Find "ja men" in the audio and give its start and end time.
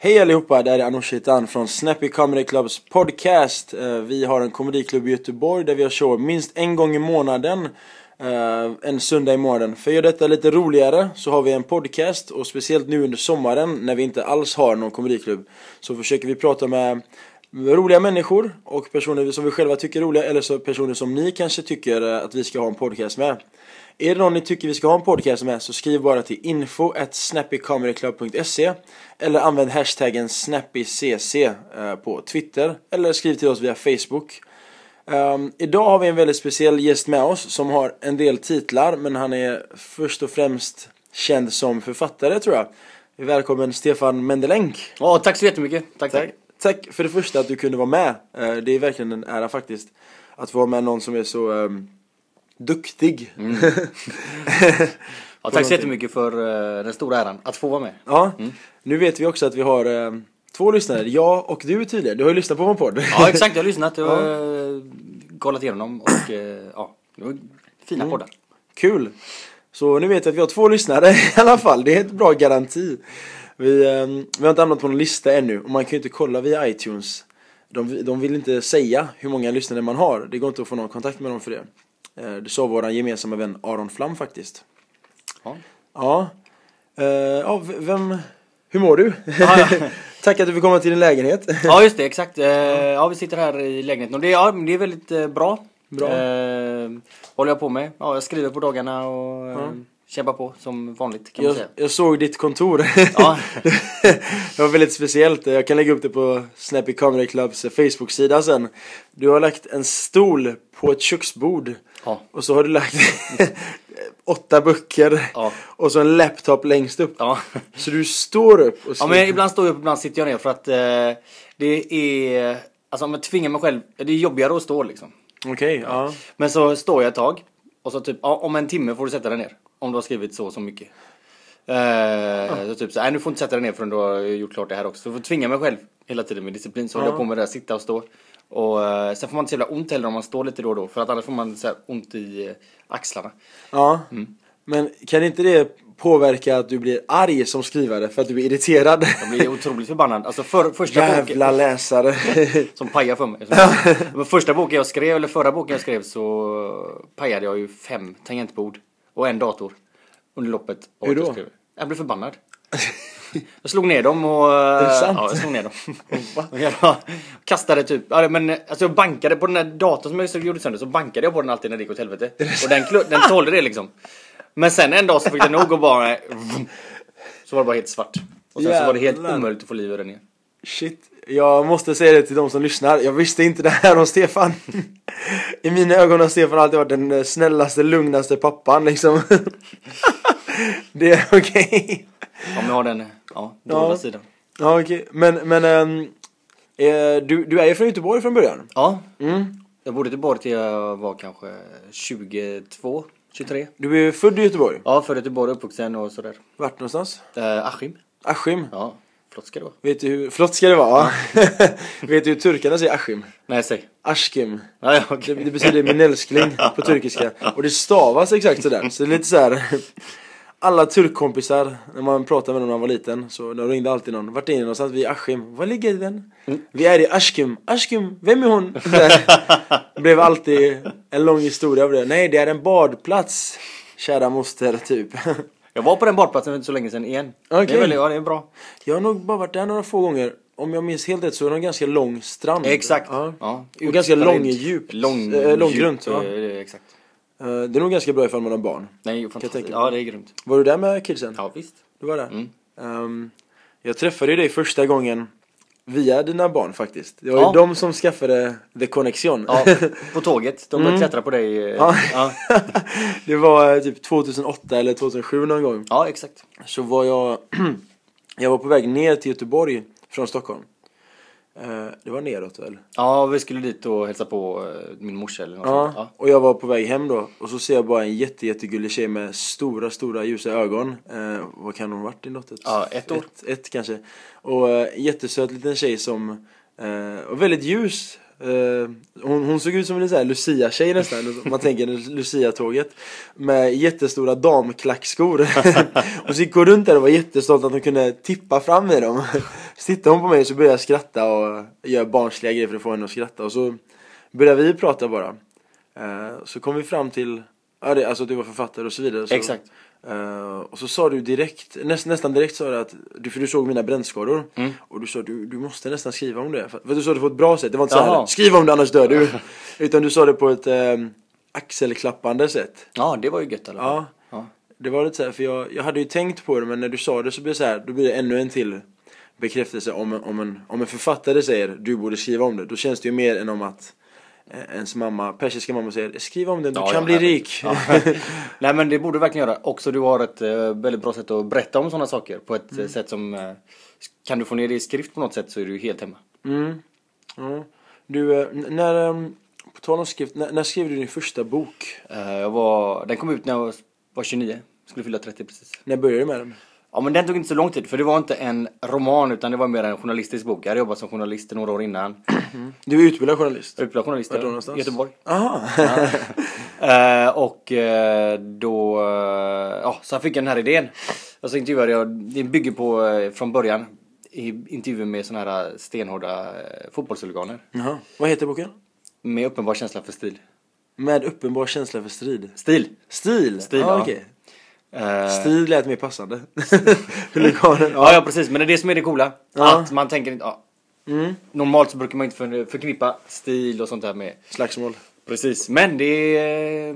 118.98-119.28, 125.86-126.50, 168.08-168.50, 356.92-357.12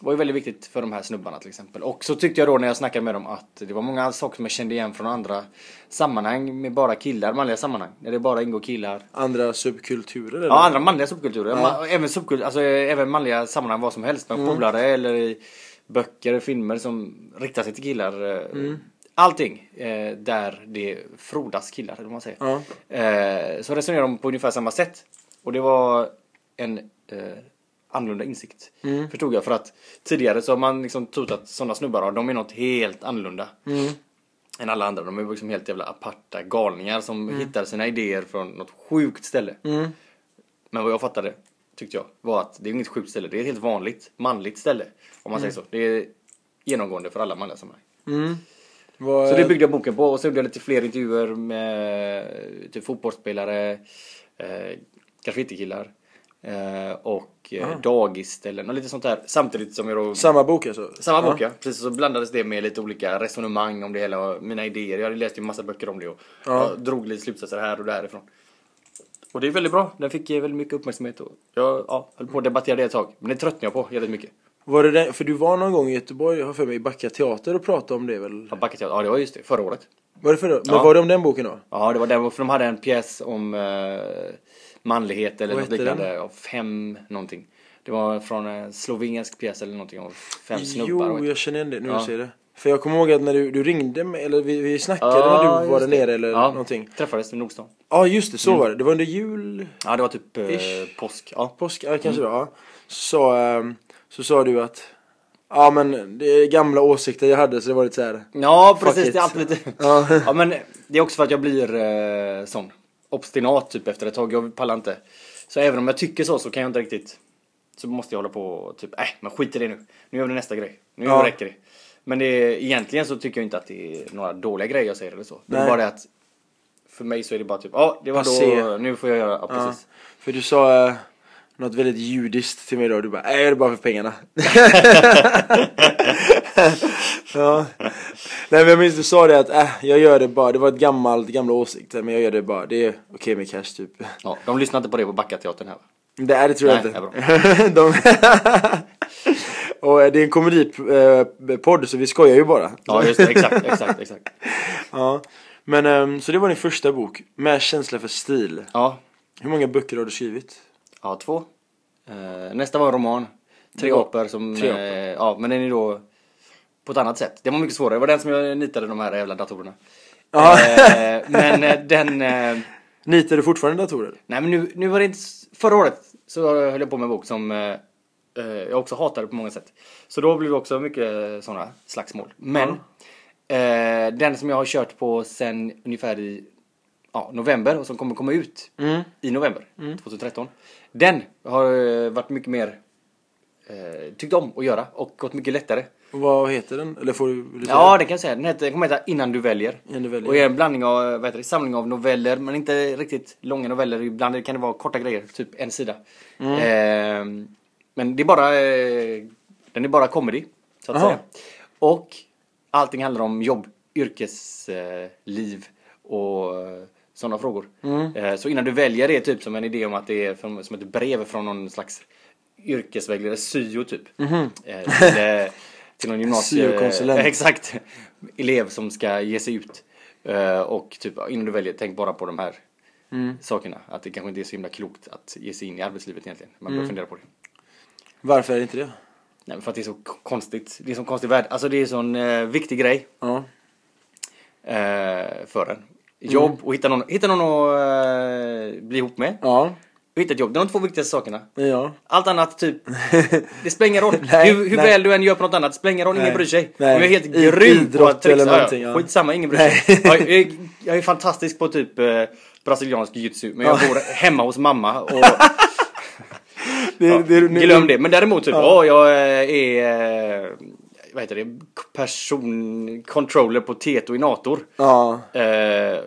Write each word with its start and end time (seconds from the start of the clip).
var 0.00 0.12
ju 0.12 0.16
väldigt 0.18 0.36
viktigt 0.36 0.66
för 0.66 0.80
de 0.80 0.92
här 0.92 1.02
snubbarna 1.02 1.38
till 1.38 1.48
exempel. 1.48 1.82
Och 1.82 2.04
så 2.04 2.14
tyckte 2.14 2.40
jag 2.40 2.48
då 2.48 2.58
när 2.58 2.66
jag 2.68 2.76
snackade 2.76 3.04
med 3.04 3.14
dem 3.14 3.26
att 3.26 3.46
det 3.58 3.74
var 3.74 3.82
många 3.82 4.12
saker 4.12 4.36
som 4.36 4.44
jag 4.44 4.52
kände 4.52 4.74
igen 4.74 4.94
från 4.94 5.06
andra 5.06 5.42
sammanhang 5.88 6.60
med 6.60 6.72
bara 6.72 6.94
killar, 6.94 7.32
manliga 7.32 7.56
sammanhang. 7.56 7.90
Där 8.00 8.10
det 8.12 8.18
bara 8.18 8.42
ingår 8.42 8.60
killar. 8.60 9.02
Andra 9.12 9.52
subkulturer 9.52 10.36
eller? 10.38 10.46
Ja, 10.46 10.64
andra 10.66 10.80
manliga 10.80 11.06
subkulturer. 11.06 11.50
Ja. 11.50 11.86
Även, 11.86 12.08
subkul- 12.08 12.42
alltså, 12.44 12.60
även 12.60 13.10
manliga 13.10 13.46
sammanhang 13.46 13.80
vad 13.80 13.92
som 13.92 14.04
helst. 14.04 14.28
Med 14.28 14.38
polare 14.46 14.80
eller 14.82 15.14
i 15.14 15.38
böcker, 15.86 16.40
filmer 16.40 16.78
som 16.78 17.14
riktar 17.36 17.62
sig 17.62 17.72
till 17.74 17.82
killar. 17.82 18.30
eh, 18.30 18.74
Allting 19.18 19.70
eh, 19.76 20.16
där 20.16 20.64
det 20.66 20.98
frodas 21.16 21.70
killar, 21.70 21.94
eller 21.94 22.04
vad 22.04 22.12
man 22.12 22.20
säger. 22.20 22.38
Ja. 22.40 22.62
Eh, 22.96 23.62
så 23.62 23.74
resonerar 23.74 24.02
de 24.02 24.18
på 24.18 24.28
ungefär 24.28 24.50
samma 24.50 24.70
sätt. 24.70 25.04
Och 25.42 25.52
det 25.52 25.60
var 25.60 26.10
en 26.56 26.78
eh, 27.06 27.20
annorlunda 27.88 28.24
insikt. 28.24 28.72
Mm. 28.82 29.10
Förstod 29.10 29.34
jag. 29.34 29.44
För 29.44 29.50
att 29.52 29.72
tidigare 30.02 30.42
så 30.42 30.52
har 30.52 30.56
man 30.56 30.82
liksom 30.82 31.06
trott 31.06 31.30
att 31.30 31.48
sådana 31.48 31.74
snubbar 31.74 32.12
de 32.12 32.28
är 32.28 32.34
något 32.34 32.52
helt 32.52 33.04
annorlunda. 33.04 33.48
Mm. 33.66 33.92
Än 34.58 34.70
alla 34.70 34.86
andra. 34.86 35.02
De 35.02 35.18
är 35.18 35.30
liksom 35.30 35.50
helt 35.50 35.68
jävla 35.68 35.84
aparta 35.84 36.42
galningar 36.42 37.00
som 37.00 37.38
hittar 37.38 37.64
sina 37.64 37.86
idéer 37.86 38.22
från 38.22 38.48
något 38.48 38.70
sjukt 38.88 39.24
ställe. 39.24 39.54
Mm. 39.62 39.88
Men 40.70 40.82
vad 40.82 40.92
jag 40.92 41.00
fattade, 41.00 41.34
tyckte 41.76 41.96
jag, 41.96 42.06
var 42.20 42.40
att 42.40 42.56
det 42.60 42.70
är 42.70 42.74
inget 42.74 42.88
sjukt 42.88 43.10
ställe. 43.10 43.28
Det 43.28 43.36
är 43.36 43.40
ett 43.40 43.46
helt 43.46 43.58
vanligt, 43.58 44.10
manligt 44.16 44.58
ställe. 44.58 44.84
Om 45.22 45.30
man 45.32 45.40
säger 45.40 45.52
så. 45.52 45.62
Det 45.70 45.78
är 45.78 46.06
genomgående 46.64 47.10
för 47.10 47.20
alla 47.20 47.34
manliga 47.34 47.56
sammanhang. 47.56 47.82
Mm. 48.06 48.34
Vad, 48.98 49.28
Så 49.28 49.36
det 49.36 49.44
byggde 49.44 49.62
jag 49.62 49.70
boken 49.70 49.96
på 49.96 50.04
och 50.04 50.20
så 50.20 50.26
gjorde 50.26 50.38
jag 50.38 50.44
lite 50.44 50.60
fler 50.60 50.84
intervjuer 50.84 51.26
med 51.34 52.26
typ 52.72 52.84
fotbollsspelare, 52.84 53.72
eh, 54.38 54.78
graffitikillar 55.24 55.92
eh, 56.42 56.92
och 57.02 57.48
eh, 57.50 57.80
dagisställen 57.80 58.68
och 58.68 58.74
lite 58.74 58.88
sånt 58.88 59.02
där. 59.02 59.22
Samtidigt 59.26 59.74
som 59.74 59.88
jag 59.88 59.98
då... 59.98 60.14
Samma 60.14 60.44
bok 60.44 60.66
alltså? 60.66 60.92
Samma 61.00 61.22
bok 61.30 61.40
ja. 61.40 61.50
Precis, 61.60 61.82
så 61.82 61.90
blandades 61.90 62.30
det 62.30 62.44
med 62.44 62.62
lite 62.62 62.80
olika 62.80 63.20
resonemang 63.20 63.82
om 63.82 63.92
det 63.92 63.98
hela 63.98 64.18
och 64.18 64.42
mina 64.42 64.66
idéer. 64.66 64.98
Jag 64.98 65.04
hade 65.04 65.16
läst 65.16 65.38
ju 65.38 65.42
massa 65.42 65.62
böcker 65.62 65.88
om 65.88 65.98
det 65.98 66.08
och 66.08 66.20
Ja. 66.46 66.74
drog 66.76 67.06
lite 67.06 67.22
slutsatser 67.22 67.58
här 67.58 67.78
och 67.78 67.84
därifrån. 67.86 68.22
Och 69.32 69.40
det 69.40 69.46
är 69.46 69.50
väldigt 69.50 69.72
bra. 69.72 69.94
Den 69.98 70.10
fick 70.10 70.30
väldigt 70.30 70.54
mycket 70.54 70.72
uppmärksamhet 70.74 71.20
och 71.20 71.32
jag 71.54 71.84
ja, 71.88 72.08
höll 72.16 72.26
på 72.26 72.38
att 72.38 72.44
debattera 72.44 72.76
det 72.76 72.82
ett 72.82 72.92
tag. 72.92 73.12
Men 73.18 73.28
det 73.28 73.36
tröttnade 73.36 73.66
jag 73.66 73.72
på 73.72 73.88
jävligt 73.90 74.10
mycket. 74.10 74.30
Var 74.64 74.82
det 74.82 74.90
den, 74.90 75.12
för 75.12 75.24
du 75.24 75.32
var 75.32 75.56
någon 75.56 75.72
gång 75.72 75.88
i 75.88 75.94
Göteborg, 75.94 76.42
har 76.42 76.52
för 76.52 76.66
mig, 76.66 76.76
i 76.76 76.80
Backa 76.80 77.10
teater 77.10 77.54
och 77.54 77.64
pratade 77.64 77.94
om 77.94 78.06
det 78.06 78.18
väl? 78.18 78.48
Ja, 78.50 78.56
backat 78.56 78.80
jag. 78.80 78.90
Ja, 78.90 79.02
det 79.02 79.10
var 79.10 79.18
just 79.18 79.34
det. 79.34 79.42
Förra 79.42 79.62
året. 79.62 79.80
Var 80.20 80.32
det 80.32 80.38
för 80.38 80.48
Men 80.48 80.60
Ja. 80.64 80.82
var 80.82 80.94
det 80.94 81.00
om 81.00 81.08
den 81.08 81.22
boken 81.22 81.44
då? 81.44 81.58
Ja, 81.70 81.92
det 81.92 81.98
var 81.98 82.06
den. 82.06 82.30
För 82.30 82.38
de 82.38 82.48
hade 82.48 82.64
en 82.64 82.76
pjäs 82.76 83.22
om 83.26 83.54
eh, 83.54 84.00
manlighet 84.82 85.40
eller 85.40 85.54
Vad 85.54 85.62
något 85.62 85.70
liknande. 85.70 86.04
den? 86.08 86.20
Av 86.20 86.28
fem 86.28 86.98
någonting. 87.10 87.46
Det 87.82 87.92
var 87.92 88.20
från 88.20 88.46
en 88.46 88.72
slovensk 88.72 89.38
pjäs 89.38 89.62
eller 89.62 89.72
någonting 89.72 90.00
om 90.00 90.10
fem 90.48 90.58
snubbar. 90.60 91.16
Jo, 91.18 91.24
jag 91.24 91.36
känner 91.36 91.58
igen 91.58 91.70
det 91.70 91.80
nu 91.80 91.88
Ja. 91.88 92.06
säger 92.06 92.18
det. 92.18 92.28
För 92.56 92.70
jag 92.70 92.80
kommer 92.80 92.96
ihåg 92.96 93.12
att 93.12 93.22
när 93.22 93.34
du, 93.34 93.50
du 93.50 93.62
ringde 93.62 94.04
mig, 94.04 94.24
eller 94.24 94.42
vi, 94.42 94.60
vi 94.60 94.78
snackade 94.78 95.18
Ja, 95.18 95.42
när 95.42 95.62
du 95.62 95.66
var 95.68 95.80
där 95.80 95.86
nere 95.88 96.14
eller 96.14 96.28
ja, 96.28 96.48
någonting. 96.48 96.88
Träffades 96.96 97.32
i 97.32 97.36
Nordstan. 97.36 97.66
Ja 97.90 98.06
just 98.06 98.32
det, 98.32 98.38
så 98.38 98.50
Mm. 98.50 98.60
var 98.60 98.68
det. 98.70 98.74
Det 98.76 98.84
var 98.84 98.92
under 98.92 99.04
jul, 99.04 99.66
Ja, 99.84 99.96
det 99.96 100.02
var 100.02 100.08
typ 100.08 100.36
eh, 100.36 100.46
påsk. 100.98 101.32
Ja. 101.36 101.54
påsk, 101.58 101.84
ja, 101.84 101.98
kanske 101.98 102.22
det 102.22 102.28
var. 102.28 102.38
ja. 102.38 102.48
Så, 102.86 103.30
ehm, 103.32 103.74
så 104.08 104.22
sa 104.24 104.44
du 104.44 104.62
att 104.62 104.82
Ja 105.48 105.70
men 105.70 106.18
det 106.18 106.26
är 106.26 106.46
gamla 106.50 106.80
åsikter 106.80 107.26
jag 107.26 107.36
hade 107.36 107.60
så 107.60 107.68
det 107.68 107.74
var 107.74 107.84
lite 107.84 107.94
så 107.96 108.02
här. 108.02 108.24
Ja, 108.32 108.78
precis. 108.80 109.12
Det 109.12 109.18
är 109.18 109.22
alltid 109.22 109.50
lite... 109.50 109.72
Ja. 109.78 110.06
ja, 110.26 110.32
men 110.32 110.54
det 110.86 110.98
är 110.98 111.02
också 111.02 111.16
för 111.16 111.24
att 111.24 111.30
jag 111.30 111.40
blir 111.40 111.74
eh, 111.74 112.44
sån. 112.44 112.72
Obstinat 113.08 113.70
typ 113.70 113.88
efter 113.88 114.06
ett 114.06 114.14
tag. 114.14 114.32
Jag 114.32 114.56
pallar 114.56 114.74
inte. 114.74 114.96
Så 115.48 115.60
även 115.60 115.78
om 115.78 115.86
jag 115.88 115.96
tycker 115.98 116.24
så 116.24 116.38
så 116.38 116.50
kan 116.50 116.60
jag 116.62 116.68
inte 116.68 116.80
riktigt. 116.80 117.16
Så 117.76 117.88
måste 117.88 118.14
jag 118.14 118.18
hålla 118.18 118.28
på 118.28 118.46
och 118.46 118.78
typ, 118.78 119.00
äh, 119.00 119.06
men 119.20 119.30
skit 119.30 119.56
i 119.56 119.58
det 119.58 119.68
nu. 119.68 119.86
Nu 120.10 120.18
gör 120.18 120.26
vi 120.26 120.34
nästa 120.34 120.56
grej. 120.56 120.78
Nu 120.94 121.04
Ja. 121.06 121.22
räcker 121.26 121.44
det. 121.44 121.52
Men 122.08 122.18
det, 122.18 122.64
egentligen 122.64 123.06
så 123.06 123.16
tycker 123.16 123.40
jag 123.40 123.46
inte 123.46 123.56
att 123.56 123.66
det 123.66 123.94
är 124.02 124.04
några 124.12 124.32
dåliga 124.32 124.66
grejer 124.68 124.86
jag 124.86 124.96
säger 124.96 125.12
eller 125.12 125.24
så. 125.24 125.40
Det 125.46 125.56
är 125.56 125.60
Nej. 125.60 125.68
bara 125.68 125.76
det 125.76 125.86
att 125.86 126.00
för 126.90 127.04
mig 127.04 127.22
så 127.22 127.34
är 127.34 127.38
det 127.38 127.44
bara 127.44 127.58
typ, 127.58 127.70
ja 127.74 128.00
det 128.04 128.12
var 128.12 128.20
Passé. 128.20 128.60
då, 128.62 128.76
nu 128.76 128.96
får 128.96 129.08
jag 129.10 129.18
göra, 129.18 129.30
ja, 129.30 129.46
Ja. 129.50 129.66
precis. 129.66 129.86
För 130.18 130.32
du 130.32 130.42
sa 130.42 130.88
eh, 130.88 130.94
något 131.56 131.74
väldigt 131.74 131.96
judiskt 131.96 132.68
till 132.68 132.78
mig 132.78 132.88
då. 132.88 133.00
Du 133.00 133.08
bara, 133.08 133.32
jag 133.32 133.42
gör 133.42 133.50
det 133.50 133.56
bara 133.56 133.70
för 133.70 133.82
pengarna. 133.82 134.12
ja. 137.34 137.66
Nej 138.48 138.60
men 138.64 138.68
jag 138.68 138.78
minns 138.78 138.96
du 138.96 139.02
sa 139.02 139.26
det 139.26 139.38
att, 139.38 139.48
äh, 139.50 139.68
jag 139.82 139.98
gör 139.98 140.18
det 140.18 140.28
bara, 140.28 140.52
det 140.52 140.58
var 140.58 140.68
ett 140.68 140.78
gammalt, 140.78 141.28
gamla 141.28 141.52
åsikter 141.52 142.02
men 142.02 142.14
jag 142.14 142.22
gör 142.22 142.30
det 142.30 142.42
bara, 142.42 142.66
det 142.66 142.84
är 142.84 142.94
okej 143.14 143.36
med 143.36 143.50
cash 143.50 143.62
typ. 143.76 143.90
Ja, 144.22 144.38
de 144.44 144.58
lyssnar 144.58 144.78
inte 144.80 144.90
på 144.90 144.96
det 144.96 145.04
på 145.06 145.12
Backateatern 145.12 145.68
här 145.68 145.74
va? 145.74 145.80
Det 146.16 146.34
är 146.34 146.48
det 146.48 146.54
tror 146.54 146.70
jag 146.70 146.84
Nej, 146.84 146.94
inte. 147.66 147.68
De... 147.74 147.92
Och 149.86 150.02
eh, 150.02 150.12
det 150.12 150.18
är 150.20 150.24
en 150.24 150.30
komedipodd 150.30 151.88
så 151.88 151.96
vi 151.96 152.06
skojar 152.06 152.36
ju 152.36 152.44
bara. 152.44 152.70
Ja 152.84 153.04
just 153.04 153.16
det, 153.20 153.26
exakt, 153.30 153.66
exakt, 153.66 154.00
exakt. 154.00 154.28
Ja. 154.90 155.20
Men 155.64 155.86
ehm, 155.86 156.20
så 156.20 156.32
det 156.32 156.38
var 156.38 156.48
din 156.48 156.56
första 156.56 156.92
bok, 156.92 157.22
med 157.34 157.62
känsla 157.62 157.98
för 157.98 158.08
stil. 158.08 158.64
Ja, 158.72 158.98
Hur 159.40 159.50
många 159.50 159.66
böcker 159.66 159.96
har 159.96 160.04
du 160.04 160.10
skrivit? 160.10 160.54
Ja, 161.02 161.14
två. 161.16 161.42
Eh, 162.08 162.54
nästa 162.54 162.78
var 162.78 162.86
en 162.86 162.92
roman. 162.92 163.26
Tre 163.80 163.88
Ja, 163.88 164.00
apor 164.00 164.26
som... 164.26 164.56
tre 164.56 164.68
eh, 164.68 164.74
apor. 165.12 165.26
ja, 165.26 165.36
men 165.40 165.50
den 165.50 165.60
är 165.62 165.70
då 165.70 166.00
på 166.84 166.92
ett 166.92 166.98
annat 166.98 167.18
sätt. 167.18 167.40
Det 167.42 167.50
var 167.50 167.58
mycket 167.58 167.76
svårare. 167.76 167.94
Det 167.94 167.98
var 168.00 168.06
den 168.06 168.20
som 168.20 168.30
jag 168.30 168.58
nitade 168.58 168.86
de 168.86 169.00
här 169.00 169.12
jävla 169.16 169.34
datorerna. 169.34 169.72
Ja. 170.30 170.60
Eh, 170.60 171.22
men 171.28 171.62
eh, 171.62 171.80
den... 171.80 172.22
Eh, 172.22 172.58
Nitar 173.04 173.36
du 173.36 173.42
fortfarande 173.42 173.82
datorer? 173.82 174.14
nej 174.26 174.40
men 174.40 174.50
nu, 174.50 174.70
nu 174.74 174.88
var 174.88 174.98
det 174.98 175.04
inte... 175.04 175.18
Förra 175.56 175.76
året 175.76 176.00
så 176.26 176.70
höll 176.70 176.80
jag 176.80 176.90
på 176.90 176.96
med 176.96 177.04
en 177.04 177.10
bok 177.10 177.24
som 177.24 177.50
eh, 177.50 177.58
eh, 177.58 177.76
jag 178.44 178.78
också 178.78 178.94
hatade 178.94 179.26
på 179.26 179.34
många 179.34 179.50
sätt. 179.50 179.72
Så 180.08 180.20
då 180.20 180.36
blev 180.36 180.50
det 180.50 180.56
också 180.56 180.80
mycket 180.80 181.44
sådana 181.44 181.68
slagsmål. 181.86 182.34
Men 182.36 182.68
eh, 183.48 184.14
den 184.18 184.36
som 184.36 184.48
jag 184.48 184.56
har 184.56 184.64
kört 184.64 184.98
på 184.98 185.24
sen 185.24 185.72
ungefär 185.84 186.18
i 186.18 186.44
ja, 187.12 187.30
november 187.32 187.78
och 187.78 187.86
som 187.86 187.96
kommer 187.96 188.14
komma 188.14 188.32
ut 188.32 188.70
Mm. 188.78 189.00
i 189.20 189.30
november 189.30 189.66
2013. 190.02 190.48
Den 190.92 191.22
har 191.44 191.72
eh, 192.04 192.10
varit 192.10 192.28
mycket 192.28 192.48
mer 192.48 192.78
eh, 193.66 194.12
tyckt 194.16 194.32
om 194.32 194.52
att 194.56 194.64
göra 194.64 194.86
och 194.92 195.14
gått 195.16 195.32
mycket 195.32 195.52
lättare. 195.52 195.84
Vad 196.10 196.50
heter 196.52 196.76
den? 196.76 196.96
Eller 197.00 197.12
får 197.12 197.28
du, 197.28 197.44
säga 197.64 197.74
Ja, 197.76 197.98
det 197.98 198.04
kan 198.04 198.10
jag 198.10 198.20
säga. 198.20 198.34
Den, 198.34 198.44
heter, 198.44 198.60
den 198.66 198.72
kommer 198.72 198.88
heta 198.88 199.04
Innan 199.06 199.32
du 199.32 199.40
väljer. 199.40 199.80
Innan 199.88 200.02
du 200.02 200.08
väljer. 200.08 200.28
Och 200.28 200.36
är 200.36 200.46
en 200.46 200.56
blandning 200.56 200.84
av, 200.84 201.04
vad 201.04 201.24
heter 201.24 201.38
det, 201.38 201.44
samling 201.44 201.74
av 201.74 201.88
noveller, 201.88 202.36
men 202.36 202.54
inte 202.54 202.96
riktigt 202.96 203.36
långa 203.40 203.68
noveller. 203.68 204.02
Ibland 204.02 204.46
kan 204.46 204.54
det 204.54 204.60
vara 204.60 204.72
korta 204.72 204.98
grejer, 204.98 205.24
typ 205.34 205.48
en 205.56 205.70
sida. 205.70 205.94
Ehm, 206.38 207.48
men 207.96 208.16
det 208.16 208.22
är 208.22 208.24
bara, 208.24 208.60
eh, 208.60 209.24
den 209.72 209.84
är 209.84 209.88
bara 209.88 210.08
comedy, 210.08 210.44
så 210.86 210.92
att 210.92 210.98
Aha. 210.98 211.08
säga. 211.08 211.18
Och 211.78 212.16
allting 212.70 213.02
handlar 213.02 213.20
om 213.20 213.42
jobb, 213.42 213.66
yrkesliv 213.94 215.66
eh, 216.04 216.12
och 216.12 216.54
sådana 217.14 217.38
frågor. 217.38 217.68
Eh, 218.14 218.36
så 218.36 218.48
innan 218.48 218.64
du 218.64 218.70
väljer 218.70 219.08
det 219.08 219.20
typ 219.20 219.42
som 219.42 219.54
en 219.54 219.64
idé 219.64 219.86
om 219.86 219.94
att 219.94 220.06
det 220.06 220.26
är 220.26 220.34
som, 220.34 220.64
som 220.64 220.76
ett 220.76 220.82
brev 220.82 221.24
från 221.24 221.44
någon 221.44 221.70
slags 221.70 222.02
yrkesvägledare, 222.64 223.36
syo 223.36 223.84
typ. 223.84 224.02
Eh, 224.64 224.80
till, 224.80 225.18
eh, 225.18 225.52
till 225.96 226.10
någon 226.10 226.20
gymnasie... 226.20 226.68
Exakt. 227.26 227.74
Elev 228.36 228.68
som 228.68 228.90
ska 228.90 229.20
ge 229.20 229.40
sig 229.40 229.54
ut. 229.54 229.84
Eh, 230.22 230.60
och 230.60 230.96
typ 231.00 231.14
innan 231.30 231.44
du 231.44 231.52
väljer, 231.52 231.74
tänk 231.78 231.96
bara 231.96 232.12
på 232.12 232.26
de 232.26 232.38
här 232.38 232.54
sakerna. 233.40 233.80
Att 233.88 234.02
det 234.02 234.10
kanske 234.10 234.28
inte 234.28 234.40
är 234.40 234.44
så 234.44 234.52
himla 234.52 234.68
klokt 234.68 235.08
att 235.08 235.36
ge 235.40 235.52
sig 235.52 235.68
in 235.68 235.78
i 235.78 235.82
arbetslivet 235.82 236.26
egentligen. 236.26 236.52
Man 236.58 236.76
bör 236.76 236.86
fundera 236.86 237.06
på 237.06 237.14
det. 237.16 237.22
Varför 238.20 238.52
är 238.52 238.56
det 238.56 238.62
inte 238.62 238.76
det? 238.76 238.88
Nej, 239.44 239.60
för 239.60 239.70
att 239.70 239.74
det 239.74 239.80
är 239.80 239.84
så 239.84 239.96
konstigt. 240.22 240.78
Det 240.80 240.90
är 240.92 240.94
så 240.96 241.04
konstig 241.04 241.28
värld. 241.28 241.46
Alltså 241.50 241.68
det 241.68 241.76
är 241.76 241.86
så 241.86 241.98
en 241.98 242.14
eh, 242.16 242.40
viktig 242.44 242.78
grej 242.78 243.06
Ja. 243.20 243.36
eh, 244.66 245.46
för 245.46 245.70
en. 245.70 245.82
Jobb 246.20 246.58
och 246.62 246.74
hitta 246.74 246.88
någon, 246.88 247.02
hitta 247.08 247.26
någon 247.26 247.40
att 247.40 247.80
eh, 248.76 248.82
bli 248.82 248.98
ihop 248.98 249.18
med. 249.18 249.38
Ja. 249.42 249.74
Och 250.16 250.22
hitta 250.22 250.34
ett 250.34 250.40
jobb. 250.40 250.52
Det 250.52 250.58
är 250.60 250.64
de 250.64 250.70
två 250.70 250.78
viktigaste 250.78 251.10
sakerna. 251.10 251.40
Ja. 251.54 251.92
Allt 252.06 252.26
annat 252.26 252.58
typ, 252.58 252.76
det 253.62 253.70
spelar 253.70 253.88
ingen 253.88 254.02
roll. 254.02 254.14
Nej, 254.32 254.52
hur 254.52 254.68
hur 254.68 254.76
nej. 254.76 254.86
väl 254.86 255.02
du 255.02 255.14
än 255.14 255.22
gör 255.22 255.34
på 255.34 255.42
något 255.42 255.54
annat, 255.54 255.72
det 255.72 255.76
spelar 255.78 255.92
ingen 255.92 256.06
roll, 256.06 256.16
ingen 256.16 256.26
Nej, 256.28 256.36
bryr 256.36 256.46
sig. 256.46 256.72
nej. 256.76 256.92
Jag 256.94 257.04
är 257.04 257.08
helt 257.08 257.26
I- 257.26 257.28
grym 257.28 257.52
på 257.52 257.64
idrott 257.64 258.10
att 258.10 258.22
trixa, 258.22 258.32
eller 258.42 258.52
ja, 258.52 258.56
någonting, 258.56 258.82
ja. 258.82 258.94
skitsamma, 258.94 259.34
ingen 259.34 259.50
bryr 259.50 259.58
sig. 259.58 260.00
Jag, 260.04 260.20
jag, 260.20 260.28
är- 260.30 260.52
jag 260.84 260.96
är 260.96 261.02
fantastisk 261.02 261.58
på 261.58 261.68
typ 261.68 261.98
eh, 261.98 262.22
brasiliansk 262.64 263.14
jiu-jitsu, 263.14 263.54
men 263.54 263.66
jag 263.66 263.78
bor 263.78 264.14
hemma 264.14 264.42
hos 264.42 264.58
mamma 264.58 265.00
och 265.00 265.10
Det, 266.98 267.06
ja, 267.06 267.22
det, 267.28 267.40
glöm 267.40 267.86
det. 267.86 267.98
Men 267.98 268.10
däremot 268.10 268.44
typ, 268.44 268.54
åh 268.54 268.86
jag 268.86 269.06
eh, 269.08 269.50
är, 269.50 270.44
eh, 270.44 270.50
vad 271.14 271.22
heter 271.22 271.36
det, 271.36 271.46
person, 271.92 273.02
controller 273.02 273.60
på 273.60 273.74
Teto 273.74 274.14
i 274.14 274.18
Nator. 274.18 274.58
Ja. 274.76 275.20
Eh, 275.32 275.42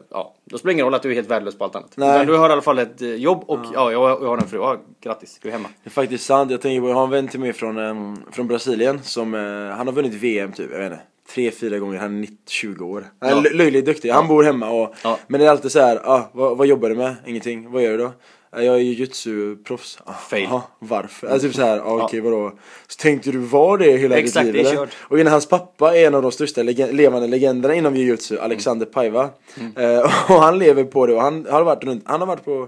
ja, 0.09 0.35
då 0.45 0.57
spelar 0.57 0.69
det 0.69 0.73
ingen 0.73 0.85
roll 0.85 0.93
att 0.93 1.01
du 1.03 1.11
är 1.11 1.15
helt 1.15 1.29
värdelös 1.31 1.57
på 1.57 1.63
allt 1.63 1.75
annat. 1.75 1.91
Nej. 1.95 2.09
Utan 2.15 2.27
du 2.27 2.37
har 2.37 2.49
i 2.49 2.53
alla 2.53 2.61
fall 2.61 2.79
ett 2.79 3.01
eh, 3.01 3.09
jobb 3.09 3.43
och 3.47 3.59
ja, 3.73 3.91
jag, 3.91 4.01
jag 4.03 4.27
har 4.27 4.37
en 4.37 4.47
fru. 4.47 4.57
Ja, 4.57 4.77
grattis, 5.03 5.39
du 5.41 5.47
är 5.49 5.53
hemma. 5.53 5.69
Det 5.83 5.87
är 5.87 5.91
faktiskt 5.91 6.25
sant. 6.25 6.51
Jag 6.51 6.61
tänker 6.61 6.81
på, 6.81 6.87
jag 6.89 6.95
har 6.95 7.03
en 7.03 7.09
vän 7.09 7.27
till 7.27 7.39
mig 7.39 7.53
från, 7.53 7.77
ehm, 7.77 8.17
från 8.31 8.47
Brasilien 8.47 8.99
som, 9.03 9.33
eh, 9.33 9.75
han 9.77 9.87
har 9.87 9.91
vunnit 9.93 10.13
VM 10.13 10.51
typ, 10.51 10.71
jag 10.71 10.79
vet 10.79 10.91
inte. 10.91 11.03
Tre, 11.33 11.51
fyra 11.51 11.79
gånger, 11.79 11.97
han 11.99 12.15
är 12.15 12.19
90, 12.19 12.35
20 12.47 12.85
år. 12.85 13.05
Han 13.19 13.29
är 13.29 13.35
Ja. 13.35 13.41
lö- 13.41 13.53
löjligt 13.53 13.85
duktig, 13.85 14.09
han 14.09 14.27
bor 14.27 14.43
hemma 14.43 14.69
och 14.69 14.95
Ja. 15.03 15.17
Men 15.27 15.39
det 15.39 15.45
är 15.45 15.51
alltid 15.51 15.71
så 15.71 15.79
här, 15.79 15.99
ah, 16.03 16.29
vad, 16.33 16.57
vad 16.57 16.67
jobbar 16.67 16.89
du 16.89 16.95
med? 16.95 17.15
Ingenting, 17.25 17.71
vad 17.71 17.83
gör 17.83 17.91
du 17.91 17.97
då? 17.97 18.11
"Ah, 18.51 18.61
Jag 18.61 18.75
är 18.75 18.79
jujutsu-proffs. 18.79 19.99
Fail. 20.29 20.45
aha, 20.45 20.61
varför? 20.79 21.27
Alltså 21.27 21.47
typ 21.47 21.55
så 21.55 21.61
här, 21.61 21.77
ah, 21.79 22.03
okej 22.03 22.19
vadå? 22.19 22.51
Så 22.87 23.01
tänkte 23.01 23.31
du 23.31 23.37
vara 23.37 23.77
det 23.77 23.97
hela 23.97 24.17
Exakt, 24.17 24.45
ditt 24.45 24.55
liv 24.55 24.65
eller? 24.65 24.75
kört. 24.77 24.89
Och 24.99 25.19
innan 25.19 25.33
hans 25.33 25.45
pappa 25.45 25.97
är 25.97 26.07
en 26.07 26.15
av 26.15 26.21
de 26.21 26.31
största 26.31 26.63
leg- 26.63 26.91
levande 26.93 27.27
legenderna 27.27 27.75
inom 27.75 27.95
jujutsu, 27.95 28.37
Alexander 28.37 28.85
Paiva. 28.85 29.29
Mm. 29.59 29.77
Eh, 29.97 29.99
och 30.31 30.41
han 30.41 30.59
lever 30.59 30.83
på 30.83 31.05
det 31.05 31.13
och 31.13 31.21
han 31.21 31.45
har 31.49 31.63
varit 31.63 31.83
runt, 31.83 32.03
han 32.07 32.19
har 32.19 32.27
varit 32.27 32.45
på 32.45 32.67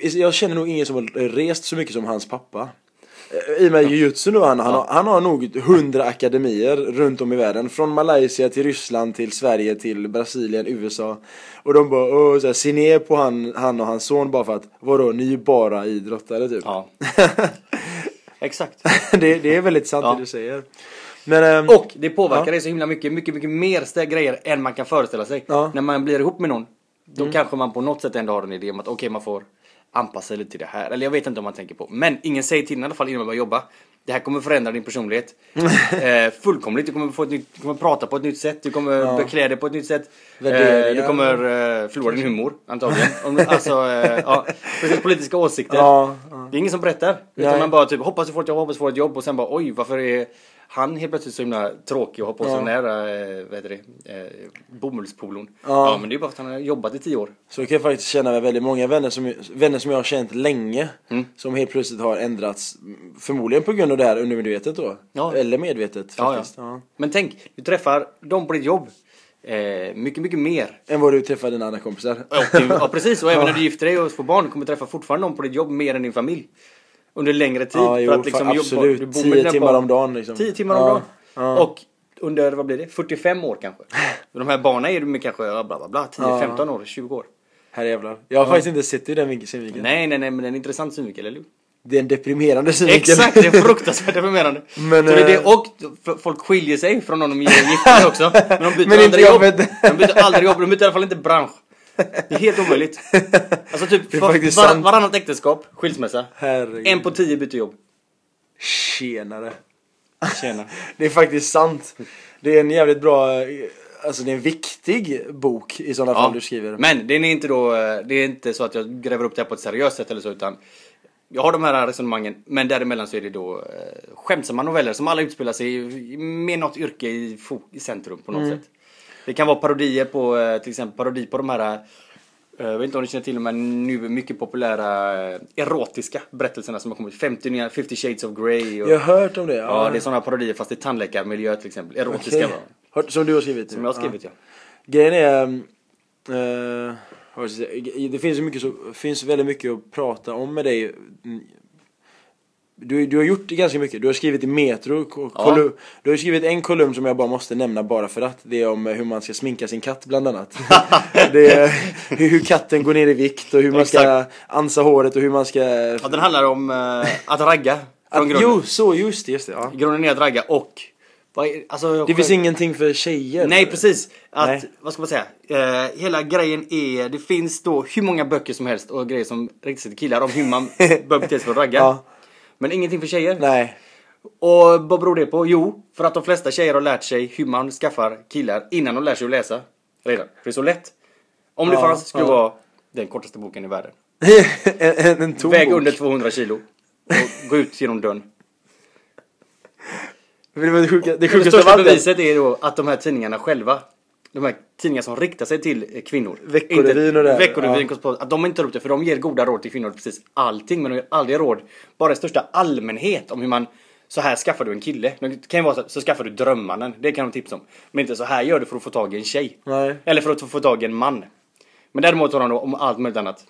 jag 0.00 0.34
känner 0.34 0.54
nog 0.54 0.68
ingen 0.68 0.86
som 0.86 0.96
har 0.96 1.28
rest 1.28 1.64
så 1.64 1.76
mycket 1.76 1.92
som 1.94 2.04
hans 2.04 2.28
pappa. 2.28 2.68
Eh, 3.30 3.64
I 3.64 3.68
och 3.68 3.72
med 3.72 3.90
jujutsu 3.90 4.30
nu, 4.30 4.38
han, 4.38 4.60
han, 4.60 4.74
har, 4.74 4.86
han 4.88 5.06
har 5.06 5.20
nog 5.20 5.56
hundra 5.56 6.04
akademier 6.04 6.76
runt 6.76 7.20
om 7.20 7.32
i 7.32 7.36
världen. 7.36 7.68
Från 7.68 7.88
Malaysia 7.88 8.48
till 8.48 8.62
Ryssland 8.62 9.14
till 9.14 9.32
Sverige 9.32 9.74
till 9.74 10.08
Brasilien, 10.08 10.66
USA. 10.66 11.16
Och 11.62 11.74
de 11.74 11.90
bara 11.90 12.04
åh, 12.16 12.38
så 12.38 12.46
här, 12.46 12.54
ser 12.54 12.72
ner 12.72 12.98
på 12.98 13.16
han, 13.16 13.52
han 13.56 13.80
och 13.80 13.86
hans 13.86 14.04
son 14.04 14.30
bara 14.30 14.44
för 14.44 14.54
att 14.56 14.64
vadå, 14.80 15.12
ni 15.12 15.22
är 15.26 15.30
ju 15.30 15.36
bara 15.36 15.86
idrottare 15.86 16.48
typ. 16.48 16.62
Ja. 16.64 16.88
Exakt. 18.40 18.82
det, 19.12 19.38
det 19.38 19.54
är 19.56 19.60
väldigt 19.60 19.86
sant 19.88 20.04
Ja. 20.04 20.12
det 20.14 20.20
du 20.20 20.26
säger. 20.26 20.62
Men, 21.24 21.44
ehm, 21.44 21.68
Och 21.68 21.92
det 21.94 22.10
påverkar 22.10 22.46
Ja. 22.46 22.50
dig 22.50 22.60
så 22.60 22.68
himla 22.68 22.86
mycket, 22.86 23.12
mycket, 23.12 23.34
mycket 23.34 23.50
mer 23.50 24.04
grejer 24.04 24.40
än 24.44 24.62
man 24.62 24.74
kan 24.74 24.86
föreställa 24.86 25.24
sig. 25.24 25.44
Ja. 25.46 25.60
Mm. 25.60 25.70
När 25.74 25.82
man 25.82 26.04
blir 26.04 26.20
ihop 26.20 26.38
med 26.38 26.48
någon, 26.48 26.66
då 27.04 27.32
kanske 27.32 27.56
man 27.56 27.72
på 27.72 27.80
något 27.80 28.02
sätt 28.02 28.16
ändå 28.16 28.32
har 28.32 28.42
en 28.42 28.52
idé 28.52 28.70
om 28.70 28.80
att 28.80 28.88
okej, 28.88 29.08
man 29.08 29.22
får 29.22 29.42
anpassa 29.96 30.34
lite 30.34 30.50
till 30.50 30.60
det 30.60 30.66
här. 30.66 30.90
Eller 30.90 31.06
jag 31.06 31.10
vet 31.10 31.26
inte 31.26 31.40
om 31.40 31.44
man 31.44 31.52
tänker 31.52 31.74
på. 31.74 31.86
Men 31.90 32.18
ingen 32.22 32.42
säger 32.42 32.62
till 32.62 32.80
i 32.80 32.84
alla 32.84 32.94
fall 32.94 33.08
innan 33.08 33.18
man 33.18 33.26
börjar 33.26 33.38
jobba. 33.38 33.62
Det 34.04 34.12
här 34.12 34.20
kommer 34.20 34.40
förändra 34.40 34.72
din 34.72 34.82
personlighet. 34.84 35.34
eh, 36.02 36.30
fullkomligt. 36.42 36.86
Du 36.86 36.92
kommer, 36.92 37.12
få 37.12 37.22
ett 37.22 37.30
nytt, 37.30 37.48
du 37.54 37.62
kommer 37.62 37.74
prata 37.74 38.06
på 38.06 38.16
ett 38.16 38.22
nytt 38.22 38.38
sätt. 38.38 38.62
Du 38.62 38.70
kommer 38.70 38.92
Ja. 38.92 39.16
beklä 39.16 39.48
dig 39.48 39.56
på 39.56 39.66
ett 39.66 39.72
nytt 39.72 39.86
sätt. 39.86 40.10
Eh, 40.40 40.94
du 40.94 41.04
kommer 41.06 41.32
eh, 41.32 41.88
förlora 41.88 42.14
din 42.14 42.24
humor, 42.24 42.52
antagligen. 42.66 43.08
Om, 43.24 43.40
alltså, 43.48 43.70
eh, 43.70 44.20
ja, 44.26 44.46
precis, 44.80 45.02
politiska 45.02 45.36
åsikter. 45.36 45.76
ja, 45.76 46.14
ja. 46.30 46.48
Det 46.50 46.56
är 46.56 46.58
ingen 46.58 46.70
som 46.70 46.80
berättar. 46.80 47.16
Utan 47.34 47.50
Nej. 47.50 47.60
man 47.60 47.70
bara 47.70 47.86
typ 47.86 48.00
hoppas 48.00 48.26
du 48.26 48.32
får 48.32 48.42
ett 48.42 48.48
jobb, 48.48 48.58
hoppas 48.58 48.76
du 48.76 48.78
får 48.78 48.88
ett 48.88 48.96
jobb 48.96 49.16
och 49.16 49.24
sen 49.24 49.36
bara 49.36 49.46
oj 49.50 49.70
varför 49.70 49.98
är 49.98 50.26
han 50.68 50.96
helt 50.96 51.12
plötsligt 51.12 51.34
så 51.34 51.42
himla 51.42 51.70
tråkig 51.88 52.24
och 52.24 52.26
har 52.26 52.34
på 52.34 52.44
sig 52.44 52.52
Ja. 52.52 52.58
den 52.58 52.66
här, 52.66 52.82
eh, 53.38 53.44
vad 53.44 53.54
heter 53.54 53.68
det, 54.04 54.12
eh, 54.20 54.32
bomullspolon. 54.80 55.48
Ja. 55.62 55.68
Ja. 55.92 55.98
men 56.00 56.08
det 56.08 56.14
är 56.14 56.18
bara 56.18 56.30
för 56.30 56.34
att 56.34 56.46
han 56.46 56.52
har 56.52 56.58
jobbat 56.60 56.94
i 56.94 56.98
tio 56.98 57.16
år. 57.16 57.30
Så 57.50 57.66
kan 57.66 57.74
jag 57.74 57.82
faktiskt 57.82 58.08
känna 58.08 58.30
med 58.30 58.42
väldigt 58.42 58.62
många 58.62 58.86
vänner 58.86 59.10
som, 59.10 59.32
vänner 59.54 59.78
som 59.78 59.90
jag 59.90 59.98
har 59.98 60.04
känt 60.04 60.34
länge 60.34 60.88
Mm. 61.08 61.24
Som 61.36 61.54
helt 61.54 61.70
plötsligt 61.70 62.00
har 62.00 62.16
ändrats 62.16 62.76
Förmodligen 63.20 63.62
på 63.64 63.72
grund 63.72 63.92
av 63.92 63.98
det 63.98 64.04
här 64.04 64.16
undermedvetet 64.18 64.76
då 64.76 64.96
Ja. 65.12 65.34
Eller 65.34 65.58
medvetet 65.58 66.14
Ja, 66.18 66.34
faktiskt 66.34 66.54
ja. 66.56 66.80
Men 66.96 67.10
tänk, 67.10 67.50
du 67.54 67.62
träffar 67.62 68.06
dem 68.20 68.46
på 68.46 68.52
ditt 68.52 68.64
jobb 68.64 68.88
eh, 69.42 69.94
mycket, 69.94 70.22
mycket 70.22 70.38
mer. 70.38 70.80
Än 70.88 71.00
vad 71.00 71.12
du 71.12 71.20
träffar 71.20 71.50
dina 71.50 71.66
andra 71.66 71.80
kompisar 71.80 72.16
du- 72.52 72.66
ja 72.70 72.88
precis, 72.92 73.22
och 73.22 73.32
även 73.32 73.44
när 73.46 73.52
du 73.52 73.60
gifter 73.62 73.86
dig 73.86 73.98
och 73.98 74.12
får 74.12 74.24
barn, 74.24 74.44
du 74.44 74.50
kommer 74.50 74.66
träffa 74.66 74.86
fortfarande 74.86 75.26
någon 75.26 75.36
på 75.36 75.42
ditt 75.42 75.54
jobb 75.54 75.70
mer 75.70 75.94
än 75.94 76.02
din 76.02 76.12
familj. 76.12 76.48
Under 77.16 77.32
längre 77.32 77.66
tid. 77.66 77.80
Ja, 77.80 78.00
jo, 78.00 78.12
för 78.12 78.18
att 78.18 78.26
liksom 78.26 78.48
jobba- 78.48 78.60
absolut. 78.60 78.98
du 79.00 79.06
bor 79.06 79.12
med 79.14 79.22
10 79.32 79.34
dina 79.34 79.50
timmar 79.50 79.66
barn. 79.66 79.76
om 79.76 79.86
dagen 79.88 80.14
liksom 80.14 80.36
10 80.36 80.52
timmar 80.52 80.74
om 80.74 80.80
Ja, 80.82 80.88
dagen. 80.88 81.02
ja. 81.34 81.62
Och 81.62 81.80
under, 82.20 82.52
vad 82.52 82.66
blir 82.66 82.78
det, 82.78 82.86
45 82.86 83.44
år 83.44 83.58
kanske. 83.62 83.82
De 84.32 84.48
här 84.48 84.58
barnen 84.58 84.90
är 84.90 85.00
du 85.00 85.06
med 85.06 85.22
kanske, 85.22 85.42
bla 85.42 85.64
bla 85.64 85.88
bla, 85.88 86.06
10, 86.06 86.22
Ja. 86.28 86.40
15 86.40 86.68
år, 86.68 86.82
20 86.84 87.16
år. 87.16 87.24
Herrejävlar 87.70 88.16
Jag 88.28 88.38
har 88.40 88.46
faktiskt 88.46 88.68
inte 88.68 88.82
sett 88.82 89.06
det 89.06 89.12
i 89.12 89.14
den 89.14 89.28
vinkeln, 89.28 89.46
synvinkeln 89.46 89.82
Nej, 89.82 90.06
nej, 90.06 90.18
nej, 90.18 90.30
men 90.30 90.42
det 90.42 90.46
är 90.46 90.48
en 90.48 90.54
intressant 90.56 90.94
synvinkel, 90.94 91.26
eller 91.26 91.36
hur? 91.36 91.44
Det 91.84 91.96
är 91.96 92.00
en 92.00 92.08
deprimerande 92.08 92.72
synvinkel 92.72 93.12
Exakt, 93.12 93.34
det 93.34 93.46
är 93.46 93.50
fruktansvärt 93.62 94.14
deprimerande. 94.14 94.62
Men, 94.78 95.06
så 95.08 95.12
det 95.14 95.20
är 95.22 95.26
det, 95.26 95.34
eh, 95.34 95.52
och 95.52 95.66
folk 96.22 96.38
skiljer 96.40 96.76
sig 96.76 97.00
från 97.00 97.18
någon 97.18 97.30
de 97.30 97.42
gifta 97.42 97.98
med 97.98 98.06
också. 98.06 98.30
Men 98.48 98.62
de 98.62 98.76
byter 98.76 98.86
Men 98.88 99.00
aldrig 99.00 99.24
jobb. 99.26 99.42
De 99.82 99.96
byter 99.96 100.18
aldrig 100.22 100.44
jobb, 100.44 100.60
de 100.60 100.70
byter 100.70 100.82
i 100.82 100.84
alla 100.84 100.92
fall 100.92 101.02
inte 101.02 101.16
bransch. 101.16 101.50
Det 101.96 102.34
är 102.34 102.38
helt 102.38 102.58
omöjligt. 102.58 103.00
Alltså 103.70 103.86
typ 103.86 104.02
Det 104.10 104.18
var, 104.20 104.28
var, 104.28 104.82
varannat 104.82 105.14
äktenskap, 105.14 105.66
skilsmässa. 105.72 106.24
Herregud 106.34 106.86
En 106.86 107.00
på 107.02 107.10
tio 107.10 107.36
byter 107.36 107.54
jobb. 107.56 107.74
Tjenare 108.58 109.52
Tjena. 110.40 110.64
Det 110.96 111.04
är 111.06 111.10
faktiskt 111.10 111.52
sant 111.52 111.96
Det 112.40 112.56
är 112.56 112.60
en 112.60 112.70
jävligt 112.70 113.00
bra 113.00 113.42
eh, 113.42 113.48
Alltså 114.04 114.22
det 114.22 114.30
är 114.30 114.34
en 114.34 114.40
viktig 114.40 115.26
bok 115.34 115.80
i 115.80 115.94
sådana 115.94 116.14
fall 116.14 116.32
du 116.32 116.40
skriver 116.40 116.76
Men 116.78 117.06
den 117.06 117.24
är 117.24 117.30
inte 117.30 117.48
då, 117.48 117.74
eh, 117.74 117.98
det 118.04 118.14
är 118.14 118.24
inte 118.24 118.54
så 118.54 118.64
att 118.64 118.74
jag 118.74 119.02
gräver 119.02 119.24
upp 119.24 119.36
det 119.36 119.42
här 119.42 119.48
på 119.48 119.54
ett 119.54 119.60
seriöst 119.60 119.96
sätt 119.96 120.10
eller 120.10 120.20
så 120.20 120.30
utan 120.30 120.56
jag 121.28 121.42
har 121.42 121.52
de 121.52 121.64
här 121.64 121.86
resonemangen, 121.86 122.34
men 122.46 122.68
däremellan 122.68 123.06
så 123.06 123.16
är 123.16 123.20
det 123.20 123.30
då 123.30 123.58
eh, 123.58 123.64
skämtsamma 124.14 124.62
noveller 124.62 124.92
som 124.92 125.08
alla 125.08 125.22
utspelar 125.22 125.52
sig 125.52 125.74
i- 125.74 126.16
med 126.16 126.58
något 126.58 126.76
yrke 126.76 127.06
i, 127.08 127.38
i 127.72 127.80
centrum 127.80 128.18
på 128.18 128.32
något 128.32 128.42
Mm. 128.42 128.58
sätt. 128.58 128.68
Det 129.26 129.32
kan 129.32 129.46
vara 129.46 129.56
parodier 129.56 130.04
på, 130.04 130.36
eh, 130.38 130.58
till 130.62 130.70
exempel 130.70 130.96
parodi 130.96 131.26
på 131.26 131.36
de 131.36 131.48
här, 131.48 131.78
eh, 132.58 132.66
jag 132.66 132.78
vet 132.78 132.84
inte 132.84 132.98
om 132.98 133.02
ni 133.02 133.08
känner 133.08 133.24
till 133.24 133.34
de 133.44 133.84
nu 133.86 133.98
mycket 134.08 134.38
populära 134.38 135.22
eh, 135.32 135.40
erotiska 135.56 136.22
berättelserna 136.30 136.78
som 136.78 136.90
har 136.90 136.96
kommit. 136.96 137.14
50, 137.14 137.50
nya- 137.50 137.68
50 137.68 137.96
shades 137.96 138.24
of 138.24 138.34
Grey. 138.36 138.82
Och, 138.82 138.90
Jag 138.90 138.98
har 138.98 139.20
hört 139.20 139.36
om 139.38 139.46
det 139.46 139.54
ja, 139.56 139.90
det 139.90 139.98
är 139.98 140.00
sådana 140.00 140.20
parodier 140.20 140.54
fast 140.54 140.72
i 140.72 140.76
tandläkarmiljö 140.76 141.56
till 141.56 141.66
exempel. 141.66 141.96
Erotiska. 141.96 142.48
Har- 142.90 143.02
Som 143.02 143.26
du 143.26 143.34
har 143.34 143.40
skrivit? 143.40 143.70
Som 143.70 143.84
jag 143.84 143.92
har 143.92 144.00
skrivit 144.00 144.24
ja. 144.24 144.30
Grejen 144.86 145.14
är... 145.14 145.60
säga, 147.48 148.08
det 148.10 148.18
finns, 148.18 148.40
mycket 148.40 148.62
så, 148.62 148.72
finns 148.94 149.24
väldigt 149.24 149.46
mycket 149.46 149.72
att 149.72 149.90
prata 149.90 150.34
om 150.34 150.54
med 150.54 150.64
dig. 150.64 150.94
Du, 152.78 153.06
du 153.06 153.16
har 153.16 153.24
gjort 153.24 153.46
ganska 153.46 153.78
mycket. 153.78 154.00
Du 154.02 154.06
har 154.06 154.12
skrivit 154.14 154.44
i 154.44 154.46
Metro. 154.46 155.04
ko- 155.04 155.30
Ja. 155.34 155.44
kolum- 155.44 155.72
Du 156.02 156.10
har 156.10 156.16
skrivit 156.16 156.44
en 156.44 156.62
kolumn 156.62 156.94
som 156.94 157.04
jag 157.04 157.16
bara 157.16 157.28
måste 157.28 157.54
nämna 157.54 157.82
bara 157.82 158.08
för 158.08 158.22
att. 158.22 158.38
Det 158.42 158.62
är 158.62 158.68
om 158.68 158.86
hur 158.86 159.04
man 159.04 159.22
ska 159.22 159.34
sminka 159.34 159.68
sin 159.68 159.80
katt 159.80 160.06
bland 160.06 160.28
annat. 160.28 160.56
det 161.32 161.46
är 161.52 161.68
hur, 162.16 162.40
katten 162.40 162.82
går 162.82 162.94
ner 162.94 163.06
i 163.06 163.14
vikt 163.14 163.54
och 163.54 163.62
hur 163.62 163.72
man 163.72 163.86
ska 163.86 164.24
ansa 164.46 164.82
håret 164.82 165.16
och 165.16 165.22
hur 165.22 165.30
man 165.30 165.44
ska... 165.44 165.58
ja 166.02 166.08
den 166.10 166.20
handlar 166.20 166.44
om 166.44 166.70
eh, 166.70 167.08
att 167.24 167.40
ragga. 167.40 167.78
Från 168.12 168.32
att, 168.36 168.42
jo, 168.42 168.62
så 168.64 168.94
just 168.94 169.26
det. 169.26 169.32
Just 169.32 169.46
det 169.46 169.52
ja. 169.52 169.72
Grunden 169.74 170.04
är 170.04 170.10
att 170.10 170.18
ragga 170.18 170.42
och... 170.48 170.72
Alltså, 171.68 172.06
Det 172.06 172.14
finns 172.14 172.30
ingenting 172.30 172.74
för 172.74 172.92
tjejer. 172.92 173.46
Nej 173.48 173.66
precis. 173.66 174.08
Att, 174.30 174.46
Nej. 174.48 174.62
vad 174.80 174.92
ska 174.92 175.02
man 175.02 175.08
säga? 175.08 175.24
Eh, 175.48 175.90
hela 176.00 176.22
grejen 176.22 176.66
är, 176.70 177.08
det 177.08 177.18
finns 177.18 177.62
då 177.62 177.82
hur 177.82 178.02
många 178.02 178.24
böcker 178.24 178.52
som 178.52 178.66
helst 178.66 178.90
och 178.90 179.08
grejer 179.08 179.24
som 179.24 179.48
till 179.62 179.96
killar 179.96 180.20
om 180.20 180.30
hur 180.30 180.44
man 180.44 180.68
bör 181.08 181.18
bete 181.18 181.28
sig 181.28 181.38
för 181.38 181.50
att 181.50 181.56
ragga. 181.56 181.78
Ja. 181.78 182.04
Men 182.58 182.72
ingenting 182.72 183.00
för 183.00 183.06
tjejer. 183.06 183.36
Nej. 183.40 183.78
Och 184.38 184.64
vad 184.88 185.00
beror 185.00 185.14
det 185.14 185.26
på? 185.26 185.46
Jo, 185.46 185.82
för 185.96 186.04
att 186.04 186.14
de 186.14 186.22
flesta 186.22 186.50
tjejer 186.50 186.74
har 186.74 186.80
lärt 186.80 187.04
sig 187.04 187.26
hur 187.26 187.46
man 187.46 187.70
skaffar 187.70 188.18
killar 188.28 188.68
innan 188.70 188.94
de 188.94 189.04
lär 189.04 189.14
sig 189.14 189.24
att 189.24 189.30
läsa. 189.30 189.60
Redan. 190.04 190.26
För 190.26 190.44
det 190.44 190.50
är 190.50 190.52
så 190.52 190.62
lätt. 190.62 190.92
Om 191.54 191.68
det 191.68 191.74
Ja, 191.74 191.80
fanns 191.80 192.06
skulle 192.06 192.24
ja. 192.24 192.30
vara 192.30 192.52
den 192.92 193.06
kortaste 193.06 193.38
boken 193.38 193.64
i 193.64 193.68
världen. 193.68 193.90
en, 194.78 195.22
en, 195.22 195.32
tom 195.32 195.50
Väg 195.50 195.68
bok. 195.68 195.78
under 195.78 195.92
200 195.92 196.30
kilo. 196.30 196.54
Och 197.44 197.48
gå 197.50 197.56
ut 197.56 197.80
genom 197.80 198.00
dörren. 198.00 198.22
Det, 200.54 200.88
sjuka, 200.88 201.16
det 201.16 201.26
Det 201.28 201.50
största 201.50 201.76
beviset 201.76 202.18
är 202.18 202.34
då 202.34 202.58
att 202.60 202.76
de 202.76 202.88
här 202.88 202.96
tidningarna 202.96 203.38
själva 203.38 203.82
de 204.36 204.44
här 204.44 204.56
tidningar 204.76 205.02
som 205.02 205.16
riktar 205.16 205.46
sig 205.46 205.60
till 205.60 205.86
eh, 205.92 206.02
kvinnor. 206.02 206.38
Veckorevyn 206.42 207.16
och 207.16 207.22
det 207.22 207.36
Veckorevyn, 207.36 207.88
ja. 208.02 208.16
Att 208.20 208.30
de 208.30 208.46
inte 208.46 208.56
tar 208.56 208.64
upp 208.64 208.72
det 208.72 208.80
för 208.80 208.88
de 208.88 209.04
ger 209.04 209.16
goda 209.16 209.44
råd 209.44 209.62
till 209.62 209.70
kvinnor 209.70 209.90
precis 209.90 210.20
allting 210.34 210.82
men 210.82 210.90
de 210.90 210.96
ger 210.96 211.06
aldrig 211.08 211.40
råd 211.40 211.60
bara 211.98 212.12
i 212.12 212.16
största 212.16 212.48
allmänhet 212.52 213.30
om 213.30 213.40
hur 213.40 213.48
man 213.48 213.66
så 214.08 214.20
här 214.20 214.36
skaffar 214.36 214.64
du 214.64 214.72
en 214.72 214.80
kille. 214.80 215.12
Det 215.20 215.48
kan 215.48 215.60
ju 215.60 215.64
vara 215.64 215.74
så, 215.74 215.84
så 215.86 216.00
skaffar 216.00 216.24
du 216.24 216.30
drömmannen. 216.30 216.94
Det 217.00 217.12
kan 217.12 217.26
de 217.26 217.32
tipsa 217.32 217.54
om. 217.54 217.60
Men 217.90 218.02
inte 218.02 218.16
så 218.16 218.24
här 218.24 218.42
gör 218.42 218.60
du 218.60 218.66
för 218.66 218.76
att 218.76 218.82
få 218.82 218.90
tag 218.90 219.14
i 219.14 219.16
en 219.16 219.24
tjej. 219.24 219.58
Nej. 219.64 219.96
Eller 220.04 220.22
för 220.22 220.30
att 220.30 220.50
få 220.50 220.60
tag 220.60 220.82
i 220.82 220.86
en 220.86 220.94
man. 220.94 221.24
Men 221.92 222.02
däremot 222.02 222.32
har 222.32 222.40
de 222.40 222.50
då 222.50 222.58
om 222.58 222.74
allt 222.74 222.98
möjligt 222.98 223.16
annat. 223.16 223.44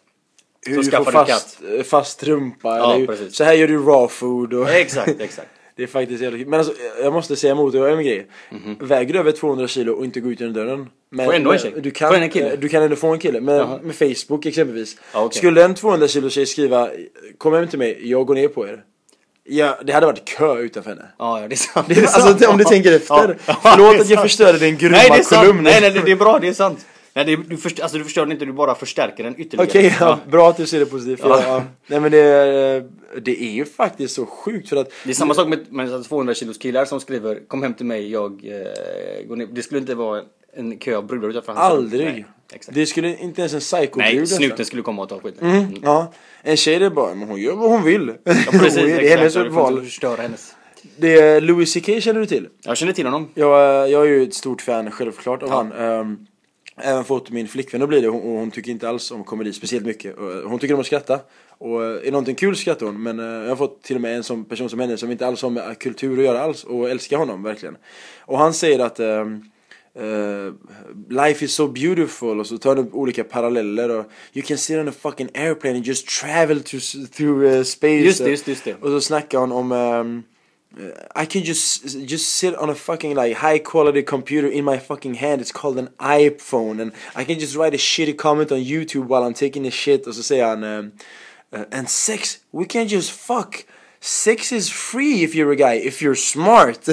Hur 0.66 0.74
Så 0.74 0.80
du 0.80 0.90
skaffar 0.90 1.12
får 1.12 1.18
du 1.20 1.26
fast, 1.26 1.62
eh, 1.76 1.82
fast 1.82 2.22
rumpa. 2.22 2.78
Ja, 2.78 2.94
eller 2.94 3.06
precis. 3.06 3.36
så 3.36 3.44
här 3.44 3.52
gör 3.52 3.68
du 3.68 3.78
raw 3.78 4.08
food. 4.08 4.54
Och 4.54 4.70
Exakt, 4.70 5.20
exakt. 5.20 5.48
Det 5.76 5.82
är 5.82 5.86
faktiskt 5.86 6.22
jävla 6.22 6.38
kul. 6.38 6.46
Men 6.48 6.60
alltså, 6.60 6.74
jag 7.02 7.12
måste 7.12 7.36
säga 7.36 7.52
emot 7.52 7.72
dig 7.72 7.92
en 7.92 8.04
grej. 8.04 8.26
Mhm. 8.50 8.76
Väger 8.80 9.12
du 9.12 9.18
över 9.18 9.32
200 9.32 9.68
kilo 9.68 9.92
och 9.92 10.04
inte 10.04 10.20
gå 10.20 10.30
ut 10.30 10.40
genom 10.40 10.54
dörren. 10.54 10.86
Men, 11.10 11.26
Får 11.26 11.34
ändå 11.34 11.52
en 11.52 11.58
tjej? 11.58 11.72
Du 11.80 11.90
kan, 11.90 12.08
Får 12.08 12.16
en 12.16 12.28
kille? 12.30 12.52
eh, 12.52 12.58
du 12.58 12.68
kan 12.68 12.82
ändå 12.82 12.96
få 12.96 13.08
en 13.12 13.18
kille. 13.18 13.40
Men 13.40 13.56
Jaha. 13.56 13.78
med 13.82 13.94
Facebook 13.94 14.46
exempelvis. 14.46 14.96
Ja, 15.12 15.24
okej. 15.24 15.38
Skulle 15.38 15.64
en 15.64 15.74
200 15.74 16.08
kilo 16.08 16.30
tjej 16.30 16.46
skriva 16.46 16.90
Kom 17.38 17.52
hem 17.54 17.68
till 17.68 17.78
mig, 17.78 18.10
jag 18.10 18.26
går 18.26 18.34
ner 18.34 18.48
på 18.48 18.68
er. 18.68 18.82
Ja, 19.48 19.78
det 19.84 19.92
hade 19.92 20.06
varit 20.06 20.24
kö 20.24 20.58
utanför 20.58 20.90
henne. 20.90 21.06
Ja, 21.18 21.40
ja, 21.40 21.48
det 21.48 21.54
är 21.54 21.56
sant. 21.56 21.86
Det 21.88 21.98
är, 21.98 22.02
alltså, 22.26 22.48
om 22.50 22.58
du 22.58 22.64
tänker 22.64 22.92
efter. 22.92 23.36
Ja. 23.46 23.56
Förlåt 23.62 24.00
att 24.00 24.08
jag 24.10 24.22
förstörde 24.22 24.58
din 24.58 24.76
grymma 24.76 24.96
Nej 24.96 25.08
det 25.10 25.18
är 25.18 25.22
sant, 25.22 25.46
kolumn. 25.46 25.62
nej, 25.64 25.80
nej 25.80 26.02
det 26.04 26.12
är 26.12 26.16
bra, 26.16 26.38
det 26.38 26.48
är 26.48 26.52
sant. 26.52 26.86
Nej, 27.16 27.24
det 27.24 27.36
du, 27.36 27.56
först, 27.56 27.80
alltså, 27.80 27.98
du 27.98 28.04
förstör 28.04 28.22
den 28.22 28.32
inte, 28.32 28.44
du 28.44 28.52
bara 28.52 28.74
förstärker 28.74 29.24
den 29.24 29.40
ytterligare. 29.40 29.68
Okej, 29.68 29.96
ja. 30.00 30.18
Ja. 30.24 30.30
bra 30.30 30.48
att 30.50 30.56
du 30.56 30.66
ser 30.66 30.80
det 30.80 30.86
positivt. 30.86 31.20
Ja. 31.22 31.42
Ja. 31.46 31.62
Nej 31.86 32.00
men 32.00 32.10
det, 32.10 32.18
är- 32.18 32.84
det 33.22 33.42
är 33.42 33.50
ju 33.50 33.64
faktiskt 33.64 34.14
så 34.14 34.26
sjukt 34.26 34.68
för 34.68 34.76
att 34.76 34.90
Det 35.04 35.10
är 35.10 35.14
samma 35.14 35.34
sak 35.34 35.48
med, 35.48 35.72
med 35.72 36.04
200 36.04 36.34
kilos 36.34 36.58
killar 36.58 36.84
som 36.84 37.00
skriver 37.00 37.40
Kom 37.48 37.62
hem 37.62 37.74
till 37.74 37.86
mig, 37.86 38.10
jag 38.10 38.32
eh, 38.32 39.26
går 39.28 39.36
ner. 39.36 39.46
Det 39.46 39.62
skulle 39.62 39.80
inte 39.80 39.94
vara 39.94 40.22
en 40.56 40.78
kö 40.78 40.96
av 40.96 41.06
brudar 41.06 41.28
utanför 41.28 41.52
hans 41.52 41.72
aldrig. 41.72 42.04
Nej, 42.06 42.24
det 42.68 42.86
skulle 42.86 43.16
inte 43.16 43.40
ens 43.40 43.54
en 43.54 43.60
psycho 43.60 43.98
Nej, 43.98 44.26
snuten 44.26 44.64
skulle 44.66 44.82
komma 44.82 45.02
och 45.02 45.08
ta 45.08 45.20
skiten. 45.20 45.50
Mm, 45.50 45.74
ja. 45.82 46.12
En 46.42 46.56
tjej 46.56 46.78
det 46.78 46.90
bara, 46.90 47.14
men 47.14 47.28
hon 47.28 47.40
gör 47.40 47.54
vad 47.56 47.70
hon 47.70 47.82
vill. 47.84 48.12
Ja, 48.24 48.32
precis, 48.50 48.74
det 48.74 48.90
är 48.92 48.98
exakt. 49.18 49.36
hennes 49.36 49.54
val. 49.54 49.72
inte 49.72 49.84
förstöra 49.84 50.22
hennes. 50.22 50.54
Det 50.96 51.18
är 51.20 51.40
Louis 51.40 51.74
CK 51.74 52.02
känner 52.02 52.20
du 52.20 52.26
till? 52.26 52.48
Jag 52.64 52.76
känner 52.76 52.92
till 52.92 53.04
honom. 53.06 53.28
Jag, 53.34 53.90
jag 53.90 54.02
är 54.02 54.10
ju 54.10 54.22
ett 54.22 54.34
stort 54.34 54.62
fan 54.62 54.90
självklart 54.90 55.42
av 55.42 55.48
Ja. 55.48 55.54
han. 55.56 55.72
Ehm, 55.72 56.18
även 56.76 57.04
fått 57.04 57.30
min 57.30 57.48
flickvän 57.48 57.82
att 57.82 57.88
bli 57.88 58.00
det 58.00 58.08
och 58.08 58.14
hon, 58.14 58.36
hon 58.36 58.50
tycker 58.50 58.70
inte 58.70 58.88
alls 58.88 59.10
om 59.10 59.24
komedi 59.24 59.52
speciellt 59.52 59.86
mycket. 59.86 60.18
Eh, 60.18 60.24
Hon 60.44 60.58
tycker 60.58 60.74
om 60.74 60.80
att 60.80 60.86
skratta. 60.86 61.20
Och 61.58 61.84
eh, 61.84 62.06
är 62.06 62.10
någonting 62.10 62.34
kul 62.34 62.56
skrattar 62.56 62.86
hon. 62.86 63.02
Men 63.02 63.18
eh, 63.18 63.24
jag 63.24 63.48
har 63.48 63.56
fått 63.56 63.82
till 63.82 63.96
och 63.96 64.02
med 64.02 64.16
en 64.16 64.22
sån 64.22 64.44
person 64.44 64.70
som 64.70 64.80
henne 64.80 64.96
som 64.96 65.10
inte 65.10 65.26
alls 65.26 65.42
har 65.42 65.50
med 65.50 65.78
kultur 65.78 66.18
att 66.18 66.24
göra 66.24 66.40
alls. 66.40 66.64
Och 66.64 66.90
älskar 66.90 67.16
honom 67.16 67.42
verkligen. 67.42 67.76
Och 68.20 68.38
han 68.38 68.54
säger 68.54 68.78
att 68.78 69.00
eh, 69.00 69.26
life 71.10 71.44
is 71.44 71.54
so 71.54 71.68
beautiful 71.68 72.40
och 72.40 72.46
så 72.46 72.58
tar 72.58 72.76
han 72.76 72.86
upp 72.86 72.94
olika 72.94 73.24
paralleller 73.24 73.88
och 73.98 74.04
you 74.32 74.46
can 74.46 74.58
sit 74.58 74.78
on 74.78 74.88
a 74.88 74.92
fucking 75.00 75.28
airplane 75.34 75.76
and 75.76 75.86
just 75.86 76.08
travel 76.20 76.62
to, 76.62 76.76
through 77.12 77.44
uh, 77.44 77.62
space. 77.62 77.94
Just 77.94 78.24
det, 78.24 78.30
just 78.30 78.48
just 78.48 78.64
det. 78.64 78.74
Och 78.80 78.88
så 78.88 79.00
snackar 79.00 79.38
han 79.38 79.52
om 79.52 79.72
Uh, 79.72 80.35
I 81.14 81.24
can 81.24 81.42
just 81.42 82.06
just 82.06 82.36
sit 82.36 82.54
on 82.54 82.68
a 82.68 82.74
fucking 82.74 83.14
like 83.14 83.36
high 83.36 83.58
quality 83.58 84.02
computer 84.02 84.48
in 84.48 84.64
my 84.64 84.78
fucking 84.78 85.14
hand. 85.14 85.40
It's 85.40 85.52
called 85.52 85.78
an 85.78 85.88
iPhone, 85.98 86.80
and 86.80 86.92
I 87.14 87.24
can 87.24 87.38
just 87.38 87.56
write 87.56 87.74
a 87.74 87.78
shitty 87.78 88.16
comment 88.16 88.52
on 88.52 88.58
YouTube 88.58 89.06
while 89.06 89.24
I'm 89.24 89.34
taking 89.34 89.66
a 89.66 89.70
shit. 89.70 90.06
Och 90.06 90.14
så 90.14 90.22
säger 90.22 90.46
han, 90.46 90.64
um, 90.64 90.92
uh, 91.52 91.64
and 91.72 91.88
sex, 91.88 92.38
we 92.52 92.64
can 92.64 92.88
just 92.88 93.10
fuck. 93.10 93.64
Sex 94.00 94.52
is 94.52 94.70
free 94.70 95.24
if 95.24 95.34
you're 95.34 95.52
a 95.52 95.56
guy, 95.56 95.74
if 95.86 96.02
you're 96.02 96.14
smart. 96.14 96.78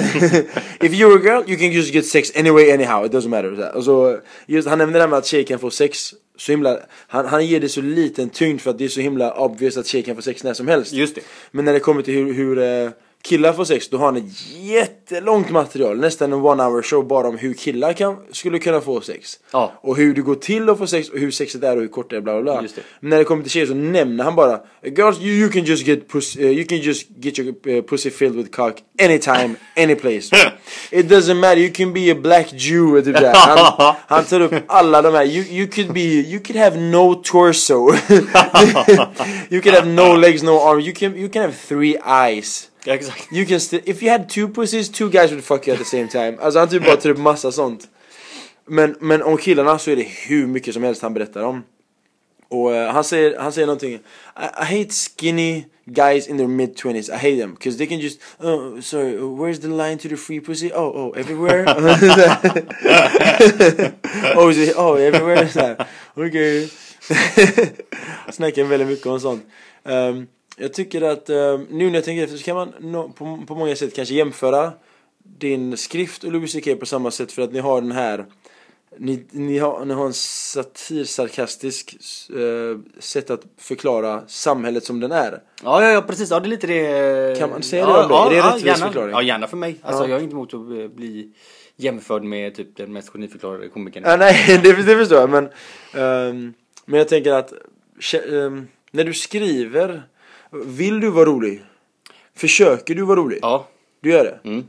if 0.80 0.94
you're 0.94 1.16
a 1.16 1.20
girl, 1.20 1.44
you 1.46 1.56
can 1.56 1.70
just 1.72 1.92
get 1.92 2.06
sex 2.06 2.32
anyway, 2.34 2.70
anyhow. 2.70 3.04
It 3.04 3.12
doesn't 3.12 3.28
matter. 3.28 3.76
Och 3.76 3.84
så, 3.84 4.20
just, 4.46 4.68
han 4.68 4.78
nämnde 4.78 4.98
det 4.98 5.02
här 5.02 5.08
med 5.08 5.18
att 5.18 5.26
tjejer 5.26 5.44
kan 5.44 5.58
få 5.58 5.70
sex 5.70 6.14
så 6.36 6.52
himla, 6.52 6.78
han, 7.06 7.26
han 7.26 7.46
ger 7.46 7.60
det 7.60 7.68
så 7.68 7.80
liten 7.80 8.30
tyngd 8.30 8.60
för 8.60 8.70
att 8.70 8.78
det 8.78 8.84
är 8.84 8.88
så 8.88 9.00
himla 9.00 9.32
obvious 9.32 9.76
att 9.76 9.86
tjejer 9.86 10.04
kan 10.04 10.16
få 10.16 10.22
sex 10.22 10.44
när 10.44 10.54
som 10.54 10.68
helst. 10.68 10.92
Just 10.92 11.14
det. 11.14 11.20
Men 11.50 11.64
när 11.64 11.72
det 11.72 11.80
kommer 11.80 12.02
till 12.02 12.14
hur, 12.14 12.34
hur 12.34 12.58
eh, 12.58 12.90
killar 13.24 13.52
får 13.52 13.64
sex, 13.64 13.88
då 13.88 13.96
har 13.96 14.04
han 14.04 14.16
ett 14.16 14.46
jättelångt 14.60 15.50
material, 15.50 16.00
nästan 16.00 16.32
en 16.32 16.38
one 16.38 16.62
hour 16.62 16.82
show 16.82 17.06
bara 17.06 17.28
om 17.28 17.38
hur 17.38 17.54
killar 17.54 17.92
kan, 17.92 18.16
skulle 18.32 18.58
kunna 18.58 18.80
få 18.80 19.00
sex. 19.00 19.38
Ja. 19.52 19.72
Och 19.80 19.96
hur 19.96 20.14
det 20.14 20.20
går 20.20 20.34
till 20.34 20.70
att 20.70 20.78
få 20.78 20.86
sex 20.86 21.08
och 21.08 21.18
hur 21.18 21.30
sexet 21.30 21.62
är 21.62 21.76
och 21.76 21.82
hur 21.82 21.88
kort 21.88 22.10
det 22.10 22.16
är 22.16 22.20
bla 22.20 22.32
bla 22.32 22.42
bla. 22.42 22.62
Just 22.62 22.76
det. 22.76 22.82
Men 23.00 23.10
när 23.10 23.18
det 23.18 23.24
kommer 23.24 23.42
till 23.42 23.52
tjejer 23.52 23.66
så 23.66 23.74
nämner 23.74 24.24
han 24.24 24.34
bara 24.34 24.60
Girls 24.82 25.20
you, 25.20 25.34
you 25.34 25.50
can 25.50 25.64
just 25.64 25.86
get 25.86 26.08
pussy, 26.08 26.44
uh, 26.44 26.50
you 26.50 26.64
can 26.64 26.78
just 26.78 27.06
get 27.20 27.38
your 27.38 27.54
uh, 27.66 27.82
pussy 27.82 28.10
filled 28.10 28.36
with 28.36 28.50
cock 28.50 28.82
anytime, 28.98 29.56
any 29.76 29.94
place. 29.94 30.30
It 30.90 31.08
doesn't 31.08 31.40
matter, 31.40 31.60
you 31.60 31.72
can 31.72 31.92
be 31.92 32.10
a 32.10 32.14
black 32.14 32.52
Jew 32.52 33.02
typ 33.02 33.16
där. 33.16 33.34
Han, 33.34 33.94
han 34.06 34.24
tar 34.24 34.40
upp 34.40 34.54
alla 34.66 35.02
de 35.02 35.14
här, 35.14 35.24
you, 35.24 35.44
you 35.44 35.66
could 35.66 35.92
be, 35.92 36.00
you 36.00 36.40
could 36.40 36.56
have 36.56 36.76
no 36.76 37.14
torso. 37.14 37.74
you 39.50 39.60
could 39.62 39.74
have 39.74 39.88
no 39.88 40.16
legs, 40.16 40.42
no 40.42 40.60
arms, 40.60 40.86
you 40.86 40.94
can, 40.94 41.16
you 41.16 41.28
can 41.28 41.42
have 41.42 41.54
three 41.68 41.96
eyes. 42.04 42.70
Ja, 42.84 42.94
exakt. 42.94 43.32
You 43.32 43.46
can 43.46 43.60
still, 43.60 43.82
if 43.86 44.02
you 44.02 44.10
had 44.10 44.28
two 44.28 44.48
pussies, 44.48 44.90
two 44.90 45.10
guys 45.10 45.30
would 45.30 45.44
fuck 45.44 45.66
you 45.66 45.74
at 45.74 45.78
the 45.78 45.84
same 45.84 46.08
time. 46.08 46.36
Alltså 46.40 46.58
han 46.58 46.68
typ 46.68 46.84
bara 46.84 46.96
tar 46.96 47.10
upp 47.10 47.18
massa 47.18 47.52
sånt. 47.52 47.88
Men, 48.66 48.96
men 49.00 49.22
om 49.22 49.36
killarna 49.36 49.78
så 49.78 49.90
är 49.90 49.96
det 49.96 50.06
hur 50.28 50.46
mycket 50.46 50.74
som 50.74 50.82
helst 50.82 51.02
han 51.02 51.14
berättar 51.14 51.42
om. 51.42 51.62
Och 52.48 52.74
eh, 52.74 52.92
han 52.92 53.04
säger, 53.04 53.38
han 53.38 53.52
säger 53.52 53.66
någonting 53.66 53.94
I, 53.94 54.00
I 54.36 54.64
hate 54.64 54.94
skinny 55.18 55.64
guys 55.86 56.28
in 56.28 56.38
their 56.38 56.48
mid 56.48 56.76
20s, 56.76 57.10
I 57.10 57.16
hate 57.16 57.40
them 57.40 57.56
Cause 57.56 57.78
they 57.78 57.86
can 57.86 57.98
just, 57.98 58.20
oh 58.38 58.80
sorry, 58.80 59.16
where's 59.16 59.60
the 59.60 59.68
line 59.68 59.98
to 59.98 60.08
the 60.08 60.16
free 60.16 60.40
pussy? 60.40 60.72
Oh, 60.72 60.92
oh, 60.94 61.12
everywhere? 61.16 61.64
oh, 64.36 64.50
is 64.50 64.58
it, 64.58 64.74
oh, 64.76 64.94
everywhere? 64.94 65.44
Okej 66.14 66.70
Snackar 68.30 68.64
väldigt 68.64 68.88
mycket 68.88 69.06
om 69.06 69.20
sånt 69.20 69.46
Ehm, 69.84 70.26
Jag 70.56 70.74
tycker 70.74 71.02
att, 71.02 71.30
ehm, 71.30 71.66
nu 71.70 71.86
när 71.86 71.94
jag 71.94 72.04
tänker 72.04 72.24
efter 72.24 72.36
så 72.36 72.44
kan 72.44 72.56
man 72.56 72.72
på, 73.12 73.44
på 73.46 73.54
många 73.54 73.76
sätt 73.76 73.94
kanske 73.94 74.14
jämföra 74.14 74.72
din 75.38 75.76
skrift 75.76 76.24
och 76.24 76.32
Louis 76.32 76.52
CK 76.52 76.80
på 76.80 76.86
samma 76.86 77.10
sätt 77.10 77.32
för 77.32 77.42
att 77.42 77.52
ni 77.52 77.58
har 77.58 77.80
den 77.80 77.92
här 77.92 78.26
ni, 78.98 79.24
ni, 79.30 79.58
har, 79.58 79.84
ni 79.84 79.94
har 79.94 80.06
en 80.06 80.12
satir, 80.14 81.04
sarkastisk 81.04 81.96
eh, 82.30 82.78
sätt 82.98 83.30
att 83.30 83.42
förklara 83.58 84.22
samhället 84.26 84.84
som 84.84 85.00
den 85.00 85.12
är. 85.12 85.42
Ja, 85.62 85.82
ja, 85.82 85.90
ja, 85.90 86.02
precis. 86.02 86.30
Ja, 86.30 86.40
det 86.40 86.46
är 86.46 86.50
lite 86.50 86.66
det. 86.66 87.38
Kan 87.38 87.50
man 87.50 87.62
säga 87.62 87.82
ja, 87.82 88.08
det 88.08 88.14
om 88.14 88.28
dig? 88.30 88.38
Ja, 88.38 88.50
Är 88.50 88.52
det 88.52 88.58
ja, 88.60 88.66
gärna. 88.66 88.86
förklaring? 88.86 89.10
Ja, 89.12 89.22
gärna 89.22 89.46
för 89.46 89.56
mig. 89.56 89.76
Alltså, 89.82 90.02
Ja. 90.02 90.08
jag 90.08 90.18
är 90.18 90.22
inte 90.22 90.34
emot 90.34 90.54
att 90.54 90.60
eh, 90.60 90.88
bli 90.96 91.32
jämförd 91.76 92.22
med 92.22 92.54
typ 92.54 92.76
den 92.76 92.92
mest 92.92 93.08
geniförklarade 93.08 93.68
komikern. 93.68 94.02
Ja, 94.06 94.16
nej, 94.16 94.58
det, 94.62 94.72
det 94.72 94.96
förstår 94.96 95.18
jag 95.18 95.30
men, 95.30 95.48
ehm, 95.94 96.54
men 96.84 96.98
jag 96.98 97.08
tänker 97.08 97.32
att 97.32 97.52
ehm, 98.32 98.66
när 98.90 99.04
du 99.04 99.14
skriver, 99.14 100.02
vill 100.64 101.00
du 101.00 101.10
vara 101.10 101.24
rolig? 101.24 101.62
Försöker 102.36 102.94
du 102.94 103.02
vara 103.02 103.20
rolig? 103.20 103.38
Ja. 103.42 103.68
Du 104.00 104.10
gör 104.10 104.24
det? 104.24 104.48
Mm. 104.48 104.64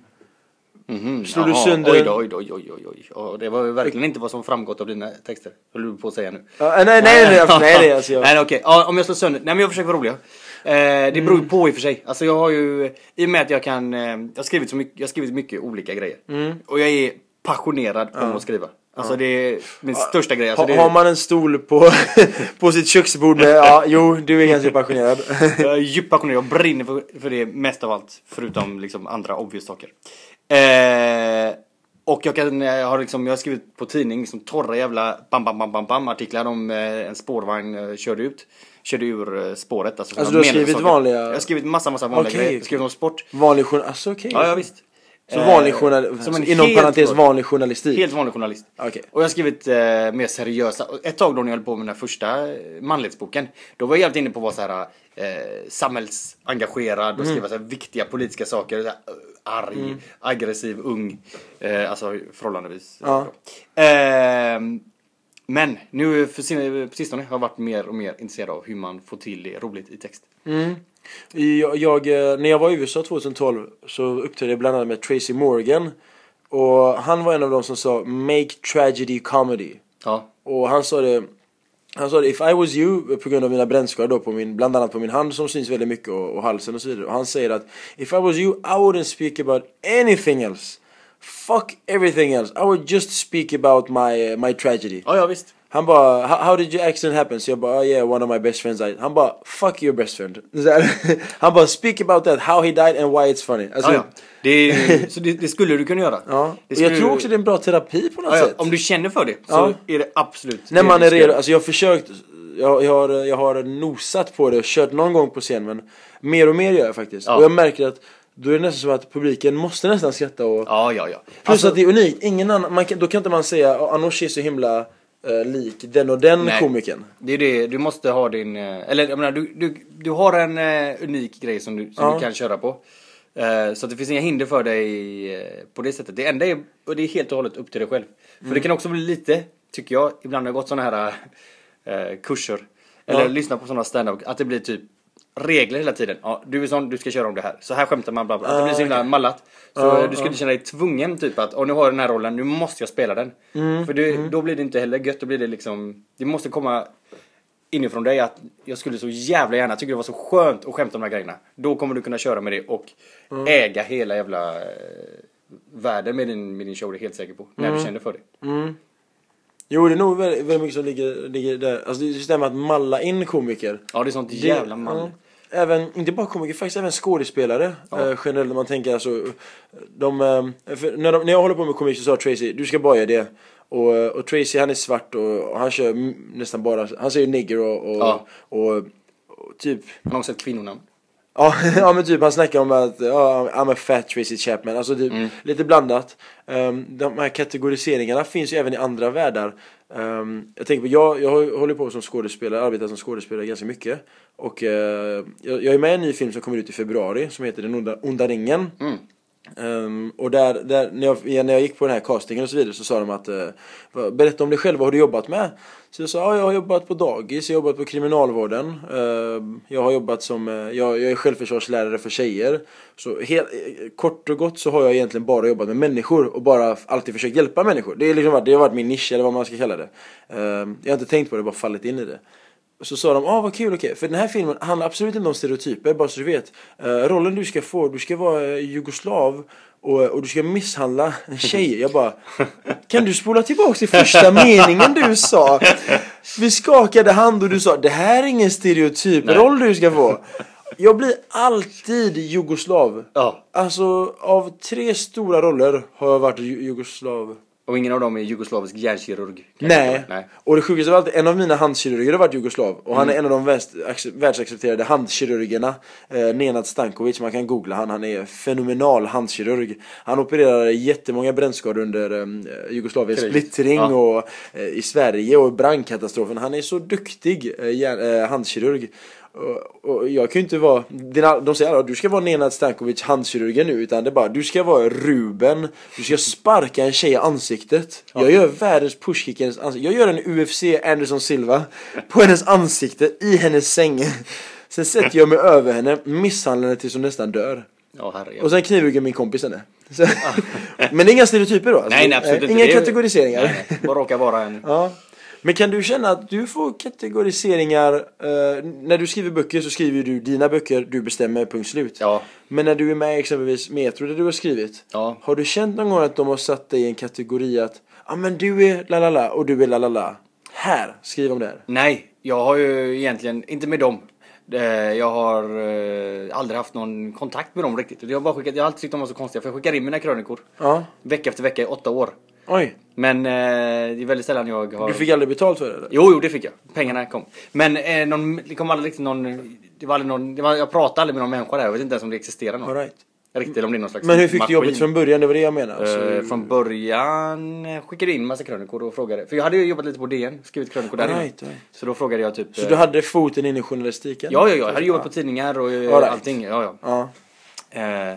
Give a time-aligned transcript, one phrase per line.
[0.87, 1.25] Mhm.
[1.25, 3.09] Slår du Jaha, sönder- Oj då, oj då, oj oj oj oj.
[3.15, 5.51] Ja, det var verkligen inte vad som framgått av dina texter.
[5.73, 6.43] Höll du på att säga nu.
[6.57, 8.61] Ja, nej, nej, nej, nej, nej, nej alltså jag, Nej, okej.
[8.63, 9.39] Ja, om jag slår sönder.
[9.43, 10.09] Nej, men jag försöker vara rolig.
[10.11, 10.15] Eh,
[10.63, 11.41] det beror Mm.
[11.43, 12.03] ju på i och för sig.
[12.05, 14.75] Alltså jag har ju, i och med att jag kan, eh, jag har skrivit så
[14.75, 16.17] mycket, jag har skrivit mycket olika grejer.
[16.29, 16.53] Mm.
[16.65, 17.11] Och jag är
[17.43, 18.67] passionerad om att skriva.
[18.97, 20.49] Alltså det är min största grej.
[20.49, 21.89] Alltså, ha, det har man en stol på,
[22.59, 25.19] på sitt köksbord med, ja, jo, du är ganska passionerad.
[25.59, 28.21] Jag är djupt passionerad, jag brinner för, för det mest av allt.
[28.27, 29.89] Förutom liksom andra obvious saker.
[30.49, 31.53] Eh,
[32.07, 35.43] och jag, kan, jag, har liksom, jag har skrivit på tidning liksom torra jävla bam
[35.45, 36.77] bam bam bam bam artiklar om eh,
[37.07, 38.47] en spårvagn eh, körde ut.
[38.83, 39.99] Körde ur eh, spåret.
[39.99, 40.83] Alltså, Alltså, du har skrivit saker.
[40.85, 42.51] vanliga- Jag har skrivit massa massa vanliga Okej, grejer.
[42.51, 42.59] Jag okej.
[42.59, 43.25] har skrivit om sport.
[43.31, 44.31] Vanlig journal, alltså okej.
[44.33, 44.75] Ja, ja visst.
[45.31, 47.97] Så Eh, vanlig journalistik, som en inom helt parentes vanlig- journalistik?
[47.97, 48.65] Helt vanlig journalist.
[48.77, 49.01] Okej.
[49.11, 49.75] Och jag har skrivit eh,
[50.13, 53.47] mer seriösa, ett tag då när jag höll på med den här första eh, manlighetsboken,
[53.77, 57.57] då var jag helt inne på att vara så här eh, samhällsengagerad och skriva så
[57.57, 58.81] här viktiga politiska saker.
[58.81, 61.17] Så här, eh, arg, aggressiv, ung.
[61.59, 62.99] Eh, alltså förhållandevis.
[63.01, 63.27] Ja.
[63.83, 64.59] Eh,
[65.47, 68.75] men nu för sin- på sistone har jag varit mer och mer intresserad av hur
[68.75, 70.23] man får till det roligt i text.
[71.31, 75.01] Jag, jag, eh, när jag var i USA 2012 så uppträdde jag bland annat med
[75.01, 75.91] Tracy Morgan.
[76.49, 80.29] Och han var en av de som sa 'Make tragedy comedy' Ja.
[80.43, 81.23] Och han sa det
[81.97, 84.55] han sa det, if I was you, på grund av mina brännskador då på min,
[84.55, 87.05] bland annat på min hand som syns väldigt mycket och, och halsen och så vidare.
[87.05, 89.63] Och han säger att if I was you, I wouldn't speak about
[90.01, 90.79] anything else.
[91.19, 92.53] Fuck everything else.
[92.55, 95.01] I would just speak about my, uh, my tragedy.
[95.05, 95.55] Ja, ja visst.
[95.75, 97.39] Han bara, how, did your accident happen?
[97.39, 98.95] Så jag bara, oh yeah, one of my best friends died.
[98.99, 100.37] Han bara, fuck your best friend.
[101.39, 103.67] Han bara, speak about that, how he died and why it's funny.
[103.75, 104.03] Alltså, Ja, ja.
[104.43, 106.19] Det, så det, det skulle du kunna göra.
[106.29, 106.55] ja.
[106.69, 108.55] Och jag tror också det är en bra terapi på något Ja, ja, sätt.
[108.57, 111.57] om du känner för det så är det absolut När man är redo, alltså jag
[111.59, 112.11] har försökt
[112.57, 115.81] jag, jag, har, jag har nosat på det och kört någon gång på scen men
[116.19, 117.29] mer och mer gör jag faktiskt.
[117.29, 117.95] Och jag märker att
[118.35, 121.21] då är det nästan som att publiken måste nästan skratta och Ja, ja, ja.
[121.25, 123.79] Plus Alltså, att det är unikt, ingen annan, man kan, då kan inte man säga
[123.79, 124.85] "Ah, Anoush är så himla
[125.25, 126.59] eh, lik den och den Nej.
[126.59, 127.05] komikern.
[127.19, 130.39] det är det, du måste ha din, eh, eller jag menar, du, du, du har
[130.39, 132.13] en eh, unik grej som, du, som Ja.
[132.13, 132.67] du kan köra på.
[133.35, 136.15] Eh, så att det finns inga hinder för dig eh, på det sättet.
[136.15, 138.03] Det enda är, och det är helt och hållet upp till dig själv.
[138.37, 138.53] För Mm.
[138.53, 141.13] det kan också bli lite, tycker jag, ibland har jag gått sådana här
[141.85, 142.59] eh, kurser.
[143.05, 143.27] Eller Ja.
[143.27, 144.81] lyssnat på sådana stand-up, att det blir typ
[145.35, 146.17] regler hela tiden.
[146.21, 147.57] Ja, du är sån, du ska köra om det här.
[147.61, 148.47] Så här skämtar man, bla bla.
[148.47, 149.37] Att det blir så himla mallat.
[149.73, 151.99] Så Ja, du ska inte känna dig tvungen typ att, och nu har jag den
[151.99, 153.31] här rollen, nu måste jag spela den.
[153.53, 156.49] Mm, För det, då blir det inte heller gött, då blir det liksom, det måste
[156.49, 156.87] komma
[157.71, 160.97] inifrån dig att jag skulle så jävla gärna, tycker det var så skönt att skämta
[160.97, 161.33] om de här grejerna.
[161.55, 162.85] Då kommer du kunna köra med det och
[163.31, 163.45] Mm.
[163.47, 164.67] äga hela jävla eh,
[165.73, 167.47] världen med din, med din show, det är helt säker på.
[167.55, 167.79] När Mm.
[167.79, 168.19] du känner för det.
[169.69, 172.55] Jo det är nog väldigt, väldigt mycket som ligger, ligger där, alltså det stämmer att
[172.55, 173.79] malla in komiker.
[173.93, 175.11] Ja, det är sånt jävla man.
[175.49, 178.09] Även, inte bara komiker, faktiskt även skådespelare Ja.
[178.11, 179.09] eh, generellt när man tänker alltså
[179.97, 180.45] de, eh,
[180.97, 183.05] när, de, när jag håller på med komik så sa Tracy, du ska bara göra
[183.05, 183.27] det
[183.69, 187.27] och, eh, och Tracy han är svart och, och han kör nästan bara, han säger
[187.27, 188.27] nigger och, och, Ja.
[188.49, 188.83] och, och,
[189.57, 190.79] typ Man har också ett kvinnonamn.
[191.35, 194.95] Ja, ja men typ han snackar om att ja, I'm a fat Tracy Chapman, alltså
[194.95, 196.17] typ lite blandat.
[196.45, 199.55] Um, de här kategoriseringarna finns ju även i andra världar.
[199.89, 204.05] Um, jag tänker på, jag, jag håller på som skådespelare, arbetar som skådespelare ganska mycket.
[204.35, 207.29] Och eh, jag, jag är med i en ny film som kommer ut i februari
[207.29, 208.71] som heter Den onda, onda ringen.
[208.79, 208.97] Mm.
[209.55, 212.57] Um, och där, där när, jag, när jag gick på den här castingen och så
[212.57, 215.49] vidare så sa de att uh, Berätta om dig själv, vad har du jobbat med?
[215.91, 218.65] Så jag sa, ja, jag har jobbat på dagis, jag har jobbat på kriminalvården.
[218.93, 222.61] Uh, Jag har jobbat som, uh, jag, jag är självförsvarslärare för tjejer.
[222.95, 226.41] Så helt, eh, kort och gott så har jag egentligen bara jobbat med människor och
[226.41, 227.95] bara alltid försökt hjälpa människor.
[227.95, 229.89] Det, är liksom, det har varit min nisch eller vad man ska kalla det.
[230.29, 232.19] Ehm, jag har inte tänkt på det, bara fallit in i det
[232.85, 233.95] så sa de, ah vad kul, okej.
[233.95, 236.51] För den här filmen handlar absolut inte om stereotyper, bara så du vet.
[236.83, 239.43] Eh, rollen du ska få, du ska vara eh, jugoslav
[239.81, 241.79] och, och du ska misshandla en tjej.
[241.81, 242.13] Jag bara,
[242.87, 245.59] kan du spola tillbaka till första meningen du sa?
[246.39, 250.19] Vi skakade hand och du sa, det här är ingen stereotyp roll du ska få.
[250.77, 253.03] Jag blir alltid jugoslav.
[253.13, 253.43] Ja.
[253.53, 257.35] Alltså av tre stora roller har jag varit ju- jugoslav.
[257.67, 259.43] Och ingen av dem är jugoslavisk hjärnkirurg.
[259.59, 260.03] Nej.
[260.09, 260.27] Nej.
[260.33, 263.13] och det sjukaste av allt, en av mina handkirurger har varit jugoslav och han är
[263.13, 265.75] en av de värst, ac- världsaccepterade handkirurgerna
[266.09, 271.81] eh, Nenad Stankovic, man kan googla han, han är fenomenal handkirurg Han opererade jättemånga brännskador
[271.81, 272.25] under eh,
[272.71, 273.85] Jugoslaviens splittring Ja.
[273.95, 278.89] och eh, i Sverige och brandkatastrofen Han är så duktig eh, eh, handkirurg
[279.35, 282.53] och, och jag kan ju inte vara, dina, de säger att du ska vara Nenad
[282.53, 285.67] Stankovic handkirurgen nu utan det är bara du ska vara Ruben
[285.97, 289.93] Du ska sparka en tjej i ansiktet Jag gör världens pushkick i hennes ansikte Jag
[289.95, 291.63] gör en UFC Anderson Silva
[292.09, 294.03] på hennes ansikte i hennes säng
[294.69, 297.65] Sen sätter jag mig över henne, misshandlar henne tills hon nästan dör
[297.97, 298.25] Ja.
[298.41, 300.05] Och sen knivhugger min kompis henne så,
[300.91, 301.77] Men det är inga stereotyper då?
[301.77, 302.53] Alltså, nej, nej, absolut eh, inte.
[302.53, 303.79] Inga Det är- kategoriseringar Nej, nej.
[303.83, 304.61] Bara råkar vara en...
[304.67, 304.91] Ja.
[305.45, 310.03] Men kan du känna att du får kategoriseringar eh, När du skriver böcker så skriver
[310.03, 312.21] du dina böcker, du bestämmer, punkt slut Ja.
[312.47, 315.17] Men när du är med exempelvis Metro där du har skrivit Ja.
[315.21, 318.13] Har du känt någon gång att de har satt dig i en kategori att Ja
[318.13, 320.15] ah, men du är la la la och du är la la la
[320.51, 324.01] Här, skriv om det här Nej, jag har ju egentligen, inte med dem.
[324.51, 328.03] Eh, Jag har eh, aldrig haft någon kontakt med dem riktigt.
[328.03, 329.73] Jag har, bara skickat, jag har alltid tyckt de var så konstiga för jag skickar
[329.73, 330.39] in mina krönikor.
[330.57, 332.09] Ja, Vecka efter vecka i åtta år.
[332.47, 333.31] Oj Men eh,
[333.95, 334.87] det är väldigt sällan jag har...
[334.87, 335.87] Du fick aldrig betalt för det eller?
[335.91, 336.53] Jo, jo, det fick jag.
[336.73, 337.25] Pengarna kom.
[337.51, 339.23] Men eh, någon, det kom aldrig riktigt någon...
[339.79, 340.35] Det var aldrig någon...
[340.35, 341.63] Det var, jag pratade aldrig med någon människa där.
[341.65, 342.69] Jag vet inte ens om det existerar någon.
[342.69, 342.95] All right.
[343.33, 344.53] Riktigt, om det är någon slags Men hur fick maskin.
[344.53, 345.19] du jobbet från början?
[345.21, 345.79] Det var det jag menade.
[345.79, 349.25] Alltså, Eh, från början eh, skickade jag in massa krönikor och frågade.
[349.27, 351.07] För jag hade ju jobbat lite på DN, skrivit krönikor där.
[351.07, 351.55] Right, right.
[351.71, 352.55] Så då frågade jag typ...
[352.55, 354.29] Så eh, du hade foten in i journalistiken?
[354.33, 354.67] Ja, ja, ja.
[354.67, 356.13] Jag hade jobbat på tidningar och eh, All right.
[356.13, 356.43] allting.
[356.43, 357.09] Ja, Ja.
[357.71, 357.79] ja.
[358.11, 358.15] Eh,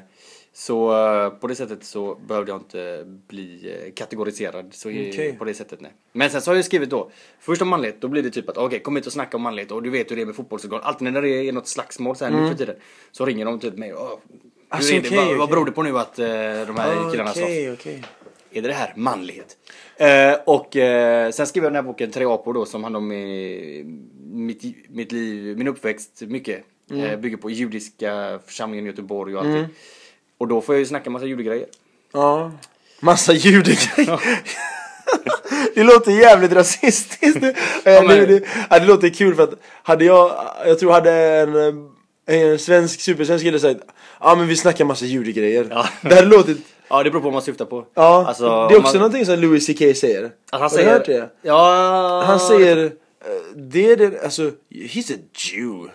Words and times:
så 0.59 0.93
eh, 1.25 1.31
på 1.31 1.47
det 1.47 1.55
sättet 1.55 1.85
så 1.85 2.15
behövde 2.15 2.51
jag 2.53 2.61
inte 2.61 3.03
bli 3.29 3.75
eh, 3.87 3.93
kategoriserad 3.95 4.75
så 4.75 4.89
Okej. 4.89 5.37
på 5.39 5.45
det 5.45 5.55
sättet 5.55 5.81
nej. 5.81 5.93
Men 6.13 6.31
sen 6.31 6.41
så 6.41 6.51
har 6.51 6.57
jag 6.57 6.65
skrivit 6.65 6.91
då, 6.91 7.11
först 7.41 7.63
om 7.63 7.69
manlighet, 7.69 8.01
då 8.01 8.09
blir 8.09 8.23
det 8.23 8.31
typ 8.31 8.49
att 8.49 8.57
okej 8.57 8.81
kom 8.81 8.97
hit 8.97 9.07
och 9.07 9.13
snacka 9.13 9.37
om 9.37 9.43
manlighet 9.43 9.73
och 9.73 9.83
du 9.83 9.91
vet 9.91 10.11
hur 10.11 10.17
det 10.17 10.23
är 10.23 10.27
med 10.27 10.35
fotbollsorgan. 10.37 10.81
Alltid 10.83 11.13
när 11.13 11.23
det 11.23 11.29
är 11.31 11.53
något 11.53 11.69
slagsmål 11.69 12.17
så 12.17 12.25
här 12.25 12.33
nu 12.33 12.49
för 12.49 12.55
tiden 12.55 12.77
så 13.13 13.25
ringer 13.27 13.45
de 13.45 13.61
typ 13.61 13.77
mig 13.77 13.95
"Åh, 13.95 14.13
Mm. 14.71 14.79
Alltså, 14.79 14.95
är 14.95 15.01
det? 15.01 15.07
okej, 15.09 15.17
vad, 15.19 15.27
vad 15.27 15.37
okej. 15.37 15.51
beror 15.51 15.65
det 15.65 15.73
på 15.73 15.83
nu 15.83 15.99
att 15.99 16.19
eh, 16.19 16.27
de 16.27 16.77
här 16.77 17.11
killarna 17.11 17.33
slåss? 17.33 17.49
Okej. 17.73 18.03
Är 18.51 18.63
det 18.63 18.69
det 18.69 18.75
här 18.75 18.93
manlighet? 18.97 19.57
Eh, 19.97 20.35
och 20.47 20.77
eh, 20.77 21.31
sen 21.31 21.47
skrev 21.47 21.65
jag 21.65 21.73
den 21.73 21.77
här 21.77 21.83
boken 21.93 22.11
Tre 22.11 22.25
apor 22.25 22.55
då 22.55 22.65
som 22.67 22.83
handlar 22.85 22.99
om 22.99 23.09
mitt, 24.33 24.63
mitt 24.89 25.13
liv, 25.13 25.59
min 25.59 25.69
uppväxt 25.69 26.23
mycket. 26.27 26.65
Eh, 26.91 27.17
bygger 27.19 27.37
på 27.37 27.51
judiska 27.51 28.39
församlingen 28.47 28.87
i 28.87 28.89
Göteborg 28.89 29.35
och 29.37 29.41
allting. 29.45 29.67
Och 30.39 30.49
då 30.49 30.61
får 30.61 30.75
jag 30.75 30.81
ju 30.81 30.87
snacka 30.87 31.11
massa 31.11 31.27
judegrejer. 31.27 31.67
Ja. 32.13 32.53
Massa 33.01 33.33
ljudgrejer. 33.33 34.21
det 35.75 35.83
låter 35.83 36.13
jävligt 36.13 36.53
rasistiskt. 36.53 37.43
Ja, 37.85 38.03
men- 38.03 38.09
det, 38.09 38.45
det, 38.71 38.85
låter 38.85 39.09
kul 39.09 39.35
för 39.35 39.43
att 39.43 39.55
hade 39.83 40.05
jag, 40.05 40.33
jag 40.67 40.79
tror 40.79 40.93
hade 40.93 41.13
en, 41.13 41.57
eh, 42.27 42.41
en 42.41 42.59
svensk 42.59 43.01
supersvensk 43.01 43.45
kille 43.45 43.61
sagt 43.61 43.81
Ja 44.21 44.35
men 44.35 44.47
vi 44.47 44.57
snackar 44.57 44.85
massa 44.85 45.05
ljudgrejer. 45.05 45.67
Ja. 45.71 45.87
Det 46.03 46.15
hade 46.15 46.27
låtit 46.27 46.59
Ja 46.89 47.03
det 47.03 47.11
beror 47.11 47.21
på 47.21 47.25
vad 47.25 47.33
man 47.33 47.43
syftar 47.43 47.65
på. 47.65 47.87
Ja, 47.95 48.25
Alltså, 48.29 48.45
det 48.69 48.75
är 48.75 48.79
också 48.79 48.93
man, 48.95 48.97
någonting 48.97 49.27
som 49.27 49.39
Louis 49.39 49.67
CK 49.67 49.79
säger. 49.97 50.25
att 50.25 50.33
han 50.51 50.61
Har 50.61 50.69
du 50.69 50.75
säger, 50.77 50.93
hört 50.93 51.07
det? 51.07 51.31
Ja. 51.43 52.23
Han 52.27 52.41
säger, 52.41 52.85
eh, 52.85 52.91
det 53.57 53.91
är 53.93 53.97
det, 53.97 54.25
alltså, 54.25 54.51
he's 54.71 55.15
a 55.15 55.19
Jew. 55.35 55.91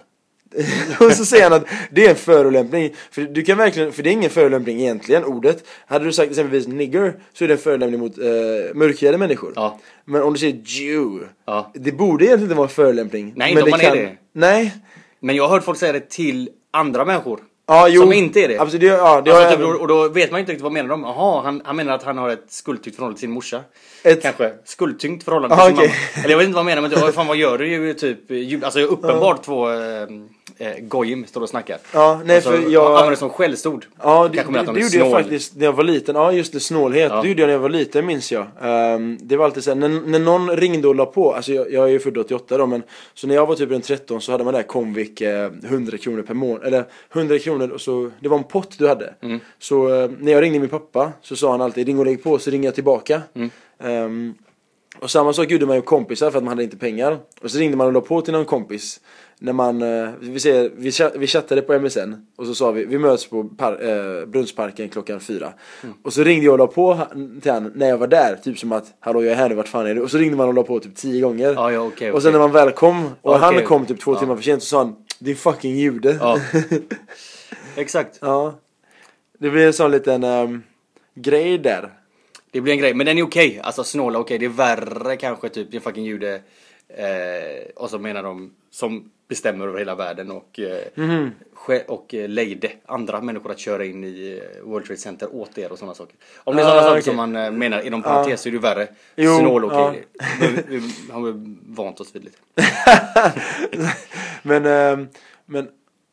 och 0.99 1.11
så 1.11 1.25
säger 1.25 1.43
han 1.43 1.53
att 1.53 1.65
det 1.91 2.05
är 2.05 2.09
en 2.09 2.15
förolämpning. 2.15 2.93
För 3.11 3.21
du 3.21 3.43
kan 3.43 3.57
verkligen, 3.57 3.91
för 3.91 4.03
det 4.03 4.09
är 4.09 4.11
ingen 4.11 4.29
förolämpning 4.29 4.79
egentligen, 4.81 5.23
ordet. 5.25 5.63
Hade 5.87 6.05
du 6.05 6.11
sagt 6.13 6.29
exempelvis 6.29 6.67
nigger 6.67 7.15
så 7.33 7.43
är 7.43 7.47
det 7.47 7.53
en 7.53 7.57
förolämpning 7.59 7.99
mot 7.99 8.17
uh, 8.17 8.25
mörkhyade 8.73 9.17
människor. 9.17 9.53
Ja. 9.55 9.79
Men 10.05 10.21
om 10.21 10.33
du 10.33 10.39
säger 10.39 10.61
Jew, 10.65 11.25
Ja. 11.45 11.71
det 11.73 11.91
borde 11.91 12.25
egentligen 12.25 12.43
inte 12.45 12.55
vara 12.55 12.67
en 12.67 12.73
förolämpning. 12.73 13.33
Nej, 13.35 13.55
men 13.55 13.63
om 13.63 13.69
man 13.69 13.81
är 13.81 13.95
det. 13.95 14.17
Nej. 14.33 14.73
Men 15.19 15.35
jag 15.35 15.43
har 15.43 15.49
hört 15.49 15.63
folk 15.63 15.77
säga 15.79 15.93
det 15.93 16.09
till 16.09 16.49
andra 16.71 17.05
människor. 17.05 17.39
Ja, 17.67 17.87
jo. 17.87 18.01
Som 18.01 18.13
inte 18.13 18.39
är 18.39 18.47
det. 18.47 18.57
Absolut, 18.59 18.81
det, 18.81 18.87
ja, 18.87 19.21
det 19.21 19.31
Alltså, 19.31 19.57
typ, 19.57 19.81
och- 19.81 19.87
då 19.87 20.09
vet 20.09 20.31
man 20.31 20.39
inte 20.39 20.51
riktigt 20.51 20.63
vad 20.63 20.71
menar 20.71 20.89
de. 20.89 21.01
Jaha, 21.03 21.41
han, 21.43 21.61
han 21.65 21.75
menar 21.75 21.93
att 21.93 22.03
han 22.03 22.17
har 22.17 22.29
ett 22.29 22.45
skuldtyngt 22.47 22.95
förhållande 22.95 23.17
till 23.19 23.21
sin 23.27 23.31
morsa. 23.31 23.61
Ett- 24.03 24.21
Kanske. 24.21 24.53
Skuldtyngt 24.65 25.23
förhållande 25.23 25.55
till 25.55 25.59
Aha, 25.61 25.69
sin 25.69 25.77
okej. 25.77 25.87
mamma. 25.87 26.23
Eller 26.23 26.29
jag 26.31 26.37
vet 26.37 26.45
inte 26.47 26.55
vad 26.55 26.65
han 26.65 26.75
menar 26.75 26.81
men 26.89 26.91
typ, 27.07 27.15
fan 27.15 27.27
vad 27.27 27.37
gör 27.37 27.57
du? 27.57 27.65
Det 27.65 27.71
ju 27.71 27.93
typ 27.93 28.63
Alltså 28.63 28.79
uppenbart 28.79 29.43
två 29.43 29.69
eh, 29.71 30.07
eh, 30.63 30.79
gojim 30.81 31.25
står 31.25 31.41
och 31.41 31.49
snackar. 31.49 31.77
Ja, 31.93 32.21
nej, 32.25 32.35
alltså, 32.35 32.51
för 32.51 32.69
jag- 32.69 32.85
Använder 32.85 33.09
det 33.11 33.17
som 33.17 33.29
skällsord. 33.29 33.85
Ja, 34.03 34.27
det, 34.33 34.43
det, 34.43 34.73
det 34.73 34.79
gjorde 34.79 34.97
jag 34.97 35.11
faktiskt 35.11 35.55
när 35.55 35.65
jag 35.65 35.73
var 35.73 35.83
liten. 35.83 36.15
Ja, 36.15 36.31
just 36.31 36.53
det, 36.53 36.59
snålhet. 36.59 37.11
Ja. 37.11 37.21
Det 37.21 37.27
gjorde 37.27 37.41
jag 37.41 37.47
när 37.47 37.53
jag 37.53 37.59
var 37.59 37.69
liten 37.69 38.05
minns 38.05 38.31
jag. 38.31 38.45
Ehm, 38.61 39.17
det 39.21 39.37
var 39.37 39.45
alltid 39.45 39.63
så 39.63 39.69
här, 39.69 39.75
när, 39.75 39.89
när 39.89 40.19
någon 40.19 40.49
ringde 40.57 40.87
och 40.87 40.95
la 40.95 41.05
på, 41.05 41.33
alltså 41.33 41.53
jag, 41.53 41.71
jag 41.71 41.83
är 41.83 41.91
ju 41.91 41.99
född 41.99 42.17
88 42.17 42.57
då, 42.57 42.65
men 42.65 42.83
så 43.13 43.27
när 43.27 43.35
jag 43.35 43.45
var 43.45 43.55
typ 43.55 43.69
runt 43.69 43.85
13 43.85 44.21
så 44.21 44.31
hade 44.31 44.43
man 44.43 44.53
där 44.53 44.63
Comvik 44.63 45.21
eh, 45.21 45.51
100 45.63 45.97
kronor 45.97 46.21
per 46.21 46.33
månad, 46.33 46.63
eller 46.67 46.85
100 47.13 47.39
kronor 47.39 47.69
och 47.69 47.81
så, 47.81 48.11
det 48.19 48.29
var 48.29 48.37
en 48.37 48.43
pott 48.43 48.77
du 48.77 48.87
hade. 48.87 49.13
Mm. 49.21 49.39
Så 49.59 49.93
eh, 50.03 50.09
när 50.19 50.31
jag 50.31 50.41
ringde 50.41 50.59
min 50.59 50.69
pappa 50.69 51.11
så 51.21 51.35
sa 51.35 51.51
han 51.51 51.61
alltid 51.61 51.87
ring 51.87 51.99
och 51.99 52.05
lägg 52.05 52.23
på 52.23 52.39
så 52.39 52.51
ringer 52.51 52.65
jag 52.67 52.75
tillbaka. 52.75 53.21
Mm. 53.35 53.49
Ehm, 53.83 54.33
och 54.99 55.11
samma 55.11 55.33
sak 55.33 55.51
gjorde 55.51 55.65
man 55.65 55.75
ju 55.75 55.81
kompisar 55.81 56.31
för 56.31 56.37
att 56.37 56.43
man 56.43 56.51
hade 56.51 56.63
inte 56.63 56.77
pengar. 56.77 57.17
Och 57.41 57.51
så 57.51 57.57
ringde 57.57 57.77
man 57.77 57.87
och 57.87 57.93
la 57.93 58.01
på 58.01 58.21
till 58.21 58.33
någon 58.33 58.45
kompis. 58.45 58.99
När 59.43 59.53
man, 59.53 59.81
eh, 59.81 60.09
vi, 60.19 60.39
säger, 60.39 60.71
vi, 60.75 60.91
vi 61.19 61.27
chattade 61.27 61.61
på 61.61 61.79
MSN 61.79 62.13
och 62.35 62.45
så 62.45 62.55
sa 62.55 62.71
vi, 62.71 62.85
vi 62.85 62.97
möts 62.97 63.29
på 63.29 63.43
par, 63.43 63.71
eh, 63.89 64.25
Brunnsparken 64.25 64.89
klockan 64.89 65.19
fyra. 65.19 65.53
Mm. 65.83 65.95
Och 66.03 66.13
så 66.13 66.23
ringde 66.23 66.45
jag 66.45 66.51
och 66.51 66.57
la 66.57 66.67
på 66.67 66.93
han- 66.93 67.41
till 67.41 67.51
han 67.51 67.71
när 67.75 67.89
jag 67.89 67.97
var 67.97 68.07
där, 68.07 68.35
typ 68.35 68.59
som 68.59 68.71
att 68.71 68.93
hallå 68.99 69.23
jag 69.23 69.31
är 69.31 69.35
här 69.35 69.49
nu, 69.49 69.55
vart 69.55 69.67
fan 69.67 69.87
är 69.87 69.95
du? 69.95 70.01
Och 70.01 70.11
så 70.11 70.17
ringde 70.17 70.37
man 70.37 70.47
och 70.47 70.53
la 70.53 70.63
på 70.63 70.79
typ 70.79 70.95
tio 70.95 71.21
gånger. 71.21 71.53
Ja, 71.53 71.71
ja, 71.71 71.79
okej, 71.79 72.11
Och 72.11 72.21
sen 72.21 72.31
när 72.31 72.39
man 72.39 72.51
väl 72.51 72.71
kom, 72.71 73.05
och 73.05 73.35
Okej. 73.35 73.39
han 73.41 73.65
kom 73.65 73.85
typ 73.85 73.99
två 73.99 74.15
timmar 74.15 74.35
för 74.35 74.43
sent 74.43 74.63
så 74.63 74.67
sa 74.67 74.77
han 74.77 74.95
din 75.19 75.35
fucking 75.35 75.75
jude. 75.75 76.17
Ja. 76.19 76.39
Exakt. 77.75 78.19
Ja. 78.21 78.55
Det 79.39 79.49
blir 79.49 79.67
en 79.67 79.73
sån 79.73 79.91
liten 79.91 80.23
ehm, 80.23 80.63
grej 81.15 81.57
där. 81.57 81.89
Det 82.51 82.61
blir 82.61 82.73
en 82.73 82.79
grej, 82.79 82.93
men 82.93 83.05
den 83.05 83.17
är 83.17 83.23
okej. 83.23 83.59
Alltså 83.63 83.83
snåla 83.83 84.19
okej, 84.19 84.37
det 84.37 84.45
är 84.45 84.49
värre 84.49 85.15
kanske 85.15 85.49
typ 85.49 85.71
din 85.71 85.81
fucking 85.81 86.05
jude. 86.05 86.41
Eh, 86.87 87.69
och 87.75 87.89
så 87.89 87.99
menar 87.99 88.23
de 88.23 88.53
som 88.71 89.09
bestämmer 89.27 89.67
över 89.67 89.79
hela 89.79 89.95
världen 89.95 90.31
och, 90.31 90.59
ske- 91.53 91.83
och 91.87 92.13
eh, 92.13 92.29
lejde 92.29 92.71
andra 92.85 93.21
människor 93.21 93.51
att 93.51 93.59
köra 93.59 93.85
in 93.85 94.03
i 94.03 94.41
eh, 94.57 94.63
World 94.63 94.85
Trade 94.85 94.99
Center 94.99 95.35
åt 95.35 95.57
er 95.57 95.71
och 95.71 95.77
sådana 95.79 95.93
saker. 95.95 96.15
Om 96.37 96.55
det 96.55 96.61
är 96.61 96.65
Ah, 96.65 96.69
sådana 96.69 96.81
saker 96.81 96.93
okej. 96.93 97.03
som 97.03 97.15
man 97.15 97.57
menar 97.57 97.81
inom 97.81 98.01
parentes 98.01 98.41
så 98.41 98.49
är 98.49 98.51
det 98.51 98.55
ju 98.55 98.61
värre. 98.61 98.87
Jo, 99.15 99.37
Snål 99.39 99.65
okej. 99.65 100.05
ja. 100.13 100.23
Vi, 100.69 100.77
vi 100.77 101.11
har 101.11 101.33
vant 101.75 101.99
oss 101.99 102.15
vid 102.15 102.23
lite. 102.23 102.37
men, 104.43 104.65
ehm, 104.65 105.07
men 105.45 105.67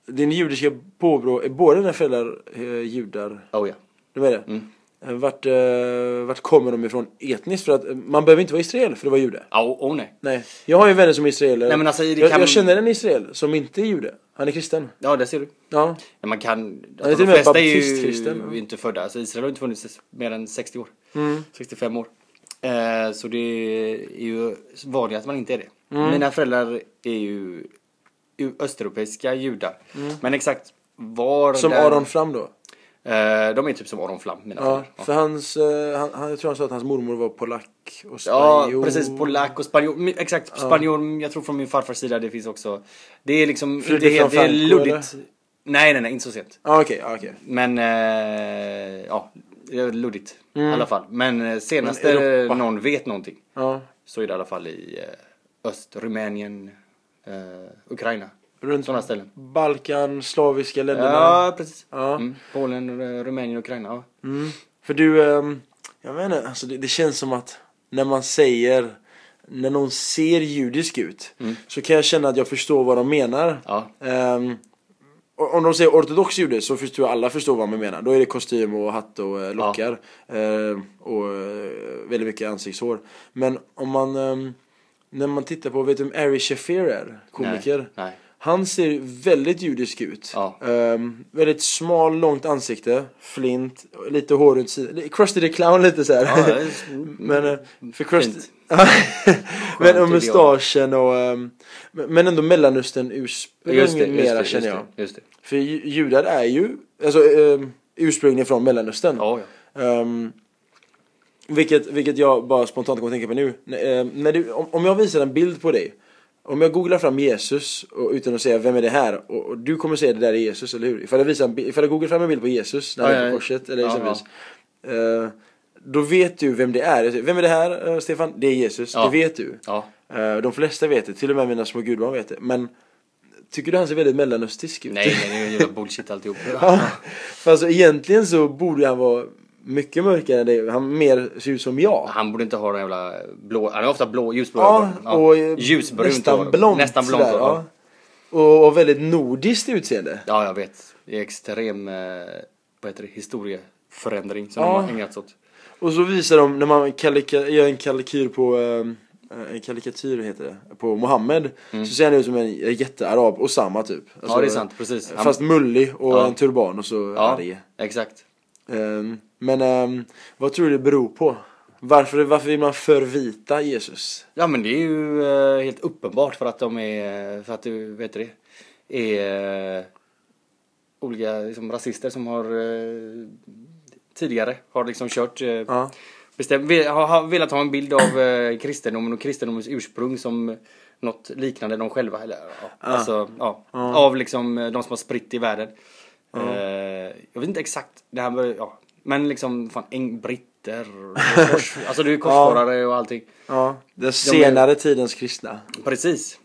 din 0.07 0.33
judiska 0.33 0.71
påbrå, 0.99 1.43
är 1.43 1.49
båda 1.49 1.81
dina 1.81 1.93
föräldrar 1.93 2.39
eh, 2.55 2.63
judar? 2.81 3.49
Oh 3.53 3.69
ja. 3.69 3.75
Du 4.13 4.27
är 4.27 4.31
det? 4.31 4.43
Mm. 4.47 4.73
Eh, 5.07 5.13
Vart, 5.13 5.47
eh, 5.47 5.53
vart 6.27 6.41
kommer 6.41 6.73
de 6.73 6.85
ifrån 6.85 7.07
etniskt? 7.19 7.65
För 7.65 7.73
att 7.73 7.85
eh, 7.85 7.95
man 7.95 8.25
behöver 8.25 8.41
inte 8.41 8.53
vara 8.53 8.61
israel 8.61 8.97
för 8.97 9.07
att 9.07 9.11
vara 9.11 9.21
jude. 9.21 9.43
Ja, 9.51 9.63
oh, 9.63 9.91
oh, 9.91 9.97
nej. 9.97 10.15
Nej. 10.21 10.45
Jag 10.67 10.79
har 10.79 10.89
ju 10.89 10.95
vänner 10.95 11.13
som 11.13 11.25
är 11.25 11.29
israeler. 11.29 11.69
Nej, 11.69 11.79
men 11.79 11.87
alltså, 11.87 12.03
det 12.03 12.15
jag, 12.15 12.31
kan- 12.31 12.41
jag 12.41 12.49
känner 12.49 12.77
en 12.77 12.89
israel 12.89 13.29
som 13.33 13.55
inte 13.55 13.81
är 13.81 13.85
jude. 13.85 14.15
Han 14.35 14.49
är 14.49 14.53
kristen. 14.53 14.89
Ja, 14.99 15.17
det 15.17 15.27
ser 15.27 15.41
du. 15.41 15.49
Ja. 15.69 15.97
Men 16.21 16.29
man 16.29 16.39
kan... 16.39 16.85
Alltså, 17.03 17.25
de 17.25 17.33
flesta 17.33 17.59
är 17.59 17.63
ju 17.63 17.75
baptistkristen, 17.75 18.43
ja. 18.51 18.57
inte 18.57 18.77
födda. 18.77 19.03
Alltså, 19.03 19.19
Israel 19.19 19.45
har 19.45 19.49
inte 19.49 19.61
funnits 19.61 20.01
mer 20.11 20.31
än 20.31 20.47
60 20.47 20.79
år. 20.79 20.89
Mm. 21.15 21.45
65 21.53 21.97
år. 21.97 22.07
Eh, 22.61 23.13
så 23.13 23.29
det 23.29 23.39
är 23.39 24.21
ju 24.23 24.57
vanligt 24.87 25.19
att 25.19 25.27
man 25.27 25.37
inte 25.37 25.55
är 25.55 25.59
det. 25.59 25.97
Mm. 25.97 26.11
Mina 26.11 26.31
föräldrar 26.31 26.81
är 27.03 27.19
ju 27.19 27.67
ju 28.41 28.53
östeuropeiska 28.59 29.35
judar. 29.35 29.79
Mm. 29.95 30.15
Men 30.21 30.35
exakt 30.35 30.73
var 30.97 31.55
Som 31.55 31.71
där, 31.71 31.87
Aron 31.87 32.07
Flam 32.07 32.33
då. 32.33 32.51
Eh, 33.05 33.55
de 33.55 33.69
är 33.69 33.73
typ 33.73 33.89
som 33.89 34.01
Aron 34.01 34.21
Flam, 34.21 34.39
mina 34.45 34.61
Ja, 34.61 34.65
föräldrar. 34.97 35.05
för 35.05 35.13
hans, 35.13 35.57
eh, 35.57 35.99
han, 35.99 36.11
han, 36.13 36.31
jag 36.31 36.39
tror 36.39 36.49
han 36.49 36.57
sa 36.57 36.65
att 36.65 36.71
hans 36.71 36.85
mormor 36.85 37.17
var 37.17 37.29
polack 37.29 38.05
och 38.05 38.21
Ja, 38.27 38.63
spanjor. 38.63 38.85
precis. 38.85 39.19
Polack 39.19 39.59
och 39.59 39.65
spanjor. 39.65 40.09
Exakt, 40.17 40.59
spanjor. 40.59 41.23
Jag 41.23 41.33
tror 41.33 41.43
från 41.43 41.57
min 41.57 41.67
farfars 41.67 41.97
sida 41.97 42.19
det 42.19 42.31
finns 42.31 42.47
också. 42.47 42.83
Det 43.23 43.33
är 43.33 43.47
liksom 43.47 43.83
Fredrik 43.83 44.13
helt, 44.21 44.31
det 44.33 44.39
är 44.39 44.49
luddigt. 44.49 45.15
Nej, 45.65 45.93
nej, 45.93 46.03
nej, 46.03 46.13
inte 46.13 46.25
så 46.25 46.33
sent. 46.33 46.59
Ja, 46.63 46.81
okej, 46.81 46.99
ja, 47.03 47.15
okej. 47.17 47.35
Men, 47.47 47.79
eh, 47.79 49.05
ja, 49.09 49.31
det 49.65 49.93
luddigt 49.93 50.35
i 50.55 50.61
alla 50.63 50.87
fall. 50.87 51.03
Men 51.11 51.43
eh, 51.53 51.59
senast 51.59 52.03
Men 52.05 52.59
någon 52.59 52.81
vet 52.81 53.07
någonting 53.07 53.37
Ja. 53.55 53.81
så 54.05 54.21
är 54.23 54.27
det 54.27 54.31
i 54.31 54.35
alla 54.35 54.45
fall 54.45 54.67
i 54.67 54.99
eh, 55.65 55.71
öst, 55.71 55.97
Rumänien, 55.97 56.71
eh, 57.27 57.33
Ukraina. 57.89 58.31
Runt 58.61 58.87
Sådana 58.87 59.03
ställen. 59.03 59.31
Balkan, 59.35 60.23
slaviska 60.23 60.83
länderna. 60.83 61.11
Ja, 61.11 61.55
precis. 61.57 61.87
Ja. 61.91 62.15
Mm. 62.15 62.37
Polen, 62.53 63.01
eh, 63.01 63.25
Rumänien, 63.25 63.59
Ukraina. 63.59 63.89
Ja. 63.89 64.05
Mm. 64.25 64.51
För 64.83 64.95
du, 64.95 65.33
ehm, 65.33 65.61
jag 66.01 66.25
inte, 66.25 66.49
alltså 66.49 66.67
det, 66.67 66.77
det 66.77 66.89
känns 66.89 67.19
som 67.19 67.33
att 67.33 67.59
när 67.91 68.05
man 68.05 68.23
säger, 68.23 68.95
när 69.49 69.71
någon 69.71 69.91
ser 69.91 70.41
judisk 70.41 70.99
ut, 70.99 71.35
så 71.67 71.81
kan 71.83 71.97
jag 71.97 72.05
känna 72.05 72.29
att 72.29 72.37
jag 72.37 72.49
förstår 72.49 72.85
vad 72.85 72.97
de 72.97 73.09
menar. 73.09 73.49
Mm. 73.49 73.61
Ja. 73.67 74.57
Och 75.37 75.55
om 75.55 75.63
de 75.63 75.75
säger 75.75 75.91
ortodox 75.91 76.39
jude 76.39 76.61
så 76.61 76.77
förstår 76.77 77.09
alla 77.09 77.31
förstår 77.31 77.57
vad 77.57 77.69
man 77.69 77.81
menar. 77.81 78.03
Då 78.03 78.11
är 78.11 78.19
det 78.19 78.25
kostym 78.25 78.75
och 78.75 78.93
hatt 78.93 79.19
och 79.19 79.41
eh, 79.41 79.55
lockar. 79.55 80.01
Ehm, 80.29 80.83
och 80.99 81.25
eh, 81.25 81.71
väldigt 82.09 82.27
mycket 82.27 82.51
ansiktshår. 82.51 83.01
Men 83.33 83.59
om 83.75 83.89
man, 83.89 84.13
när 85.11 85.27
man 85.27 85.45
tittar 85.45 85.71
på, 85.71 85.83
vet 85.83 85.97
du 85.97 86.05
vem 86.05 86.27
Ari 86.27 86.39
Shafir 86.39 86.85
är? 86.85 87.21
Komiker. 87.31 87.79
Nej. 87.79 87.87
Nej. 87.95 88.17
Han 88.43 88.67
ser 88.67 88.99
väldigt 89.03 89.63
judisk 89.63 90.01
ut. 90.01 90.33
Ja. 90.35 90.59
Ehm, 90.63 91.25
väldigt 91.31 91.63
smal, 91.63 92.19
långt 92.19 92.45
ansikte, 92.47 93.05
flint, 93.21 93.85
lite 94.11 94.35
hår 94.35 94.55
runt 94.57 94.71
sidan. 94.71 95.09
Krusty 95.09 95.41
the 95.41 95.49
Clown 95.49 95.83
lite 95.83 96.05
så 96.05 96.15
här. 96.15 96.25
Ja, 96.25 96.57
men 97.19 97.47
eh, 97.47 97.59
för 97.95 98.05
Krusty... 98.05 98.41
Men 99.81 100.03
och 100.03 100.09
mustaschen 100.09 100.93
och... 100.95 101.17
ehm, 101.17 101.51
men 101.93 102.27
ändå 102.27 102.43
mellanöstern 102.43 103.11
ursprung 103.13 103.75
Just 103.75 103.93
det, 103.93 103.99
just 104.07 104.25
mera 104.25 104.39
det, 104.39 104.45
känner 104.45 104.67
just 104.67 104.75
jag. 104.77 104.87
det, 104.97 105.03
just 105.03 105.15
det. 105.15 105.21
För 105.43 105.57
ju- 105.57 105.83
judar 105.85 106.25
är 106.25 106.45
ju 106.45 106.69
alltså, 107.05 107.19
um, 107.19 107.73
ursprungligen 107.97 108.47
från 108.47 108.65
mellanöstern. 108.65 109.17
Ja, 109.19 109.41
ja. 109.75 110.05
Vilket, 111.49 111.87
vilket 111.87 112.19
jag 112.19 112.47
bara 112.47 112.67
spontant 112.67 112.99
kommer 113.01 113.11
att 113.11 113.15
tänka 113.15 113.29
på 113.29 113.35
nu. 113.35 113.55
N- 113.67 114.11
när 114.15 114.33
du, 114.33 114.53
om, 114.53 114.67
om 114.71 114.85
jag 114.85 114.95
visar 114.95 115.21
en 115.21 115.33
bild 115.33 115.63
på 115.63 115.73
dig 115.73 115.95
Om 116.51 116.61
jag 116.61 116.73
googlar 116.73 116.99
fram 116.99 117.19
Jesus 117.19 117.83
och, 117.91 118.11
utan 118.11 118.35
att 118.35 118.43
säga 118.43 118.59
vem 118.59 118.77
är 118.77 118.83
det 118.83 118.91
här 118.91 119.23
och, 119.27 119.47
och 119.47 119.59
du 119.59 119.77
kommer 119.77 119.97
säga 119.97 120.13
det 120.13 120.21
där 120.21 120.33
är 120.33 120.39
Jesus, 120.39 120.75
eller 120.75 120.87
hur? 120.87 121.03
Ifall 121.03 121.19
jag, 121.19 121.27
visar, 121.27 121.59
ifall 121.59 121.85
jag 121.85 121.91
googlar 121.91 122.09
fram 122.09 122.23
en 122.23 122.29
bild 122.29 122.41
på 122.41 122.49
Jesus 122.49 122.97
när 122.97 123.05
han 123.05 123.15
är 123.15 123.31
på 123.31 123.37
korset 123.37 123.69
eller 123.69 123.87
exempelvis 123.87 124.25
eh, 124.87 125.29
Då 125.85 126.01
vet 126.01 126.39
du 126.39 126.55
vem 126.55 126.73
det 126.73 126.81
är. 126.81 127.11
Vem 127.11 127.39
är 127.39 127.43
det 127.43 127.49
här 127.49 127.89
eh, 127.89 127.99
Stefan? 127.99 128.33
Det 128.37 128.47
är 128.47 128.55
Jesus, 128.55 128.93
det 128.93 129.09
vet 129.13 129.37
du. 129.37 129.59
Ja. 129.67 129.87
Eh, 130.15 130.37
de 130.37 130.53
flesta 130.53 130.87
vet 130.87 131.07
det, 131.07 131.13
till 131.13 131.31
och 131.31 131.37
med 131.37 131.49
mina 131.49 131.65
små 131.65 131.81
gudbarn 131.81 132.13
vet 132.13 132.29
det. 132.29 132.37
Men 132.41 132.69
tycker 133.51 133.73
du 133.73 133.79
han 133.79 133.89
ser 133.89 133.95
väldigt 133.95 134.17
mellanöstisk 134.17 134.87
ut? 134.87 134.93
Nej, 134.93 135.17
nej, 135.29 135.51
det 135.51 135.57
är 135.57 135.61
ju 135.61 135.73
bullshit 135.75 136.11
alltihop. 136.11 136.37
Ja, 136.61 136.81
för 137.35 137.51
alltså 137.51 137.69
egentligen 137.69 138.27
så 138.27 138.49
borde 138.49 138.87
han 138.87 138.99
vara 138.99 139.25
mycket 139.65 140.05
mörkare 140.05 140.41
än 140.41 140.47
det. 140.47 140.73
Han 140.73 140.99
mer 140.99 141.31
ser 141.39 141.51
ut 141.51 141.63
som 141.63 141.79
jag. 141.79 142.07
Han 142.09 142.33
borde 142.33 142.45
inte 142.45 142.57
ha 142.57 142.73
den 142.73 142.81
jävla 142.81 143.13
blå, 143.43 143.71
han 143.71 143.85
har 143.85 143.91
ofta 143.91 144.07
blå, 144.07 144.33
ljusblå 144.33 144.61
Ja, 145.05 145.13
och 145.13 145.37
eh, 145.37 145.59
Ljusbrunt 145.59 146.09
nästan 146.11 146.51
blont. 146.51 146.79
Nästan 146.79 147.07
blont 147.07 147.23
sådär, 147.25 147.39
ja. 147.39 147.65
Och, 148.31 148.67
och 148.67 148.77
väldigt 148.77 149.01
nordiskt 149.03 149.69
utseende. 149.69 150.21
ja, 150.27 150.45
jag 150.45 150.55
vet. 150.55 150.95
Det 151.05 151.17
är 151.17 151.21
extrem, 151.23 151.89
eh, 151.89 151.95
vad 152.81 152.93
heter 152.93 153.03
det, 153.03 153.09
historieförändring 153.13 154.51
som 154.51 154.63
Ja. 154.63 154.69
de 154.73 154.85
har 154.85 154.89
ägnat 154.91 155.13
sig 155.15 155.21
åt. 155.21 155.35
Och 155.79 155.93
så 155.93 156.03
visar 156.03 156.37
de, 156.37 156.59
när 156.59 156.67
man 156.67 156.93
kalika, 156.93 157.49
gör 157.49 157.67
en 157.67 157.77
kalkyr 157.77 158.29
på, 158.29 158.59
eh, 158.59 158.87
en 159.55 159.61
karikatyr 159.61 160.23
heter 160.23 160.45
det, 160.45 160.75
på 160.77 160.97
Mohammed. 160.97 161.51
Så 161.71 161.85
ser 161.87 162.05
han 162.05 162.15
ut 162.15 162.25
som 162.25 162.37
en 162.37 162.53
jättearab, 162.75 163.41
Osama 163.41 163.83
typ. 163.83 164.05
Alltså, 164.15 164.19
Mm. 164.27 164.31
ja, 164.37 164.41
det 164.41 164.47
är 164.47 164.51
sant, 164.51 164.71
precis. 164.79 165.11
Fast 165.17 165.41
mullig 165.41 165.95
och 165.99 166.13
Ja. 166.13 166.27
en 166.27 166.35
turban 166.35 166.79
och 166.79 166.85
så 166.85 167.13
ja, 167.17 167.21
arg. 167.23 167.59
exakt. 167.79 168.25
Ehm, 168.71 169.21
men 169.39 169.61
ehm, 169.61 170.05
vad 170.37 170.53
tror 170.53 170.67
du 170.67 170.73
det 170.73 170.79
beror 170.85 171.09
på? 171.09 171.37
Varför, 171.81 172.25
varför 172.25 172.47
vill 172.47 172.61
man 172.61 172.75
förvita 172.75 173.63
Jesus? 173.63 174.27
Ja 174.35 174.47
men 174.47 174.63
det 174.63 174.69
är 174.69 174.79
ju 174.79 175.25
eh, 175.25 175.65
helt 175.65 175.81
uppenbart 175.81 176.35
för 176.37 176.47
att 176.47 176.59
de 176.59 176.79
är, 176.79 177.43
för 177.43 177.55
att 177.55 177.63
du 177.63 177.95
vet 177.95 178.13
det, 178.13 178.29
är 178.89 179.79
eh, 179.79 179.85
olika 181.01 181.39
liksom, 181.39 181.73
rasister 181.73 182.11
som 182.11 182.27
har 182.27 182.45
eh, 182.45 183.29
tidigare 184.15 184.57
har 184.71 184.85
liksom 184.85 185.09
kört 185.09 185.41
Ja. 185.41 185.91
bestämt, 186.37 186.67
vill, 186.67 186.89
har, 186.89 187.27
velat 187.27 187.51
ha 187.51 187.61
en 187.61 187.71
bild 187.71 187.93
av 187.93 188.11
kristendomen 188.59 189.13
och 189.13 189.21
kristendomens 189.21 189.69
ursprung 189.69 190.19
som 190.19 190.57
något 191.01 191.31
liknande 191.31 191.77
de 191.77 191.91
själva 191.91 192.23
eller 192.23 192.37
ja, 192.37 192.71
alltså 192.81 193.31
ja, 193.39 193.65
av 193.73 194.17
liksom 194.17 194.55
de 194.55 194.83
som 194.83 194.91
har 194.91 194.97
spritt 194.97 195.35
i 195.35 195.39
världen. 195.39 195.69
Eh, 196.37 196.43
jag 197.33 197.41
vet 197.41 197.49
inte 197.49 197.61
exakt, 197.61 198.05
det 198.11 198.21
här 198.21 198.31
med, 198.31 198.55
ja, 198.59 198.79
men 199.03 199.29
liksom 199.29 199.71
fan, 199.71 199.85
eng, 199.91 200.21
britter, 200.21 200.87
kors, 201.53 201.77
alltså 201.87 202.03
du 202.03 202.15
är 202.15 202.19
korsfarare 202.19 202.87
och 202.87 202.97
allting. 202.97 203.23
Ja, 203.47 203.77
den 203.95 204.13
senare 204.13 204.75
tidens 204.75 205.15
kristna. 205.15 205.61
Precis. 205.85 206.39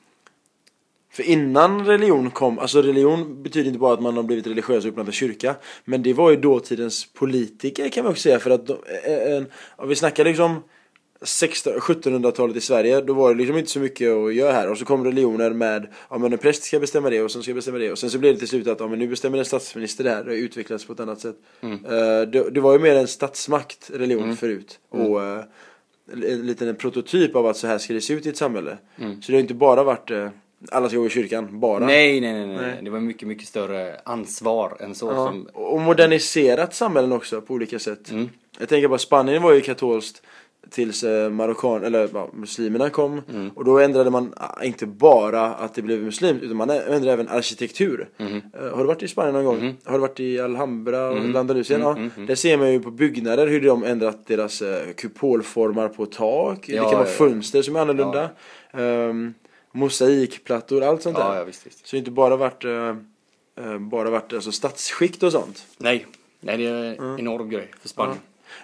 För 1.11 1.23
innan 1.23 1.85
religion 1.85 2.31
kom, 2.31 2.59
alltså 2.59 2.81
religion 2.81 3.43
betyder 3.43 3.67
inte 3.67 3.79
bara 3.79 3.93
att 3.93 4.01
man 4.01 4.15
har 4.15 4.23
blivit 4.23 4.47
religiös 4.47 4.85
och 4.85 4.89
öppnat 4.89 5.07
en 5.07 5.13
kyrka 5.13 5.55
Men 5.85 6.03
det 6.03 6.13
var 6.13 6.29
ju 6.29 6.35
dåtidens 6.35 7.13
politiker 7.13 7.89
kan 7.89 8.03
man 8.03 8.11
också 8.11 8.21
säga 8.21 8.39
för 8.39 8.49
att 8.49 8.67
de, 8.67 8.77
eh, 9.05 9.35
en, 9.35 9.47
om 9.75 9.89
vi 9.89 9.95
snackar 9.95 10.25
liksom 10.25 10.63
16 10.63 10.63
1700-talet 11.21 12.55
i 12.55 12.61
Sverige, 12.61 13.01
då 13.01 13.13
var 13.13 13.33
det 13.33 13.37
liksom 13.37 13.57
inte 13.57 13.71
så 13.71 13.79
mycket 13.79 14.11
att 14.11 14.33
göra 14.33 14.51
här. 14.51 14.71
Och 14.71 14.77
så 14.77 14.85
kom 14.85 15.03
religioner 15.03 15.49
med, 15.49 15.87
ja 16.09 16.17
men 16.17 16.33
en 16.33 16.39
präst 16.39 16.63
ska 16.63 16.79
bestämma 16.79 17.09
det 17.09 17.21
och 17.21 17.31
sen 17.31 17.43
ska 17.43 17.53
bestämma 17.53 17.77
det. 17.77 17.91
Och 17.91 17.99
sen 17.99 18.09
så 18.09 18.19
blev 18.19 18.33
det 18.33 18.39
till 18.39 18.47
slut 18.47 18.67
att, 18.67 18.79
ja 18.79 18.87
men 18.87 18.99
nu 18.99 19.07
bestämmer 19.07 19.37
en 19.37 19.45
statsminister 19.45 20.03
det 20.03 20.09
här, 20.09 20.23
det 20.23 20.35
utvecklats 20.35 20.85
på 20.85 20.93
ett 20.93 20.99
annat 20.99 21.19
sätt. 21.19 21.35
Eh, 21.61 21.69
det, 22.31 22.49
det 22.51 22.59
var 22.59 22.73
ju 22.73 22.79
mer 22.79 22.95
en 22.95 23.07
statsmakt, 23.07 23.91
religion 23.93 24.35
förut. 24.35 24.79
Och 24.89 25.23
eh, 25.23 25.43
en 26.11 26.47
liten 26.47 26.75
prototyp 26.75 27.35
av 27.35 27.47
att 27.47 27.57
så 27.57 27.67
här 27.67 27.77
ska 27.77 27.93
det 27.93 28.01
se 28.01 28.13
ut 28.13 28.25
i 28.25 28.29
ett 28.29 28.37
samhälle. 28.37 28.77
Så 28.97 29.31
det 29.31 29.33
har 29.33 29.39
inte 29.39 29.53
bara 29.53 29.83
varit 29.83 30.11
eh, 30.11 30.29
alla 30.71 30.89
ska 30.89 30.97
gå 30.97 31.05
i 31.05 31.09
kyrkan, 31.09 31.59
bara. 31.59 31.85
Nej, 31.85 32.21
nej, 32.21 32.33
nej, 32.33 32.47
nej, 32.47 32.57
Nej. 32.57 32.79
Det 32.81 32.89
var 32.89 32.99
mycket, 32.99 33.27
mycket 33.27 33.47
större 33.47 33.95
ansvar 34.05 34.77
än 34.79 34.95
så. 34.95 35.05
Ja, 35.05 35.27
Som, 35.27 35.47
och 35.53 35.81
moderniserat 35.81 36.75
samhällen 36.75 37.11
också 37.11 37.41
på 37.41 37.53
olika 37.53 37.79
sätt. 37.79 38.11
Mm. 38.11 38.29
Jag 38.59 38.69
tänker 38.69 38.87
bara 38.87 38.99
Spanien 38.99 39.43
var 39.43 39.53
ju 39.53 39.61
katolskt 39.61 40.21
tills 40.69 41.03
eh, 41.03 41.29
marockan, 41.29 41.83
eller 41.83 42.09
ja, 42.13 42.29
muslimerna 42.33 42.89
kom. 42.89 43.21
Mm. 43.29 43.49
Och 43.49 43.65
då 43.65 43.79
ändrade 43.79 44.09
man 44.09 44.33
ah, 44.37 44.63
inte 44.63 44.85
bara 44.85 45.45
att 45.45 45.73
det 45.75 45.81
blev 45.81 46.03
muslimt 46.03 46.43
utan 46.43 46.57
man 46.57 46.69
ändrade 46.69 47.11
även 47.13 47.27
arkitektur. 47.29 48.09
Mm. 48.17 48.41
Eh, 48.53 48.69
har 48.69 48.77
du 48.77 48.83
varit 48.83 49.03
i 49.03 49.07
Spanien 49.07 49.33
någon 49.33 49.45
gång? 49.45 49.77
Har 49.83 49.93
du 49.93 49.99
varit 49.99 50.19
i 50.19 50.39
Alhambra 50.39 51.09
och 51.09 51.17
Mm. 51.17 51.35
Andalusien? 51.35 51.81
Ja, 51.81 51.97
Där 52.27 52.35
ser 52.35 52.57
man 52.57 52.71
ju 52.73 52.79
på 52.79 52.91
byggnader 52.91 53.47
hur 53.47 53.61
de 53.61 53.83
ändrat 53.83 54.27
deras 54.27 54.61
eh, 54.61 54.93
kupolformar 54.93 55.87
på 55.87 56.05
tak. 56.05 56.67
det 56.67 56.73
Ja, 56.75 56.83
kan 56.83 56.93
vara 56.99 57.07
ja, 57.07 57.13
fönster 57.13 57.61
som 57.61 57.75
är 57.75 57.79
annorlunda. 57.79 58.29
Ehm, 58.73 59.33
mosaikplattor, 59.71 60.83
allt 60.83 61.01
sånt 61.01 61.17
där. 61.17 61.45
visst, 61.45 61.67
visst. 61.67 61.87
Så 61.87 61.95
det 61.95 61.97
inte 61.99 62.11
bara 62.11 62.35
varit, 62.35 62.63
eh, 62.65 62.95
bara 63.79 64.09
varit 64.09 64.33
alltså, 64.33 64.51
statsskikt 64.51 65.23
och 65.23 65.31
sånt. 65.31 65.65
Nej, 65.77 66.05
nej, 66.39 66.57
det 66.57 66.65
är 66.65 67.01
en 67.01 67.19
enorm 67.19 67.49
grej 67.49 67.71
för 67.81 67.89
Spanien. 67.89 68.17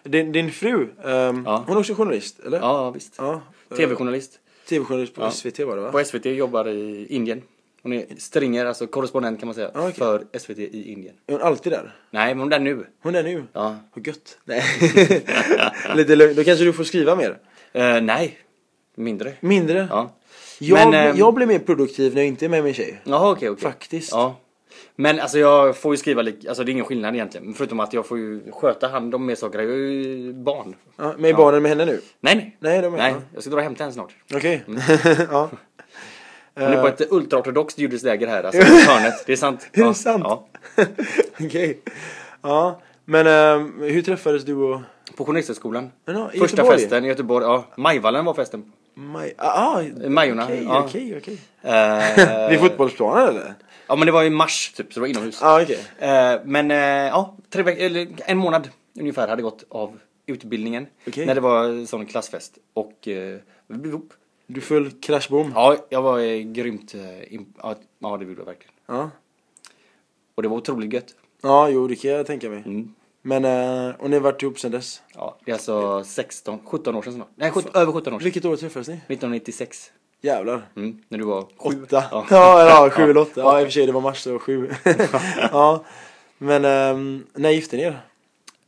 Din, 0.03 0.31
din 0.31 0.51
fru, 0.51 0.87
ehm, 1.05 1.43
Ja. 1.45 1.63
hon 1.67 1.75
är 1.75 1.79
också 1.79 1.93
journalist, 1.93 2.39
eller? 2.45 2.57
Ja, 2.59 2.91
visst. 2.91 3.13
Ja. 3.17 3.41
TV-journalist. 3.77 4.39
TV-journalist 4.69 5.15
på 5.15 5.21
Ja. 5.21 5.31
SVT 5.31 5.59
var 5.65 5.75
det 5.75 5.81
va? 5.81 5.91
På 5.91 6.03
SVT 6.05 6.25
jobbar 6.25 6.67
i 6.67 7.05
Indien. 7.09 7.41
Hon 7.83 7.93
är 7.93 8.05
stringer, 8.17 8.65
alltså 8.65 8.87
korrespondent 8.87 9.39
kan 9.39 9.47
man 9.47 9.55
säga, 9.55 9.71
Ja, 9.73 9.79
okej. 9.81 9.93
för 9.93 10.23
SVT 10.39 10.57
i 10.59 10.91
Indien. 10.91 11.13
Är 11.27 11.33
hon 11.33 11.41
alltid 11.41 11.71
där? 11.73 11.95
Nej, 12.11 12.35
men 12.35 12.39
hon 12.39 12.53
är 12.53 12.57
där 12.59 12.65
nu. 12.65 12.85
Hon 13.03 13.15
är 13.15 13.23
nu? 13.23 13.43
Ja. 13.53 13.75
Vad 13.93 14.07
gött. 14.07 14.37
Nej. 14.45 14.63
Lite 15.95 16.15
lugnt. 16.15 16.35
Då 16.37 16.43
kanske 16.43 16.65
du 16.65 16.73
får 16.73 16.83
skriva 16.83 17.15
mer? 17.15 17.37
Eh, 17.73 18.01
nej, 18.01 18.37
mindre. 18.95 19.33
Mindre? 19.39 19.87
Ja. 19.89 20.11
Jag, 20.59 20.91
Men, 20.91 21.09
ehm, 21.09 21.17
jag 21.17 21.33
blir 21.33 21.45
mer 21.47 21.59
produktiv 21.59 22.13
när 22.15 22.21
jag 22.21 22.27
inte 22.27 22.45
är 22.45 22.49
med 22.49 22.63
min 22.63 22.73
tjej. 22.73 23.01
Jaha, 23.03 23.31
okej, 23.31 23.49
okej. 23.49 23.61
Faktiskt. 23.63 24.11
Ja. 24.11 24.39
Men 24.95 25.19
alltså 25.19 25.39
jag 25.39 25.77
får 25.77 25.93
ju 25.93 25.97
skriva, 25.97 26.21
lik- 26.21 26.45
alltså 26.47 26.63
det 26.63 26.69
är 26.69 26.73
ingen 26.73 26.86
skillnad 26.86 27.15
egentligen. 27.15 27.54
Förutom 27.54 27.80
att 27.80 27.93
jag 27.93 28.06
får 28.06 28.17
ju 28.17 28.51
sköta 28.51 28.88
hand 28.88 29.15
om 29.15 29.25
mer 29.25 29.36
saker. 29.36 29.60
Jag 29.60 29.69
är 29.71 29.75
ju 29.75 30.34
barn. 30.34 30.75
Ja, 30.97 31.13
men 31.17 31.25
är 31.25 31.34
barnen 31.34 31.62
med 31.62 31.69
henne 31.69 31.86
nu? 31.86 32.01
Nej, 32.19 32.36
nej. 32.36 32.58
Nej, 32.60 32.82
de 32.82 32.93
är 32.93 32.97
Nej, 32.97 33.12
ja. 33.12 33.21
jag 33.34 33.43
ska 33.43 33.51
dra 33.51 33.62
hem 33.62 33.75
till 33.75 33.84
henne 33.84 33.93
snart. 33.93 34.15
Okej. 34.34 34.63
ja. 35.32 35.49
Hon 36.56 36.63
är 36.67 36.82
på 36.82 36.88
ett 36.88 37.12
ultraortodoxt 37.12 37.77
judiskt 37.80 38.06
här, 38.08 38.43
alltså 38.43 38.62
hörnet. 38.91 39.23
Det 39.25 39.32
är 39.32 39.36
sant. 39.38 39.69
Är 39.73 39.77
det 39.80 39.86
Ja, 39.88 39.93
sant? 39.93 40.23
Ja. 40.25 40.47
Okej. 41.39 41.80
Ja. 42.41 42.82
Men 43.06 43.27
ehm, 43.27 43.73
hur 43.82 44.01
träffades 44.01 44.43
du 44.45 44.56
och... 44.56 44.80
På 45.17 45.25
Journalisthögskolan. 45.25 45.91
Ja, 46.06 46.30
Första 46.30 46.38
Göteborg? 46.58 46.77
festen 46.77 47.06
i 47.06 47.08
Göteborg. 47.08 47.45
Ja, 47.45 47.65
Majvallen 47.77 48.25
var 48.25 48.34
festen. 48.34 48.71
Maj... 48.93 49.34
Ah, 49.38 49.47
ah, 49.47 49.84
Majorna, 50.10 50.43
Okej, 50.43 50.63
ja. 50.63 50.84
okej, 50.86 51.17
okej. 51.17 51.38
Eh, 51.62 52.49
Vid 52.49 52.60
fotbollsplanen 52.60 53.27
eller? 53.30 53.54
Ja 53.91 53.95
men 53.95 54.06
det 54.06 54.12
var 54.12 54.23
i 54.23 54.30
mars 54.30 54.73
typ, 54.75 54.93
så 54.93 54.99
det 54.99 55.01
var 55.01 55.08
inomhus. 55.08 55.41
Ah, 55.41 55.62
okej. 55.62 55.80
Eh, 55.99 56.39
men 56.45 56.71
eh, 56.71 56.77
ja, 57.12 57.36
tre 57.49 57.63
veck- 57.63 57.80
eller 57.80 58.08
en 58.25 58.38
månad 58.38 58.69
ungefär 58.99 59.27
hade 59.27 59.41
gått 59.41 59.63
av 59.69 59.99
utbildningen. 60.25 60.88
Okej. 61.08 61.25
När 61.25 61.36
det 61.36 61.41
var 61.41 61.86
sån 61.86 62.06
klassfest. 62.06 62.58
Och 62.73 63.08
eh, 63.08 63.39
vi 63.67 63.77
blev 63.77 63.93
ihop. 63.93 64.13
Du 64.47 64.62
föll 64.62 64.91
crash 64.91 65.30
boom. 65.30 65.51
Ja, 65.56 65.75
jag 65.89 66.01
var 66.01 66.19
eh, 66.19 66.39
grymt... 66.39 66.93
Eh, 66.95 66.99
imp- 67.01 67.54
ja, 67.63 67.75
ja, 67.99 68.17
det 68.17 68.25
gjorde 68.25 68.41
jag 68.41 68.45
verkligen. 68.45 68.73
Ja. 68.88 69.10
Och 70.36 70.43
det 70.43 70.49
var 70.49 70.58
otroligt 70.58 70.93
gött. 70.93 71.15
Ja, 71.41 71.69
jo 71.69 71.88
det 71.88 71.95
kan 71.95 72.12
jag 72.12 72.25
tänka 72.27 72.49
mig. 72.49 72.63
Mm. 72.65 72.93
Men, 73.21 73.45
eh, 73.45 73.95
och 73.99 74.10
ni 74.10 74.15
har 74.15 74.21
varit 74.23 74.41
ihop 74.43 74.60
sedan 74.60 74.71
dess? 74.71 75.01
Ja, 75.15 75.38
det 75.45 75.51
är 75.51 75.56
alltså 75.56 76.04
16, 76.04 76.60
17 76.65 76.95
år 76.95 77.01
sedan 77.01 77.13
snart. 77.13 77.30
Nej, 77.36 77.51
sjut- 77.51 77.75
över 77.77 77.91
17 77.93 78.13
år 78.13 78.19
sedan. 78.19 78.23
Vilket 78.23 78.45
år 78.45 78.56
träffades 78.56 78.88
ni? 78.88 78.93
1996. 78.93 79.91
Jävlar. 80.21 80.62
Mm, 80.75 80.97
när 81.10 81.17
du 81.17 81.23
var 81.23 81.41
sju. 81.41 81.84
Åtta. 81.84 82.03
Ja. 82.12 82.25
Ja, 82.29 82.69
ja, 82.69 82.89
sju 82.89 83.03
eller 83.03 83.17
åtta. 83.17 83.41
Ja, 83.41 83.60
i 83.60 83.63
och 83.63 83.67
för 83.67 83.71
sig 83.71 83.86
det 83.86 83.91
var 83.91 84.01
mars 84.01 84.19
så 84.19 84.39
sju. 84.39 84.71
ja. 85.51 85.84
Men, 86.38 86.65
ehm, 86.65 87.25
när 87.34 87.49
gifte 87.49 87.77
ni 87.77 87.84
er? 87.84 88.01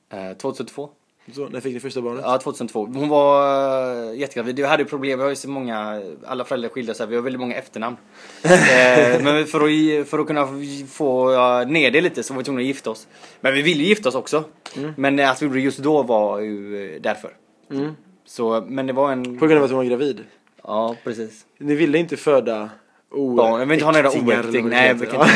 Eh, 0.09 0.37
2002. 0.37 0.89
Så, 1.31 1.49
när 1.49 1.59
fick 1.59 1.73
ni 1.73 1.79
första 1.79 2.01
barnet? 2.01 2.21
Ja, 2.25 2.37
2002. 2.37 2.85
Hon 2.85 3.09
var 3.09 4.11
uh, 4.11 4.19
jättegravid. 4.19 4.59
Jag 4.59 4.67
hade 4.67 4.83
ju 4.83 4.89
problem, 4.89 5.19
vi 5.19 5.23
har 5.23 5.29
ju 5.29 5.35
så 5.35 5.49
många, 5.49 6.01
alla 6.25 6.45
föräldrar 6.45 6.69
skilda 6.69 6.93
sig, 6.93 7.07
vi 7.07 7.15
har 7.15 7.23
väldigt 7.23 7.39
många 7.39 7.55
efternamn. 7.55 7.97
eh, 8.43 9.23
men 9.23 9.45
för 9.45 9.61
att, 9.61 10.07
för 10.09 10.19
att 10.19 10.27
kunna 10.27 10.47
få 10.89 11.31
uh, 11.31 11.67
ner 11.67 11.91
det 11.91 12.01
lite 12.01 12.23
så 12.23 12.33
var 12.33 12.37
vi 12.37 12.43
tvungna 12.43 12.61
att 12.61 12.67
gifta 12.67 12.89
oss. 12.89 13.07
Men 13.41 13.53
vi 13.53 13.61
ville 13.61 13.83
ju 13.83 13.89
gifta 13.89 14.09
oss 14.09 14.15
också. 14.15 14.43
Men 14.95 15.19
eh, 15.19 15.29
att 15.29 15.41
vi 15.41 15.45
gjorde 15.45 15.57
det 15.57 15.63
just 15.63 15.79
då 15.79 16.03
var 16.03 16.39
ju 16.39 16.93
eh, 16.95 17.01
därför. 17.01 17.31
Mm. 17.71 17.95
Så, 18.25 18.65
men 18.67 18.87
det 18.87 18.93
var 18.93 19.11
en... 19.11 19.39
På 19.39 19.47
grund 19.47 19.57
av 19.57 19.63
att 19.63 19.71
hon 19.71 19.77
var 19.77 19.85
gravid? 19.85 20.23
Ja, 20.63 20.95
precis. 21.03 21.45
Ni 21.57 21.75
ville 21.75 21.97
inte 21.97 22.17
föda 22.17 22.69
o- 23.11 23.35
Barn. 23.35 23.59
Jag 23.59 23.65
vill 23.65 23.73
inte 23.73 23.85
ha 23.85 23.91
några 23.91 24.07
äktingar, 24.07 24.33
eller 24.33 24.43
oäkting. 24.43 24.63
vad 24.63 24.71
det 24.71 24.77
Nej, 24.77 24.93
vi 24.93 25.05
kan 25.05 25.21
inte 25.21 25.33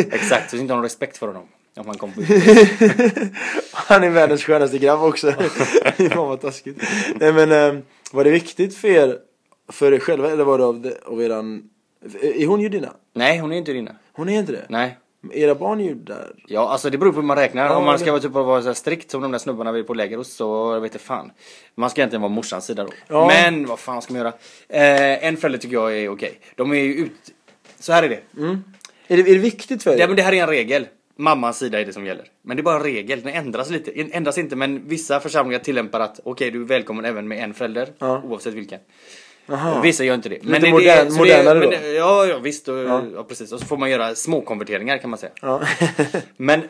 ha. 0.00 0.16
Exakt, 0.16 0.50
så 0.50 0.56
vi 0.56 0.62
inte 0.62 0.72
ha 0.72 0.76
någon 0.76 0.84
respekt 0.84 1.18
för 1.18 1.26
honom. 1.26 1.48
Om 1.76 1.86
han 1.86 1.98
kom 1.98 2.12
på 2.12 2.20
Han 3.72 4.04
är 4.04 4.10
världens 4.10 4.42
skönaste 4.44 4.78
grabb 4.78 5.02
också. 5.02 5.32
Fan 6.12 6.28
vad 6.28 6.40
taskigt. 6.40 6.82
Nej 7.20 7.32
men, 7.32 7.52
ehm, 7.52 7.82
var 8.12 8.24
det 8.24 8.30
viktigt 8.30 8.76
för 8.76 8.88
er, 8.88 9.18
för 9.68 9.92
er 9.92 9.98
själva 9.98 10.30
eller 10.30 10.44
var 10.44 10.58
det 10.58 10.64
av, 10.64 10.80
det, 10.80 10.98
av 11.04 11.22
eran... 11.22 11.62
Är 12.22 12.46
hon 12.46 12.60
judinna? 12.60 12.92
Nej, 13.14 13.38
hon 13.38 13.52
är 13.52 13.56
inte 13.56 13.72
dina. 13.72 13.96
Hon 14.12 14.28
är 14.28 14.38
inte 14.38 14.52
det? 14.52 14.66
Nej. 14.68 14.98
Era 15.32 15.54
barn 15.54 15.80
är 15.80 15.84
ju 15.84 15.94
där. 15.94 16.32
Ja, 16.46 16.68
alltså 16.68 16.90
det 16.90 16.98
beror 16.98 17.12
på 17.12 17.20
hur 17.20 17.26
man 17.26 17.36
räknar. 17.36 17.66
Ja, 17.66 17.76
Om 17.76 17.84
man 17.84 17.92
det- 17.94 17.98
ska 17.98 18.10
vara, 18.10 18.20
typ, 18.22 18.30
vara 18.32 18.60
så 18.62 18.66
här 18.68 18.74
strikt 18.74 19.10
som 19.10 19.22
de 19.22 19.32
där 19.32 19.38
snubbarna 19.38 19.72
vi 19.72 19.82
på 19.82 19.94
Lägerost 19.94 20.32
så 20.36 20.72
jag 20.74 20.80
vet 20.80 20.92
inte 20.94 21.04
fan. 21.04 21.32
Man 21.74 21.90
ska 21.90 22.00
egentligen 22.00 22.20
vara 22.22 22.32
morsans 22.32 22.64
sida 22.66 22.84
då. 22.84 22.90
Ja. 23.08 23.26
Men 23.26 23.66
vad 23.66 23.78
fan 23.78 24.02
ska 24.02 24.12
man 24.12 24.22
göra? 24.22 24.32
Eh, 24.68 25.24
en 25.26 25.36
förälder 25.36 25.58
tycker 25.58 25.74
jag 25.74 25.96
är 25.98 26.08
okej. 26.08 26.40
De 26.56 26.70
är 26.72 26.76
ju 26.76 26.94
ut... 26.94 27.12
Så 27.78 27.92
här 27.92 28.02
är 28.02 28.08
det. 28.08 28.20
Är 29.08 29.16
det, 29.16 29.22
är 29.30 29.34
det 29.34 29.38
viktigt 29.38 29.82
för 29.82 29.90
Ja, 29.90 29.96
dig? 29.96 30.06
men 30.06 30.16
det 30.16 30.22
här 30.22 30.32
är 30.32 30.42
en 30.42 30.48
regel. 30.48 30.86
Mammans 31.16 31.58
sida 31.58 31.80
är 31.80 31.84
det 31.84 31.92
som 31.92 32.06
gäller. 32.06 32.24
Men 32.42 32.56
det 32.56 32.60
är 32.60 32.64
bara 32.64 32.76
en 32.76 32.82
regel. 32.82 33.22
Den 33.22 33.34
ändras 33.34 33.70
lite. 33.70 33.90
Den 33.92 34.12
ändras 34.12 34.38
inte 34.38 34.56
men 34.56 34.88
vissa 34.88 35.20
församlingar 35.20 35.58
tillämpar 35.60 36.00
att 36.00 36.20
okej 36.24 36.50
du 36.50 36.60
är 36.62 36.66
välkommen 36.66 37.04
även 37.04 37.28
med 37.28 37.44
en 37.44 37.54
förälder. 37.54 37.88
Ja. 37.98 38.22
Oavsett 38.24 38.54
vilken. 38.54 38.80
Aha. 39.48 39.80
Vissa 39.80 40.04
gör 40.04 40.14
inte 40.14 40.28
det. 40.28 40.44
Lite 40.44 40.58
det- 40.58 40.70
modern- 40.72 41.04
det, 41.04 41.10
så 41.10 41.12
det- 41.12 41.18
modernare 41.18 41.58
men 41.58 41.70
då? 41.70 41.76
Ja, 41.96 42.26
ja 42.26 42.38
visst. 42.38 42.68
Och, 42.68 42.78
Ja. 42.78 43.02
ja. 43.14 43.24
precis. 43.24 43.52
Och 43.52 43.60
så 43.60 43.66
får 43.66 43.76
man 43.76 43.90
göra 43.90 44.14
små 44.14 44.40
konverteringar 44.40 44.98
kan 44.98 45.10
man 45.10 45.18
säga. 45.18 45.32
Ja. 45.42 45.62
Men 46.36 46.62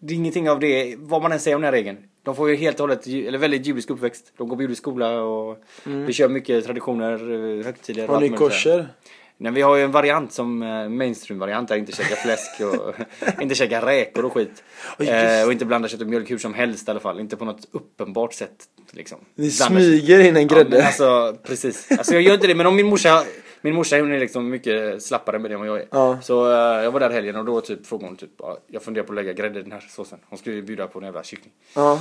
det 0.00 0.14
är 0.14 0.16
ingenting 0.16 0.50
av 0.50 0.60
det, 0.60 0.94
vad 0.98 1.22
man 1.22 1.32
än 1.32 1.40
säger 1.40 1.54
om 1.54 1.60
den 1.62 1.66
här 1.66 1.72
regeln. 1.72 1.98
De 2.22 2.36
får 2.36 2.50
ju 2.50 2.56
helt 2.56 2.80
och 2.80 2.88
hållet, 2.88 3.06
eller 3.06 3.38
väldigt 3.38 3.66
judisk 3.66 3.90
uppväxt. 3.90 4.32
De 4.36 4.48
går 4.48 4.56
på 4.56 4.62
judisk 4.62 4.82
skola 4.82 5.22
och 5.22 5.58
vi 5.84 6.12
kör 6.12 6.28
mycket 6.28 6.64
traditioner, 6.64 7.12
eh, 7.58 7.64
högtider 7.64 8.02
Mm. 8.04 8.14
Har 8.14 8.20
ni 8.20 8.28
korser? 8.28 8.88
Nej, 9.42 9.52
vi 9.52 9.62
har 9.62 9.76
ju 9.76 9.82
en 9.84 9.90
variant 9.90 10.32
som 10.32 10.62
eh, 10.62 10.88
mainstream-variant 10.88 11.68
där 11.68 11.76
inte 11.76 11.92
käka 11.92 12.16
fläsk 12.16 12.60
och 12.60 12.94
inte 13.42 13.54
käka 13.54 13.86
räkor 13.86 14.24
och 14.24 14.32
skit. 14.32 14.62
Ja, 14.98 15.04
just 15.04 15.12
Eh, 15.40 15.46
och 15.46 15.52
inte 15.52 15.64
blanda 15.64 15.88
kött 15.88 16.00
och 16.00 16.06
mjölk 16.06 16.30
hur 16.30 16.38
som 16.38 16.54
helst 16.54 16.88
i 16.88 16.90
alla 16.90 17.00
fall. 17.00 17.20
Inte 17.20 17.36
på 17.36 17.44
något 17.44 17.68
uppenbart 17.72 18.34
sätt. 18.34 18.64
Liksom. 18.90 19.18
Ni 19.34 19.48
Blanda- 19.48 19.66
smyger 19.66 20.18
in 20.20 20.36
en 20.36 20.42
Ja, 20.48 20.54
grädde? 20.54 20.70
men 20.76 20.86
alltså 20.86 21.36
precis. 21.42 21.90
Alltså 21.92 22.12
jag 22.12 22.22
gör 22.22 22.34
inte 22.34 22.46
det 22.46 22.54
men 22.54 22.66
om 22.66 22.76
min 22.76 22.86
morsa 22.86 23.24
min 23.62 23.74
morsa 23.74 23.96
hon 24.00 24.12
är 24.12 24.18
liksom 24.18 24.50
mycket 24.50 25.02
slappare 25.02 25.38
med 25.38 25.50
det 25.50 25.54
än 25.54 25.60
vad 25.60 25.68
jag 25.68 25.78
är. 25.80 25.86
Ja. 25.90 26.18
Så 26.22 26.46
eh, 26.52 26.84
jag 26.84 26.90
var 26.90 27.00
där 27.00 27.10
helgen 27.10 27.36
och 27.36 27.44
då 27.44 27.60
typ 27.60 27.86
frågade 27.86 28.08
hon 28.08 28.16
typ 28.16 28.30
ja, 28.38 28.58
jag 28.66 28.82
funderar 28.82 29.06
på 29.06 29.12
att 29.12 29.16
lägga 29.16 29.32
grädde 29.32 29.58
i 29.58 29.62
den 29.62 29.72
här 29.72 29.80
såsen. 29.90 30.18
Hon 30.28 30.38
skulle 30.38 30.56
ju 30.56 30.62
bjuda 30.62 30.86
på 30.86 30.98
en 30.98 31.04
jävla 31.04 31.22
kyckling. 31.22 31.52
Ja. 31.74 32.00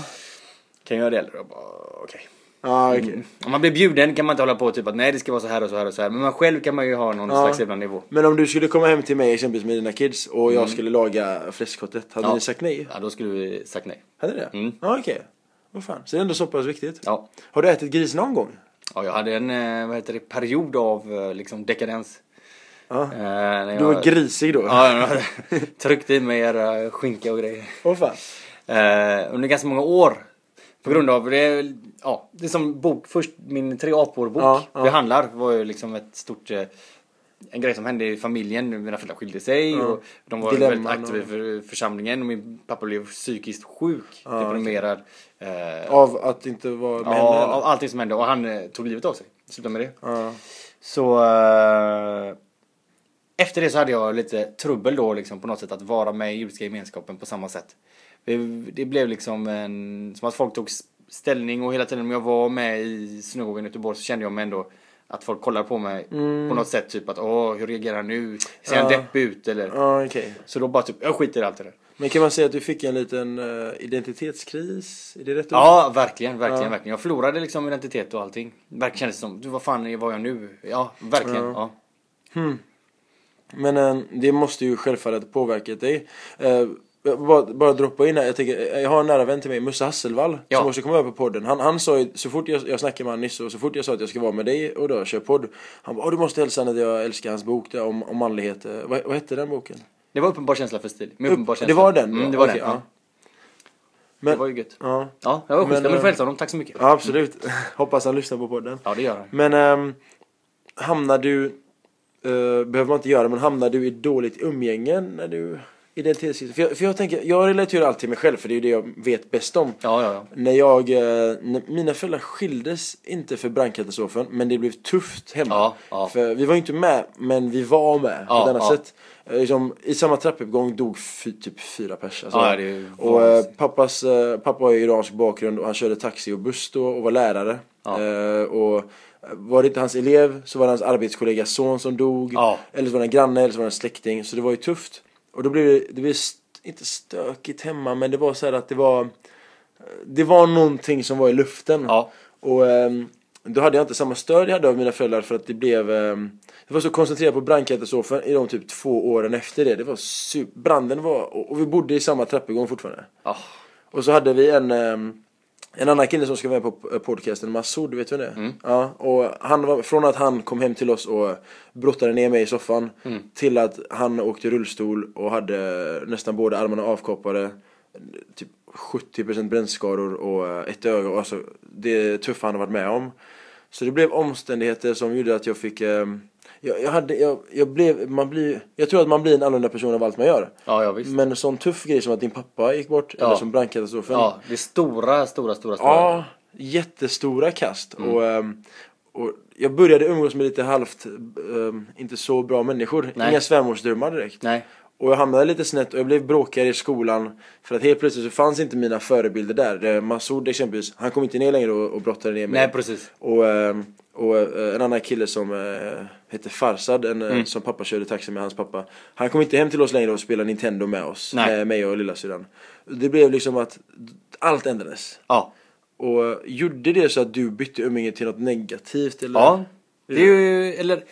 Kan 0.83 0.97
jag 0.97 1.03
göra 1.03 1.09
det 1.09 1.17
eller? 1.19 1.31
Jag 1.35 1.47
bara 1.47 1.59
okej. 2.03 2.21
Ja, 2.61 2.89
okej. 2.97 3.03
Mm. 3.13 3.23
Om 3.45 3.51
man 3.51 3.61
blir 3.61 3.71
bjuden 3.71 4.15
kan 4.15 4.25
man 4.25 4.33
inte 4.33 4.41
hålla 4.43 4.55
på 4.55 4.71
typ 4.71 4.87
att 4.87 4.95
nej 4.95 5.11
det 5.11 5.19
ska 5.19 5.31
vara 5.31 5.41
så 5.41 5.47
här 5.47 5.63
och 5.63 5.69
så 5.69 5.77
här 5.77 5.85
och 5.85 5.93
så 5.93 6.01
här. 6.01 6.09
Men 6.09 6.21
man 6.21 6.33
själv 6.33 6.59
kan 6.61 6.75
man 6.75 6.87
ju 6.87 6.95
ha 6.95 7.13
någon 7.13 7.29
Ja. 7.29 7.35
slags 7.43 7.59
jävla 7.59 7.75
nivå. 7.75 8.03
Men 8.09 8.25
om 8.25 8.35
du 8.35 8.47
skulle 8.47 8.67
komma 8.67 8.87
hem 8.87 9.03
till 9.03 9.17
mig 9.17 9.33
exempelvis 9.33 9.65
med 9.67 9.75
dina 9.77 9.91
kids 9.91 10.27
och 10.27 10.53
jag 10.53 10.69
skulle 10.69 10.89
laga 10.89 11.41
fläskkotlett, 11.51 12.13
hade 12.13 12.25
Mm. 12.25 12.29
Ja. 12.31 12.35
ni 12.35 12.41
sagt 12.41 12.61
nej? 12.61 12.87
Ja 12.93 12.99
då 12.99 13.09
skulle 13.09 13.29
vi 13.29 13.63
sagt 13.65 13.85
nej. 13.85 14.03
Hade 14.21 14.33
det? 14.33 14.49
Mm. 14.53 14.71
Ja, 14.81 14.97
okej. 14.99 15.21
Vad 15.71 15.83
fan, 15.83 16.01
så 16.05 16.15
det 16.15 16.19
är 16.19 16.21
ändå 16.21 16.33
så 16.33 16.47
pass 16.47 16.65
viktigt. 16.65 17.01
Ja. 17.05 17.29
Har 17.51 17.61
du 17.61 17.69
ätit 17.69 17.91
gris 17.91 18.15
någon 18.15 18.33
gång? 18.33 18.47
Ja 18.95 19.03
jag 19.05 19.11
hade 19.11 19.33
en 19.35 19.49
eh, 19.49 19.87
vad 19.87 19.95
heter 19.95 20.13
det, 20.13 20.19
period 20.19 20.75
av 20.75 21.13
eh, 21.13 21.33
liksom 21.33 21.65
dekadens. 21.65 22.19
Eh, 22.91 22.95
när 23.09 23.77
Du 23.77 23.83
var 23.83 24.01
grisig 24.03 24.53
då? 24.53 24.61
Ja, 24.61 25.07
jag 25.49 25.59
tryckte 25.77 26.13
i 26.13 26.19
mig 26.19 26.39
era 26.39 26.91
skinka 26.91 27.31
och 27.33 27.39
grejer. 27.39 27.63
Vad 27.83 27.97
fan? 27.97 28.15
Eh, 28.67 29.33
under 29.33 29.47
ganska 29.47 29.67
många 29.67 29.81
år. 29.81 30.25
På 30.83 30.89
grund 30.89 31.09
av 31.09 31.29
det, 31.29 31.73
ja, 32.03 32.29
det 32.31 32.45
är 32.45 32.49
som 32.49 32.79
bok, 32.81 33.07
först 33.07 33.29
min 33.47 33.77
Tre 33.77 33.91
apor-bok 33.93 34.43
Ja, 34.43 34.63
ja. 34.73 34.83
behandlar 34.83 35.29
var 35.33 35.51
ju 35.51 35.63
liksom 35.65 35.95
ett 35.95 36.15
stort 36.15 36.51
eh, 36.51 36.63
en 37.51 37.61
grej 37.61 37.75
som 37.75 37.85
hände 37.85 38.05
i 38.05 38.17
familjen, 38.17 38.69
mina 38.83 38.97
föräldrar 38.97 39.15
skilde 39.15 39.39
sig 39.39 39.71
Ja. 39.71 39.83
och 39.85 40.03
de 40.25 40.41
var 40.41 40.51
Dilemman 40.51 40.83
väldigt 40.83 41.03
aktiva 41.09 41.17
i 41.17 41.61
för, 41.61 41.67
församlingen 41.69 42.19
och 42.19 42.25
min 42.25 42.59
pappa 42.67 42.85
blev 42.85 43.05
psykiskt 43.05 43.63
sjuk, 43.63 44.21
Ja, 44.25 44.31
deprimerad. 44.39 44.99
Eh, 45.39 45.93
Av 45.93 46.17
att 46.17 46.45
inte 46.45 46.69
vara 46.69 47.03
med 47.03 47.17
ja, 47.19 47.43
eller? 47.43 47.53
av 47.53 47.63
allting 47.63 47.89
som 47.89 47.99
hände 47.99 48.15
och 48.15 48.25
han 48.25 48.45
eh, 48.45 48.61
tog 48.67 48.87
livet 48.87 49.05
av 49.05 49.13
sig. 49.13 49.25
Slutade 49.49 49.73
med 49.73 49.81
det. 49.81 49.91
Ja. 50.01 50.33
Så 50.81 51.23
eh, 51.23 52.35
efter 53.37 53.61
det 53.61 53.69
så 53.69 53.77
hade 53.77 53.91
jag 53.91 54.15
lite 54.15 54.45
trubbel 54.45 54.95
då 54.95 55.13
liksom 55.13 55.39
på 55.39 55.47
något 55.47 55.59
sätt 55.59 55.71
att 55.71 55.81
vara 55.81 56.11
med 56.13 56.35
i 56.35 56.37
judiska 56.37 56.63
gemenskapen 56.63 57.17
på 57.17 57.25
samma 57.25 57.49
sätt. 57.49 57.75
Det- 58.25 58.37
Det 58.71 58.85
blev 58.85 59.07
liksom 59.07 59.47
en, 59.47 60.13
som 60.17 60.27
att 60.27 60.35
folk 60.35 60.53
tog 60.53 60.69
ställning 61.09 61.63
och 61.63 61.73
hela 61.73 61.85
tiden 61.85 62.05
om 62.05 62.11
jag 62.11 62.21
var 62.21 62.49
med 62.49 62.81
i 62.81 63.21
synagogan 63.21 63.65
i 63.65 63.67
Göteborg 63.67 63.95
så 63.97 64.03
kände 64.03 64.25
jag 64.25 64.31
mig 64.31 64.43
ändå 64.43 64.71
att 65.07 65.23
folk 65.23 65.41
kollar 65.41 65.63
på 65.63 65.77
mig 65.77 66.03
på 66.09 66.15
något 66.55 66.67
sätt 66.67 66.89
typ 66.89 67.09
att 67.09 67.19
åh 67.19 67.55
hur 67.55 67.67
reagerar 67.67 67.95
han 67.95 68.07
nu? 68.07 68.37
Ser 68.63 68.75
han 68.75 68.85
Mm. 68.85 68.99
Deppig 69.01 69.21
ut 69.21 69.47
eller? 69.47 69.67
Ja, 69.75 70.05
okej. 70.05 70.33
Så 70.45 70.59
då 70.59 70.67
bara 70.67 70.83
typ, 70.83 70.95
jag 70.99 71.15
skiter 71.15 71.41
i 71.41 71.43
allt 71.43 71.57
det 71.57 71.63
där. 71.63 71.73
Men 71.97 72.09
kan 72.09 72.21
man 72.21 72.31
säga 72.31 72.45
att 72.45 72.51
du 72.51 72.59
fick 72.59 72.83
en 72.83 72.93
liten 72.95 73.39
eh, 73.39 73.71
identitetskris? 73.79 75.17
Är 75.19 75.23
det 75.23 75.35
rätt 75.35 75.45
ord? 75.45 75.51
Ja, 75.51 75.91
verkligen, 75.95 76.37
verkligen, 76.37 76.63
Ja. 76.63 76.69
verkligen. 76.69 76.89
Jag 76.91 76.99
förlorade 76.99 77.39
liksom 77.39 77.67
identitet 77.67 78.13
och 78.13 78.21
allting. 78.21 78.53
Verkligen 78.67 78.97
kändes 78.99 79.19
som, 79.19 79.41
du 79.41 79.49
vad 79.49 79.61
fan 79.61 79.99
var 79.99 80.11
jag 80.11 80.21
nu? 80.21 80.57
Ja, 80.61 80.91
verkligen. 80.99 81.43
Ja. 81.45 81.71
Ja. 82.33 82.53
Men 83.53 83.77
eh, 83.77 83.97
det 84.11 84.31
måste 84.31 84.65
ju 84.65 84.77
självfallet 84.77 85.33
påverkat 85.33 85.79
dig. 85.79 86.07
Eh, 87.03 87.15
bara, 87.27 87.45
bara 87.53 87.73
droppa 87.73 88.07
in 88.07 88.17
här, 88.17 88.25
jag, 88.25 88.35
tänker, 88.35 88.73
eh, 88.75 88.81
jag 88.81 88.89
har 88.89 88.99
en 88.99 89.07
nära 89.07 89.25
vän 89.25 89.41
till 89.41 89.49
mig, 89.49 89.59
Musse 89.59 89.85
Hasselvall, 89.85 90.37
Ja. 90.47 90.57
som 90.59 90.67
också 90.67 90.81
kommer 90.81 90.97
över 90.97 91.09
på 91.11 91.15
podden. 91.17 91.45
Han, 91.45 91.59
han 91.59 91.79
sa 91.79 91.99
ju, 91.99 92.07
så 92.15 92.29
fort 92.29 92.47
jag, 92.47 92.67
jag 92.67 92.79
snackade 92.79 93.03
med 93.03 93.11
honom 93.11 93.21
nyss 93.21 93.39
och 93.39 93.51
så 93.51 93.59
fort 93.59 93.75
jag 93.75 93.85
sa 93.85 93.93
att 93.93 93.99
jag 93.99 94.09
ska 94.09 94.19
vara 94.19 94.31
med 94.31 94.45
dig 94.45 94.75
och 94.75 94.87
då 94.87 95.05
kör 95.05 95.19
podd. 95.19 95.47
Han 95.81 95.95
bara, 95.95 96.05
"Åh, 96.05 96.11
du 96.11 96.17
måste 96.17 96.41
hälsa 96.41 96.61
att 96.61 96.77
jag 96.77 97.05
älskar 97.05 97.29
hans 97.29 97.43
bok 97.43 97.71
där, 97.71 97.83
om, 97.83 98.03
om 98.03 98.17
manlighet. 98.17 98.65
Eh, 98.65 98.71
Vad, 98.85 99.03
vad 99.05 99.13
hette 99.13 99.35
den 99.35 99.49
boken? 99.49 99.77
Det 100.13 100.19
var 100.19 100.27
uppenbar 100.29 100.55
känsla 100.55 100.79
för 100.79 100.89
stil. 100.89 101.11
Med 101.17 101.31
uppenbar 101.31 101.53
Upp, 101.53 101.57
känsla. 101.59 101.75
det 101.75 101.81
var 101.81 101.91
den? 101.93 102.11
Mm, 102.13 102.31
det 102.31 102.37
var 102.37 102.45
Okej, 102.45 102.59
den. 102.59 102.69
Ja. 102.69 102.81
Men, 104.19 104.31
det 104.33 104.39
var 104.39 104.47
ju 104.47 104.57
gött. 104.57 104.77
ja. 104.79 105.07
Ja, 105.23 105.41
det 105.47 105.55
var 105.55 105.65
schysst. 105.65 105.69
Men, 105.69 105.83
Men, 105.83 105.83
men 105.83 105.91
du 105.91 105.97
får 105.97 105.97
eh, 105.97 106.09
hälsa 106.09 106.23
honom. 106.23 106.35
Tack 106.35 106.49
så 106.49 106.57
mycket. 106.57 106.75
ja, 106.79 106.91
absolut. 106.91 107.45
Hoppas 107.75 108.05
han 108.05 108.15
lyssnar 108.15 108.37
på 108.37 108.47
podden. 108.47 108.79
Ja, 108.83 108.93
det 108.95 109.01
gör 109.01 109.15
han. 109.17 109.27
Men 109.31 109.53
ehm, 109.53 109.93
hamnar 110.75 111.17
du, 111.17 111.45
eh, 111.45 112.31
behöver 112.65 112.85
man 112.85 112.95
inte 112.97 113.09
göra, 113.09 113.29
men 113.29 113.39
hamnar 113.39 113.69
du 113.69 113.87
i 113.87 113.89
dåligt 113.89 114.41
umgänge 114.41 115.01
när 115.01 115.27
du 115.27 115.59
identitetskris? 115.99 116.53
För 116.55 116.61
jag, 116.61 116.77
för 116.77 116.85
jag 116.85 116.97
tänker, 116.97 117.21
jag 117.23 117.47
relaterar 117.47 117.85
alltid 117.85 117.99
till 117.99 118.09
mig 118.09 118.17
själv 118.17 118.37
för 118.37 118.47
det 118.47 118.53
är 118.53 118.55
ju 118.55 118.61
det 118.61 118.69
jag 118.69 118.89
vet 118.97 119.31
bäst 119.31 119.57
om. 119.57 119.73
Ja, 119.81 120.03
ja, 120.03 120.13
ja. 120.13 120.25
När 120.35 120.51
jag, 120.51 120.89
eh, 120.89 120.97
när 121.41 121.71
mina 121.71 121.93
föräldrar 121.93 122.19
skildes 122.19 122.97
inte 123.03 123.37
för 123.37 123.49
brandkatastrofen, 123.49 124.25
men 124.29 124.49
det 124.49 124.57
blev 124.57 124.71
tufft 124.71 125.31
hemma. 125.31 125.55
Ja, 125.55 125.75
ja. 125.89 126.07
För 126.07 126.35
vi 126.35 126.45
var 126.45 126.53
ju 126.53 126.59
inte 126.59 126.73
med, 126.73 127.05
men 127.17 127.51
vi 127.51 127.63
var 127.63 127.99
med 127.99 128.25
Ja, 128.29 128.43
på 128.43 128.49
ett 128.49 128.55
annat 128.55 128.77
sätt. 128.77 128.93
Eh, 129.25 129.39
Liksom, 129.39 129.73
I 129.83 129.93
samma 129.93 130.17
trappuppgång 130.17 130.75
dog 130.75 130.97
fy, 130.97 131.31
typ 131.31 131.59
fyra 131.59 131.95
pers. 131.95 132.23
Alltså. 132.23 132.39
Ja, 132.39 132.55
och 132.97 133.11
vansinnigt. 133.21 133.57
pappas, 133.57 134.03
eh, 134.03 134.37
pappa 134.37 134.63
har 134.63 134.71
ju 134.71 134.79
iransk 134.83 135.11
bakgrund 135.13 135.59
och 135.59 135.65
han 135.65 135.73
körde 135.73 135.95
taxi 135.95 136.31
och 136.31 136.39
buss 136.39 136.71
då 136.71 136.85
och 136.85 137.03
var 137.03 137.11
lärare. 137.11 137.59
Ja. 137.85 138.01
Eh, 138.03 138.43
och 138.43 138.83
var 139.33 139.61
det 139.63 139.67
inte 139.67 139.79
hans 139.79 139.95
elev 139.95 140.41
så 140.45 140.59
var 140.59 140.65
det 140.65 140.71
hans 140.71 140.81
arbetskollegas 140.81 141.49
son 141.49 141.79
som 141.79 141.97
dog. 141.97 142.33
Ja. 142.33 142.57
Eller 142.73 142.87
så 142.87 142.93
var 142.93 142.99
det 142.99 143.05
en 143.05 143.09
granne 143.09 143.41
eller 143.41 143.51
så 143.51 143.57
var 143.57 143.63
det 143.63 143.67
en 143.67 143.71
släkting. 143.71 144.23
Så 144.23 144.35
det 144.35 144.41
var 144.41 144.51
ju 144.51 144.57
tufft. 144.57 145.01
Och 145.31 145.43
då 145.43 145.49
blev 145.49 145.65
det, 145.65 145.79
det 145.89 146.01
blev 146.01 146.11
st- 146.11 146.39
inte 146.63 146.85
stökigt 146.85 147.61
hemma 147.61 147.95
men 147.95 148.11
det 148.11 148.17
var 148.17 148.33
så 148.33 148.45
här 148.45 148.53
att 148.53 148.67
det 148.67 148.75
var 148.75 149.07
Det 150.05 150.23
var 150.23 150.47
någonting 150.47 151.03
som 151.03 151.17
var 151.17 151.29
i 151.29 151.33
luften. 151.33 151.85
Ja. 151.87 152.11
Och 152.39 152.67
ehm, 152.71 153.09
då 153.43 153.61
hade 153.61 153.77
jag 153.77 153.83
inte 153.83 153.93
samma 153.93 154.15
stöd 154.15 154.49
jag 154.49 154.53
hade 154.53 154.67
av 154.69 154.77
mina 154.77 154.91
föräldrar 154.91 155.21
för 155.21 155.35
att 155.35 155.47
det 155.47 155.53
blev 155.53 155.91
ehm, 155.91 156.31
Det 156.67 156.73
var 156.73 156.81
så 156.81 156.89
koncentrerat 156.89 157.33
på 157.33 157.41
brandkatastrofen 157.41 158.23
i 158.23 158.33
de 158.33 158.47
typ 158.47 158.67
två 158.67 159.11
åren 159.11 159.33
efter 159.33 159.65
det. 159.65 159.75
Det 159.75 159.83
var 159.83 159.95
super, 159.95 160.59
branden 160.59 161.01
var, 161.03 161.21
och 161.33 161.51
och 161.51 161.59
vi 161.61 161.65
bodde 161.65 161.93
i 161.93 161.99
samma 161.99 162.25
trappuppgång 162.25 162.67
fortfarande. 162.67 163.05
Ja. 163.23 163.37
Och 163.91 164.05
så 164.05 164.11
hade 164.11 164.33
vi 164.33 164.49
en 164.49 164.71
ehm, 164.71 165.23
en 165.81 165.89
annan 165.89 166.07
kille 166.07 166.25
som 166.25 166.37
ska 166.37 166.49
vara 166.49 166.59
med 166.59 166.81
på 166.81 166.93
eh, 166.93 166.99
podcasten, 166.99 167.51
Masoud, 167.51 167.93
vet 167.93 168.07
du 168.07 168.17
vem 168.17 168.25
det 168.25 168.31
är? 168.31 168.37
Mm. 168.37 168.53
Ja, 168.63 168.93
och 168.97 169.25
han 169.39 169.61
var, 169.65 169.81
från 169.81 170.05
att 170.05 170.15
han 170.15 170.41
kom 170.41 170.61
hem 170.61 170.75
till 170.75 170.89
oss 170.89 171.05
och 171.05 171.35
brottade 171.73 172.13
ner 172.13 172.29
mig 172.29 172.41
i 172.41 172.45
soffan 172.45 172.89
Mm. 173.03 173.19
till 173.33 173.57
att 173.57 173.79
han 173.89 174.19
åkte 174.19 174.49
rullstol 174.49 175.11
och 175.15 175.31
hade 175.31 175.57
nästan 176.07 176.35
båda 176.35 176.57
armarna 176.57 176.83
avkapade 176.83 177.49
typ 178.35 178.47
70% 178.73 179.49
brännskador 179.49 180.13
och 180.13 180.47
eh, 180.47 180.63
ett 180.69 180.85
öga, 180.85 181.17
alltså 181.17 181.39
det 181.61 182.17
tuffa 182.17 182.47
han 182.47 182.55
har 182.55 182.59
varit 182.59 182.73
med 182.73 182.89
om. 182.89 183.11
Så 183.71 183.85
det 183.85 183.91
blev 183.91 184.11
omständigheter 184.11 184.93
som 184.93 185.17
gjorde 185.17 185.35
att 185.35 185.47
jag 185.47 185.57
fick 185.57 185.81
ehm, 185.81 186.21
jag, 186.61 186.81
jag 186.83 186.91
hade, 186.91 187.15
jag, 187.15 187.39
jag 187.51 187.67
blev, 187.69 188.09
man 188.11 188.29
blir, 188.29 188.59
jag 188.75 188.89
tror 188.89 189.01
att 189.01 189.07
man 189.07 189.21
blir 189.23 189.33
en 189.35 189.43
annorlunda 189.43 189.69
person 189.69 189.93
av 189.93 190.03
allt 190.03 190.17
man 190.17 190.27
gör. 190.27 190.49
Ja, 190.65 190.83
ja 190.83 190.91
visst. 190.91 191.09
Men 191.11 191.29
en 191.29 191.35
sån 191.35 191.57
tuff 191.57 191.83
grej 191.85 192.01
som 192.01 192.13
att 192.13 192.19
din 192.19 192.31
pappa 192.31 192.73
gick 192.73 192.87
bort, 192.87 193.15
Ja. 193.17 193.25
eller 193.25 193.35
som 193.35 193.51
brandkatastrofen. 193.51 194.15
Ja, 194.15 194.39
det 194.47 194.53
är 194.53 194.57
stora, 194.57 195.25
stora, 195.25 195.55
stora, 195.55 195.75
stora. 195.75 195.89
Ja, 195.89 196.23
jättestora 196.51 197.51
kast. 197.51 197.97
Mm. 197.97 198.09
Och, 198.09 198.25
ehm, 198.25 198.63
och 199.11 199.31
jag 199.55 199.73
började 199.75 200.05
umgås 200.05 200.35
med 200.35 200.43
lite 200.43 200.63
halvt, 200.63 201.05
ehm, 201.05 201.85
inte 201.97 202.17
så 202.17 202.43
bra 202.43 202.63
människor. 202.63 203.11
Nej. 203.15 203.29
Inga 203.29 203.41
svärmorsdrömmar 203.41 204.11
direkt. 204.11 204.43
Nej. 204.43 204.65
Och 204.99 205.11
jag 205.11 205.15
hamnade 205.17 205.45
lite 205.45 205.65
snett 205.65 205.93
och 205.93 205.99
jag 205.99 206.05
blev 206.05 206.25
bråkigare 206.25 206.69
i 206.69 206.73
skolan. 206.73 207.39
För 207.63 207.75
att 207.75 207.83
helt 207.83 207.99
plötsligt 207.99 208.25
så 208.25 208.31
fanns 208.31 208.59
inte 208.59 208.77
mina 208.77 208.99
förebilder 208.99 209.53
där. 209.53 209.85
Eh, 209.95 210.01
Masoud 210.01 210.47
exempelvis, 210.47 210.93
han 210.95 211.11
kom 211.11 211.23
inte 211.23 211.39
ner 211.39 211.51
längre 211.51 211.71
och, 211.71 211.91
och 211.91 212.01
brottade 212.01 212.35
ner 212.35 212.47
mig. 212.47 212.61
Nej, 212.61 212.71
precis. 212.71 213.11
Och, 213.19 213.47
ehm, 213.49 213.85
och 214.13 214.37
eh, 214.37 214.75
en 214.75 214.81
annan 214.81 214.99
kille 215.01 215.27
som 215.27 215.51
eh, 215.53 216.05
hette 216.31 216.49
Farsad, 216.49 217.05
en, 217.05 217.21
Mm. 217.21 217.45
som 217.45 217.61
pappa 217.61 217.83
körde 217.83 218.05
taxi 218.05 218.31
med, 218.31 218.41
hans 218.43 218.53
pappa. 218.53 218.85
Han 219.15 219.29
kom 219.29 219.41
inte 219.41 219.57
hem 219.57 219.69
till 219.69 219.81
oss 219.81 219.93
längre 219.93 220.11
och 220.11 220.19
spelade 220.19 220.47
Nintendo 220.47 220.87
med 220.87 221.03
oss. 221.03 221.33
Nej. 221.35 221.57
Med 221.57 221.67
mig 221.67 221.85
och 221.85 221.97
lillasyrran. 221.97 222.45
Det 222.85 223.09
blev 223.09 223.31
liksom 223.31 223.57
att 223.57 223.79
allt 224.39 224.65
ändrades. 224.65 225.19
Ja. 225.27 225.53
Och 225.97 226.35
gjorde 226.45 226.93
det 226.93 227.09
så 227.09 227.21
att 227.21 227.33
du 227.33 227.49
bytte 227.51 227.81
umgänge 227.81 228.11
till 228.11 228.25
något 228.27 228.39
negativt 228.39 229.23
eller? 229.23 229.39
Ja. 229.39 229.63
Det 230.07 230.15
är 230.21 230.25
ju, 230.25 230.73
eller 230.73 231.03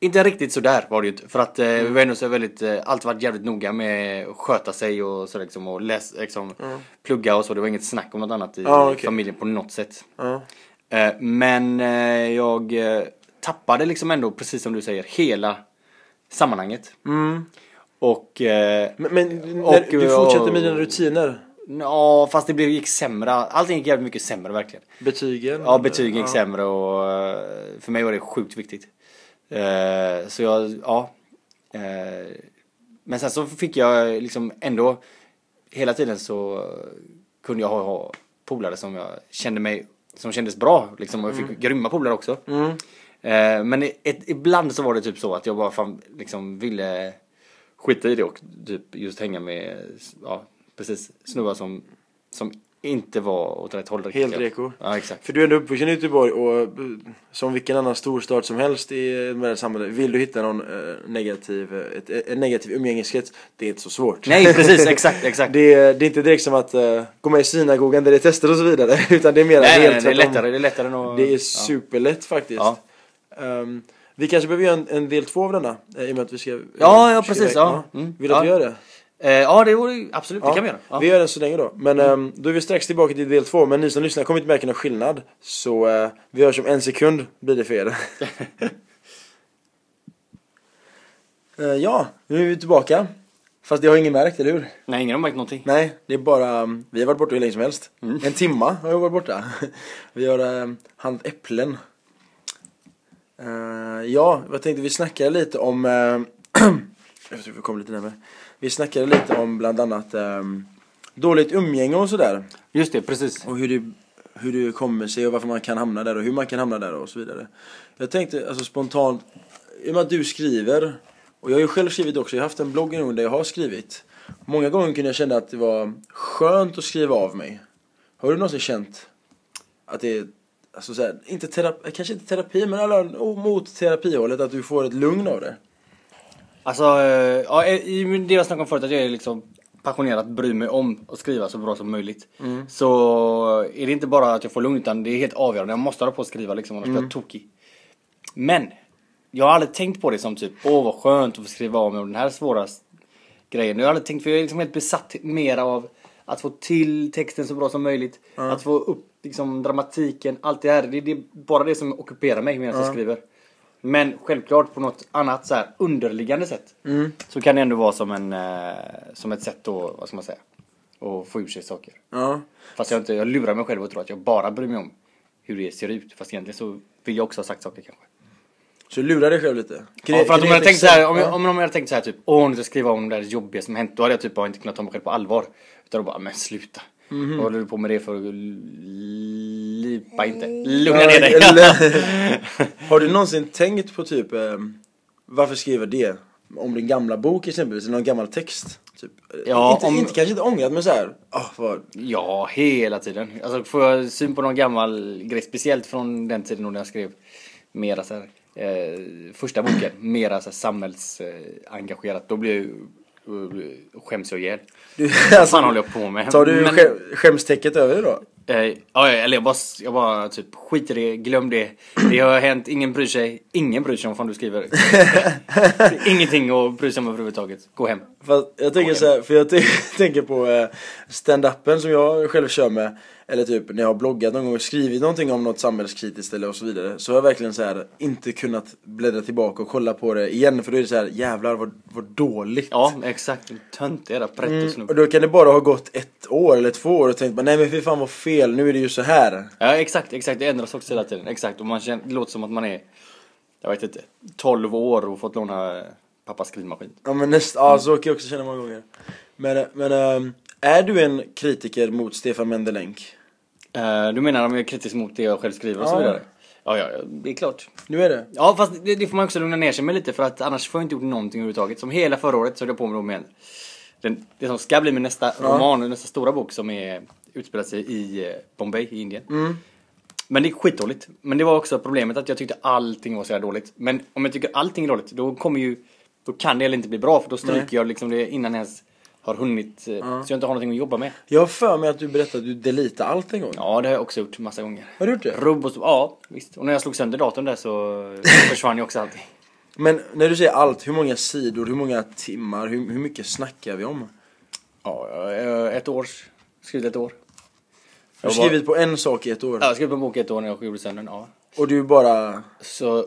Inte 0.00 0.22
riktigt 0.22 0.52
sådär 0.52 0.86
var 0.90 1.02
det 1.02 1.08
ju. 1.08 1.16
För 1.28 1.38
att 1.38 1.58
eh, 1.58 1.66
vi 1.66 1.88
var 1.88 2.00
ändå 2.00 2.14
så 2.14 2.28
väldigt, 2.28 2.62
eh, 2.62 2.76
alltid 2.84 3.06
varit 3.06 3.22
jävligt 3.22 3.44
noga 3.44 3.72
med 3.72 4.26
att 4.28 4.36
sköta 4.36 4.72
sig 4.72 5.02
och 5.02 5.28
så 5.28 5.38
liksom 5.38 5.68
och 5.68 5.80
läs, 5.80 6.14
liksom, 6.18 6.54
plugga 7.02 7.36
och 7.36 7.44
så. 7.44 7.54
Det 7.54 7.60
var 7.60 7.68
inget 7.68 7.84
snack 7.84 8.08
om 8.12 8.20
något 8.20 8.30
annat 8.30 8.58
i 8.58 8.62
Ja, 8.62 8.90
okej. 8.90 9.04
familjen 9.04 9.34
på 9.34 9.44
något 9.46 9.70
sätt. 9.72 10.04
Ja. 10.16 10.42
Eh, 10.88 11.12
men 11.20 11.80
eh, 11.80 12.30
jag 12.32 12.72
eh, 12.72 13.02
tappade 13.40 13.86
liksom 13.86 14.10
ändå, 14.10 14.30
precis 14.30 14.62
som 14.62 14.72
du 14.72 14.82
säger, 14.82 15.02
hela 15.08 15.56
sammanhanget. 16.30 16.92
Mm. 17.06 17.46
Och 17.98 18.40
eh, 18.40 18.90
Men, 18.96 19.14
men 19.14 19.60
Och, 19.64 19.74
du 19.90 20.08
fortsätter 20.08 20.46
och- 20.46 20.52
med 20.52 20.62
dina 20.62 20.74
rutiner? 20.76 21.38
ja, 21.80 22.28
fast 22.32 22.46
det 22.46 22.54
blev, 22.54 22.68
gick 22.68 22.88
sämre. 22.88 23.32
Allting 23.32 23.78
gick 23.78 23.86
jävligt 23.86 24.04
mycket 24.04 24.22
sämre 24.22 24.52
verkligen. 24.52 24.84
Betygen? 24.98 25.60
Ja, 25.64 25.78
betygen 25.78 26.14
gick 26.16 26.22
Ja. 26.26 26.32
sämre 26.32 26.64
och 26.64 27.12
eh, 27.12 27.38
för 27.80 27.92
mig 27.92 28.02
var 28.02 28.12
det 28.12 28.20
sjukt 28.20 28.56
viktigt. 28.56 28.88
Eh, 29.58 30.28
Så 30.28 30.42
jag, 30.42 30.70
ja. 30.82 31.10
Eh, 31.72 32.36
Men 33.04 33.18
sen 33.20 33.30
så 33.30 33.46
fick 33.46 33.76
jag 33.76 34.22
liksom 34.22 34.52
ändå, 34.60 34.96
hela 35.70 35.94
tiden 35.94 36.18
så 36.18 36.64
kunde 37.42 37.60
jag 37.60 37.68
ha, 37.68 37.82
ha 37.82 38.12
polare 38.44 38.76
som 38.76 38.94
jag 38.94 39.08
kände 39.30 39.60
mig, 39.60 39.86
som 40.14 40.32
kändes 40.32 40.56
bra 40.56 40.94
liksom 40.98 41.24
och 41.24 41.30
jag 41.30 41.36
fick 41.48 41.58
grymma 41.58 41.88
polare 41.88 42.14
också. 42.14 42.36
Mm. 42.46 42.70
Eh, 43.20 43.64
Men 43.64 43.82
ett, 43.82 44.28
ibland 44.28 44.74
så 44.74 44.82
var 44.82 44.94
det 44.94 45.00
typ 45.00 45.18
så 45.18 45.34
att 45.34 45.46
jag 45.46 45.56
bara 45.56 45.70
fan 45.70 46.00
liksom 46.18 46.58
ville 46.58 47.12
skita 47.76 48.08
i 48.08 48.14
det 48.14 48.22
och 48.24 48.40
typ 48.66 48.94
just 48.94 49.20
hänga 49.20 49.40
med, 49.40 49.86
ja 50.22 50.42
precis, 50.76 51.10
snubbar 51.24 51.54
som, 51.54 51.82
som 52.30 52.52
inte 52.84 53.20
var 53.20 53.60
åt 53.60 53.74
rätt 53.74 53.88
håll. 53.88 54.12
Helt 54.12 54.36
reko. 54.36 54.72
Ja, 54.78 54.96
exakt. 54.96 55.26
För 55.26 55.32
du 55.32 55.40
är 55.40 55.44
ändå 55.44 55.56
uppvuxen 55.56 55.88
i 55.88 55.92
Göteborg 55.92 56.32
och 56.32 56.60
eh, 56.60 56.68
som 57.32 57.52
vilken 57.52 57.76
annan 57.76 57.94
storstad 57.94 58.44
som 58.44 58.56
helst 58.56 58.92
i 58.92 59.34
här 59.42 59.54
samhället, 59.54 59.90
vill 59.90 60.12
du 60.12 60.18
hitta 60.18 60.42
någon 60.42 60.60
eh, 60.60 60.94
negativ, 61.06 61.74
eh, 61.74 61.98
ett, 61.98 62.28
en 62.28 62.40
negativ 62.40 62.72
umgängeskrets, 62.72 63.32
det 63.56 63.64
är 63.66 63.68
inte 63.68 63.80
så 63.80 63.90
svårt. 63.90 64.26
Nej 64.26 64.54
precis, 64.54 64.86
exakt, 64.86 65.24
exakt. 65.24 65.52
Det 65.52 65.74
är, 65.74 65.94
det 65.94 66.04
är 66.04 66.06
inte 66.06 66.22
direkt 66.22 66.42
som 66.42 66.54
att 66.54 66.74
uh, 66.74 67.02
gå 67.20 67.30
med 67.30 67.40
i 67.40 67.44
synagogan 67.44 68.04
där 68.04 68.10
det 68.10 68.16
är 68.16 68.18
tester 68.18 68.50
och 68.50 68.56
så 68.56 68.64
vidare, 68.64 68.98
utan 69.10 69.34
det 69.34 69.40
är 69.40 69.44
mer 69.44 69.60
nej, 69.60 69.80
helt 69.80 69.94
nej, 69.94 70.02
det 70.04 70.10
är 70.10 70.26
lättare, 70.26 70.50
det 70.50 70.56
är 70.56 70.60
lättare 70.60 70.86
än 70.86 70.94
att... 70.94 71.16
Det 71.16 71.28
är 71.28 71.32
ja. 71.32 71.38
superlätt 71.38 72.24
faktiskt. 72.24 72.60
Ja. 72.60 72.76
Ehm, 73.36 73.82
vi 74.14 74.28
kanske 74.28 74.48
behöver 74.48 74.64
göra 74.64 74.74
en, 74.74 74.86
en 74.88 75.08
del 75.08 75.24
två 75.24 75.44
av 75.44 75.52
denna, 75.52 75.76
eh, 75.96 76.04
i 76.04 76.12
och 76.12 76.16
med 76.16 76.24
att 76.24 76.32
vi 76.32 76.38
ska... 76.38 76.50
eh, 76.50 76.58
Ja, 76.78 77.12
ja, 77.12 77.22
precis, 77.22 77.54
ja. 77.54 77.84
Mm, 77.94 78.14
Vill 78.18 78.28
du 78.28 78.34
att 78.34 78.44
vi 78.44 78.48
gör 78.48 78.60
det? 78.60 78.74
Eh, 79.24 79.32
ja, 79.32 79.64
det 79.64 79.74
vore 79.74 80.08
absolut, 80.12 80.42
det 80.42 80.52
kan 80.54 80.62
vi 80.62 80.68
göra. 80.68 80.78
Ja. 80.88 80.98
Vi 80.98 81.06
gör 81.06 81.18
den 81.18 81.28
så 81.28 81.40
länge 81.40 81.56
då. 81.56 81.72
Men 81.76 82.00
ehm, 82.00 82.32
då 82.36 82.48
är 82.48 82.52
vi 82.52 82.60
strax 82.60 82.86
tillbaka 82.86 83.14
till 83.14 83.28
del 83.28 83.44
två. 83.44 83.66
Men 83.66 83.80
ni 83.80 83.90
som 83.90 84.02
lyssnar 84.02 84.24
kommer 84.24 84.40
inte 84.40 84.48
märka 84.48 84.66
någon 84.66 84.74
skillnad. 84.74 85.22
Så 85.40 85.88
eh, 85.88 86.10
vi 86.30 86.44
hörs 86.44 86.58
om 86.58 86.66
en 86.66 86.82
sekund 86.82 87.26
blir 87.40 87.56
det 87.56 87.64
för 87.64 87.74
er. 87.74 87.96
Eh, 91.58 91.66
ja, 91.66 92.06
nu 92.26 92.42
är 92.42 92.48
vi 92.48 92.56
tillbaka. 92.56 93.06
Fast 93.62 93.82
det 93.82 93.88
har 93.88 93.96
ingen 93.96 94.12
märkt, 94.12 94.40
eller 94.40 94.52
hur? 94.52 94.68
Nej, 94.86 95.02
ingen 95.02 95.14
har 95.14 95.20
märkt 95.20 95.36
någonting. 95.36 95.62
Nej, 95.66 95.98
det 96.06 96.14
är 96.14 96.18
bara, 96.18 96.62
um, 96.62 96.84
vi 96.90 97.00
har 97.00 97.06
varit 97.06 97.18
borta 97.18 97.34
hur 97.34 97.40
länge 97.40 97.52
som 97.52 97.62
helst. 97.62 97.90
En 98.00 98.32
timma 98.32 98.72
har 98.72 98.88
vi 98.88 98.94
varit 98.94 99.12
borta. 99.12 99.44
vi 100.12 100.26
har 100.26 100.38
um, 100.38 100.76
handlat 100.96 101.26
äpplen. 101.26 101.76
Eh, 103.42 104.06
ja, 104.06 104.42
jag 104.52 104.62
tänkte 104.62 104.82
vi 104.82 104.90
snackade 104.90 105.30
lite 105.30 105.58
om, 105.58 105.84
uh, 105.84 105.90
jag 107.30 107.42
tror 107.44 107.54
vi 107.54 107.60
kommer 107.60 107.78
lite 107.78 107.92
närmare. 107.92 108.12
Vi 108.64 108.70
snackade 108.70 109.06
lite 109.06 109.36
om 109.36 109.58
bland 109.58 109.80
annat 109.80 110.14
um, 110.14 110.66
dåligt 111.14 111.52
umgänge 111.52 111.96
och 111.96 112.10
sådär. 112.10 112.44
Just 112.72 112.92
det, 112.92 113.02
precis. 113.02 113.46
Och 113.46 113.58
hur 113.58 113.68
det, 113.68 113.92
hur 114.34 114.66
det 114.66 114.72
kommer 114.72 115.06
sig 115.06 115.26
och 115.26 115.32
varför 115.32 115.48
man 115.48 115.60
kan 115.60 115.78
hamna 115.78 116.04
där 116.04 116.16
och 116.16 116.22
hur 116.22 116.32
man 116.32 116.46
kan 116.46 116.58
hamna 116.58 116.78
där 116.78 116.94
och 116.94 117.08
så 117.08 117.18
vidare. 117.18 117.46
Jag 117.96 118.10
tänkte 118.10 118.48
alltså 118.48 118.64
spontant, 118.64 119.22
i 119.82 119.90
och 119.90 119.94
med 119.94 120.02
att 120.02 120.10
du 120.10 120.24
skriver, 120.24 120.94
och 121.40 121.50
jag 121.50 121.56
har 121.56 121.60
ju 121.60 121.66
själv 121.66 121.88
skrivit 121.88 122.16
också, 122.16 122.36
jag 122.36 122.42
har 122.42 122.48
haft 122.48 122.60
en 122.60 122.72
blogg 122.72 122.90
gång 122.90 123.14
där 123.14 123.22
jag 123.22 123.30
har 123.30 123.44
skrivit. 123.44 124.04
Många 124.44 124.70
gånger 124.70 124.94
kunde 124.94 125.08
jag 125.08 125.16
känna 125.16 125.36
att 125.36 125.48
det 125.48 125.56
var 125.56 125.92
skönt 126.08 126.78
att 126.78 126.84
skriva 126.84 127.14
av 127.14 127.36
mig. 127.36 127.60
Har 128.16 128.30
du 128.30 128.36
någonsin 128.36 128.60
känt 128.60 129.06
att 129.84 130.00
det 130.00 130.18
är, 130.18 130.26
alltså 130.72 130.94
så 130.94 131.02
här, 131.02 131.18
inte 131.26 131.46
terapi, 131.46 131.90
kanske 131.90 132.14
inte 132.14 132.26
terapi, 132.26 132.66
men 132.66 132.80
alla, 132.80 133.02
mot 133.34 133.74
terapihållet, 133.74 134.40
att 134.40 134.50
du 134.50 134.62
får 134.62 134.84
ett 134.84 134.94
lugn 134.94 135.28
av 135.28 135.40
det? 135.40 135.56
Alltså, 136.66 136.84
eh, 136.84 137.42
ja, 137.48 137.66
i 137.66 138.18
det 138.28 138.34
jag 138.34 138.46
snackade 138.46 138.60
om 138.62 138.66
förut 138.66 138.84
att 138.84 138.90
jag 138.90 139.02
är 139.02 139.08
liksom 139.08 139.42
passionerat 139.82 140.26
bryr 140.26 140.54
mig 140.54 140.68
om 140.68 141.04
att 141.08 141.18
skriva 141.18 141.48
så 141.48 141.58
bra 141.58 141.76
som 141.76 141.90
möjligt. 141.90 142.28
Så 142.68 142.88
är 143.74 143.86
det 143.86 143.92
inte 143.92 144.06
bara 144.06 144.34
att 144.34 144.44
jag 144.44 144.52
får 144.52 144.62
lugn 144.62 144.76
utan 144.76 145.02
det 145.02 145.10
är 145.10 145.16
helt 145.16 145.34
avgörande. 145.34 145.72
Jag 145.72 145.78
måste 145.78 146.04
hålla 146.04 146.12
på 146.16 146.22
att 146.22 146.28
skriva 146.28 146.54
liksom 146.54 146.76
annars 146.76 146.88
blir 146.88 147.02
jag 147.02 147.10
tokig. 147.10 147.48
Men, 148.34 148.68
jag 149.30 149.44
har 149.44 149.52
aldrig 149.52 149.74
tänkt 149.74 150.00
på 150.00 150.10
det 150.10 150.18
som 150.18 150.36
typ, 150.36 150.52
åh 150.64 150.84
vad 150.84 150.94
skönt 150.94 151.38
att 151.38 151.44
få 151.44 151.50
skriva 151.50 151.78
av 151.78 151.92
mig 151.92 152.00
om 152.02 152.12
den 152.12 152.20
här 152.20 152.30
svåra 152.30 152.66
grejen. 153.50 153.78
Jag 153.78 153.84
har 153.84 153.90
aldrig 153.90 154.06
tänkt, 154.06 154.22
för 154.22 154.30
jag 154.30 154.38
är 154.38 154.42
liksom 154.42 154.58
helt 154.58 154.72
besatt 154.72 155.16
mer 155.22 155.56
av 155.56 155.88
att 156.24 156.40
få 156.40 156.50
till 156.50 157.12
texten 157.12 157.46
så 157.46 157.54
bra 157.54 157.68
som 157.68 157.82
möjligt. 157.82 158.20
Att 158.52 158.62
få 158.62 158.78
upp 158.78 159.06
liksom 159.22 159.62
dramatiken, 159.62 160.36
allt 160.40 160.62
det 160.62 160.70
här. 160.70 160.82
Det, 160.82 161.00
det 161.00 161.10
är 161.10 161.22
bara 161.32 161.64
det 161.64 161.74
som 161.74 162.00
ockuperar 162.00 162.42
mig 162.42 162.58
medan 162.58 162.74
jag 162.80 162.92
skriver. 162.92 163.18
Men 163.86 164.18
självklart 164.22 164.74
på 164.74 164.80
något 164.80 165.08
annat 165.10 165.46
så 165.46 165.54
här 165.54 165.70
underliggande 165.76 166.46
sätt. 166.46 166.74
Så 167.28 167.40
kan 167.40 167.54
det 167.54 167.62
ändå 167.62 167.76
vara 167.76 167.92
som, 167.92 168.10
en, 168.10 168.32
eh, 168.32 168.74
som 169.12 169.32
ett 169.32 169.42
sätt 169.42 169.58
då, 169.62 169.94
vad 169.98 170.08
ska 170.08 170.16
man 170.16 170.24
säga, 170.24 170.38
att 171.00 171.28
få 171.28 171.40
ur 171.40 171.46
sig 171.46 171.62
saker. 171.62 171.94
Ja. 172.10 172.40
Fast 172.76 172.90
jag, 172.90 173.00
inte, 173.00 173.14
jag 173.14 173.26
lurar 173.26 173.54
mig 173.54 173.64
själv 173.64 173.82
och 173.82 173.90
tror 173.90 174.00
att 174.00 174.08
jag 174.08 174.18
bara 174.18 174.50
bryr 174.50 174.66
mig 174.66 174.76
om 174.76 174.90
hur 175.42 175.56
det 175.56 175.74
ser 175.74 175.88
ut. 175.88 176.12
Fast 176.12 176.32
egentligen 176.32 176.56
så 176.56 176.80
vill 177.04 177.16
jag 177.16 177.24
också 177.24 177.38
ha 177.38 177.44
sagt 177.44 177.62
saker 177.62 177.82
kanske. 177.82 178.04
Så 178.88 179.02
lura 179.02 179.30
dig 179.30 179.40
själv 179.40 179.56
lite. 179.56 179.84
Kan 180.02 180.18
Ja, 180.18 180.24
för 180.24 180.34
att 180.34 180.42
om 180.42 180.48
jag 180.48 180.56
ett 180.56 180.64
tänkt 180.64 180.80
så 180.80 180.86
här, 180.86 181.06
om, 181.06 181.16
jag, 181.16 181.34
om, 181.34 181.34
om 181.34 181.44
jag 181.44 181.54
hade 181.54 181.72
tänkt 181.72 181.88
så 181.88 181.94
här 181.94 182.02
typ, 182.02 182.16
åh 182.24 182.48
nu 182.48 182.54
ska 182.54 182.58
jag 182.58 182.66
skriva 182.66 182.90
om 182.90 183.08
det 183.08 183.16
där 183.16 183.22
jobbiga 183.22 183.62
som 183.62 183.76
hänt. 183.76 183.96
Då 183.96 184.02
hade 184.02 184.12
jag 184.12 184.20
typ 184.20 184.34
bara 184.34 184.46
inte 184.46 184.58
kunnat 184.58 184.76
ta 184.76 184.82
mig 184.82 184.92
själv 184.92 185.02
på 185.02 185.10
allvar. 185.10 185.44
Utan 185.84 185.98
då 185.98 186.02
bara, 186.02 186.18
men 186.18 186.34
sluta. 186.34 186.82
Mhm. 187.14 187.36
Vad 187.36 187.44
håller 187.44 187.58
du 187.58 187.66
på 187.66 187.76
med 187.76 187.90
det 187.90 188.00
för? 188.00 188.32
Lipa 189.82 190.26
inte. 190.26 190.46
Lugna 190.66 191.00
ner 191.00 191.20
dig. 191.20 191.40
Har 192.88 193.00
du 193.00 193.08
någonsin 193.12 193.44
tänkt 193.52 193.94
på 193.96 194.04
typ 194.04 194.32
eh, 194.32 194.40
varför 195.26 195.54
skriver 195.54 195.86
det? 195.86 196.16
Om 196.56 196.74
din 196.74 196.86
gamla 196.86 197.16
bok 197.16 197.48
exempelvis, 197.48 197.84
eller 197.84 197.92
någon 197.96 198.04
gammal 198.04 198.28
text? 198.28 198.80
Typ. 199.00 199.10
Ja, 199.46 199.72
inte, 199.74 199.86
om- 199.86 199.96
inte, 199.98 200.12
kanske 200.12 200.30
inte 200.30 200.42
ångrat 200.42 200.72
men 200.72 200.82
såhär, 200.82 201.08
ah 201.30 201.50
vad, 201.56 201.80
Ja, 201.92 202.48
hela 202.52 202.98
tiden. 202.98 203.28
Alltså 203.42 203.64
får 203.64 203.82
jag 203.82 204.10
syn 204.10 204.34
på 204.34 204.42
någon 204.42 204.54
gammal 204.54 205.20
grej, 205.24 205.42
speciellt 205.42 205.86
från 205.86 206.28
den 206.28 206.42
tiden 206.42 206.72
när 206.72 206.80
jag 206.80 206.86
skrev 206.86 207.10
mera 207.72 208.04
så 208.04 208.14
här, 208.14 208.28
eh, 208.54 208.98
första 209.34 209.62
boken, 209.62 209.90
mera 210.00 210.40
så 210.40 210.50
här 210.50 210.54
samhällsengagerat, 210.54 212.28
då 212.28 212.36
blir 212.36 212.50
jag 212.54 212.64
ju 212.64 212.70
eh, 212.70 212.76
skäms 214.04 214.32
jag 214.32 214.40
ihjäl. 214.40 214.58
du, 214.96 215.10
Vad 215.38 215.48
fan 215.48 215.64
håller 215.64 215.76
jag 215.82 215.92
på 215.92 216.10
med? 216.10 216.30
Tar 216.30 216.44
du 216.46 216.52
Men- 216.52 216.74
skäm, 216.74 216.98
skämstäcket 217.14 217.76
över 217.76 218.02
då? 218.02 218.22
Eh, 218.46 218.74
ja, 218.92 219.08
eller 219.08 219.36
jag 219.36 219.42
bara, 219.42 219.54
jag 219.80 219.92
bara 219.92 220.28
typ 220.28 220.54
skiter 220.54 220.98
i 220.98 221.10
det, 221.10 221.16
glöm 221.16 221.50
det. 221.50 221.68
Det 222.10 222.18
har 222.18 222.40
hänt, 222.40 222.68
ingen 222.68 222.92
bryr 222.92 223.06
sig. 223.06 223.42
Ingen 223.52 223.82
bryr 223.82 223.96
sig 223.96 224.08
om 224.08 224.10
vad 224.10 224.16
fan 224.16 224.26
du 224.26 224.34
skriver. 224.34 224.66
Ingenting 226.08 226.50
att 226.50 226.78
bry 226.78 226.92
sig 226.92 227.00
om 227.00 227.06
överhuvudtaget. 227.08 227.58
Gå 227.74 227.86
hem. 227.86 228.00
Fast 228.26 228.46
jag 228.56 228.74
tänker 228.74 228.94
så 228.94 229.06
här, 229.06 229.22
för 229.22 229.34
jag 229.34 229.48
tänker 229.96 230.22
på 230.22 230.46
eh, 230.46 230.68
stand-upen 231.08 231.78
som 231.80 231.90
jag 231.90 232.30
själv 232.30 232.48
kör 232.48 232.70
med 232.70 232.96
Eller 233.26 233.44
typ 233.44 233.68
när 233.68 233.82
jag 233.82 233.88
har 233.88 233.94
bloggat 233.94 234.34
någon 234.34 234.44
gång 234.44 234.54
och 234.54 234.62
skrivit 234.62 235.00
någonting 235.00 235.32
om 235.32 235.44
något 235.44 235.58
samhällskritiskt 235.58 236.34
eller 236.34 236.48
och 236.48 236.56
så 236.56 236.64
vidare 236.64 236.98
Så 236.98 237.12
har 237.12 237.16
jag 237.16 237.22
verkligen 237.22 237.54
så 237.54 237.62
här 237.62 237.86
inte 237.98 238.32
kunnat 238.32 238.74
bläddra 238.84 239.20
tillbaka 239.20 239.62
och 239.62 239.68
kolla 239.68 239.94
på 239.94 240.14
det 240.14 240.34
igen 240.34 240.62
För 240.62 240.72
då 240.72 240.78
är 240.78 240.82
det 240.82 240.88
så 240.88 240.96
här, 240.96 241.06
jävlar 241.12 241.54
vad, 241.54 241.70
vad 241.84 242.04
dåligt 242.04 242.68
Ja, 242.70 242.92
exakt. 243.04 243.52
Tönt 243.78 244.10
era 244.10 244.24
Mm, 244.24 244.36
pretto 244.36 244.82
och 244.88 244.94
då 244.94 245.06
kan 245.06 245.20
det 245.20 245.28
bara 245.28 245.50
ha 245.50 245.58
gått 245.58 245.90
ett 245.96 246.26
år 246.30 246.56
eller 246.56 246.70
två 246.70 246.96
år 246.96 247.08
och 247.08 247.16
tänkt 247.16 247.34
bara, 247.34 247.42
nej 247.42 247.58
men 247.58 247.70
fy 247.70 247.80
fan 247.80 247.98
vad 247.98 248.10
fel, 248.10 248.54
nu 248.54 248.68
är 248.68 248.72
det 248.72 248.78
ju 248.78 248.88
så 248.88 249.02
här 249.02 249.44
Ja, 249.58 249.76
exakt, 249.76 250.12
exakt. 250.12 250.38
Det 250.38 250.46
ändras 250.46 250.74
också 250.74 250.92
hela 250.92 251.04
tiden. 251.04 251.26
Exakt. 251.26 251.60
Och 251.60 251.66
man 251.66 251.80
känner, 251.80 252.02
det 252.06 252.14
låter 252.14 252.32
som 252.32 252.44
att 252.44 252.50
man 252.50 252.64
är, 252.64 252.80
jag 253.60 253.70
vet 253.70 253.82
inte, 253.82 254.00
12 254.36 254.74
år 254.74 255.08
och 255.08 255.20
fått 255.20 255.34
låna 255.34 255.82
pappas 256.24 256.48
skrivmaskin. 256.48 256.90
Ja 257.04 257.12
men 257.12 257.30
näst, 257.30 257.54
ja 257.54 257.78
så 257.78 257.96
kan 257.96 258.10
jag 258.10 258.14
också 258.14 258.28
känna 258.28 258.44
många 258.44 258.56
gånger 258.56 258.82
Men, 259.36 259.66
men 259.72 259.92
ehm, 259.92 260.34
är 260.64 260.82
du 260.82 261.00
en 261.00 261.22
kritiker 261.34 261.90
mot 261.90 262.14
Stefan 262.14 262.48
Mendelänk? 262.48 263.06
Eh, 263.72 264.08
du 264.12 264.20
menar 264.20 264.44
om 264.46 264.50
jag 264.52 264.60
är 264.60 264.64
kritisk 264.64 264.94
mot 264.94 265.16
det 265.16 265.22
jag 265.22 265.40
själv 265.40 265.52
skriver 265.52 265.82
och 265.82 265.88
så 265.88 265.94
Ja. 265.94 265.98
vidare? 265.98 266.20
Ja, 266.64 266.78
ja, 266.78 266.90
ja, 266.92 266.98
det 267.04 267.30
är 267.30 267.34
klart. 267.34 267.68
Nu 267.86 268.02
är 268.02 268.08
det? 268.08 268.26
Ja, 268.32 268.54
fast 268.56 268.72
det, 268.84 268.94
det 268.94 269.06
får 269.06 269.16
man 269.16 269.24
också 269.24 269.38
lugna 269.40 269.56
ner 269.56 269.72
sig 269.72 269.84
med 269.84 269.94
lite 269.94 270.12
för 270.12 270.22
att 270.22 270.40
annars 270.40 270.68
får 270.68 270.80
jag 270.80 270.84
inte 270.84 270.94
gjort 270.94 271.02
någonting 271.02 271.40
överhuvudtaget. 271.40 271.80
Som 271.80 271.90
hela 271.90 272.16
förra 272.16 272.36
året 272.36 272.58
så 272.58 272.64
höll 272.64 272.68
jag 272.68 272.78
på 272.78 272.86
med, 272.86 272.96
då 272.96 273.02
med 273.02 273.24
den, 274.00 274.26
det 274.38 274.46
som 274.46 274.58
ska 274.58 274.80
bli 274.80 274.92
min 274.92 275.02
nästa 275.02 275.32
roman, 275.40 275.90
nästa 275.90 276.08
stora 276.08 276.32
bok 276.32 276.52
som 276.52 276.70
är 276.70 277.02
utspelar 277.32 277.64
sig 277.64 277.92
i 277.92 278.26
eh, 278.26 278.32
Bombay 278.56 278.82
i 278.90 279.00
Indien. 279.00 279.22
Mm. 279.30 279.56
Men 280.28 280.42
det 280.42 280.48
är 280.48 280.52
skitdåligt. 280.54 281.08
Men 281.20 281.38
det 281.38 281.44
var 281.44 281.56
också 281.56 281.78
problemet 281.78 282.16
att 282.16 282.28
jag 282.28 282.38
tyckte 282.38 282.56
allting 282.60 283.16
var 283.16 283.24
så 283.24 283.32
här 283.32 283.40
dåligt. 283.40 283.72
Men 283.76 284.00
om 284.12 284.24
jag 284.24 284.32
tycker 284.32 284.50
allting 284.52 284.84
är 284.84 284.88
dåligt, 284.88 285.10
då 285.12 285.34
kommer 285.34 285.60
ju, 285.60 285.76
då 286.26 286.32
kan 286.32 286.58
det 286.58 286.64
heller 286.64 286.76
inte 286.76 286.88
bli 286.88 286.98
bra 286.98 287.20
för 287.20 287.30
då 287.30 287.36
stryker 287.36 287.76
jag 287.76 287.86
liksom 287.86 288.08
det 288.10 288.28
innan 288.30 288.54
ens 288.54 288.82
har 289.24 289.34
hunnit, 289.34 289.88
eh, 289.88 289.98
så 289.98 290.32
jag 290.32 290.36
inte 290.36 290.46
har 290.46 290.54
någonting 290.54 290.70
att 290.70 290.76
jobba 290.76 290.96
med. 290.96 291.12
Jag 291.26 291.40
har 291.40 291.46
för 291.46 291.78
mig 291.78 291.88
att 291.88 291.98
du 291.98 292.08
berättade 292.08 292.38
att 292.38 292.44
du 292.44 292.54
deletade 292.54 293.10
allt 293.10 293.32
en 293.32 293.40
gång 293.40 293.52
Ja, 293.56 293.80
det 293.80 293.88
har 293.88 293.92
jag 293.92 294.02
också 294.02 294.20
gjort 294.20 294.38
massa 294.38 294.62
gånger. 294.62 294.86
Har 294.98 295.06
du 295.06 295.12
gjort 295.12 295.22
det? 295.22 295.40
Så, 295.70 295.80
ja 295.80 296.18
visst. 296.28 296.56
Och 296.56 296.66
när 296.66 296.72
jag 296.72 296.82
slog 296.82 296.96
sönder 296.96 297.18
datorn 297.18 297.44
där 297.44 297.56
så 297.56 298.16
försvann 298.50 298.76
ju 298.76 298.82
också 298.82 299.00
allting. 299.00 299.22
Men 299.76 300.00
när 300.12 300.28
du 300.28 300.36
säger 300.36 300.50
allt, 300.50 300.86
hur 300.86 300.92
många 300.92 301.16
sidor, 301.16 301.66
hur 301.66 301.74
många 301.74 302.02
timmar, 302.02 302.66
hur, 302.66 302.90
hur 302.90 302.98
mycket 302.98 303.26
snackar 303.26 303.76
vi 303.76 303.84
om? 303.84 304.08
Ja, 304.82 305.32
eh, 305.32 305.76
ett 305.76 305.88
år. 305.88 306.06
Skrivit 306.62 306.86
ett 306.86 306.96
år. 306.96 307.12
Du 308.20 308.28
har 308.28 308.34
skrivit 308.34 308.66
på 308.66 308.76
en 308.76 308.96
sak 308.96 309.26
i 309.26 309.30
ett 309.30 309.44
år. 309.44 309.58
Ja, 309.60 309.66
jag 309.66 309.76
skrev 309.76 309.88
på 309.88 309.94
en 309.94 310.00
bok 310.00 310.16
ett 310.16 310.30
år 310.30 310.40
när 310.40 310.48
jag 310.48 310.64
gjorde 310.64 310.78
sönder 310.78 311.02
den. 311.02 311.12
Ja. 311.12 311.28
Och 311.56 311.68
du 311.68 311.82
bara... 311.82 312.42
Så, 312.60 313.06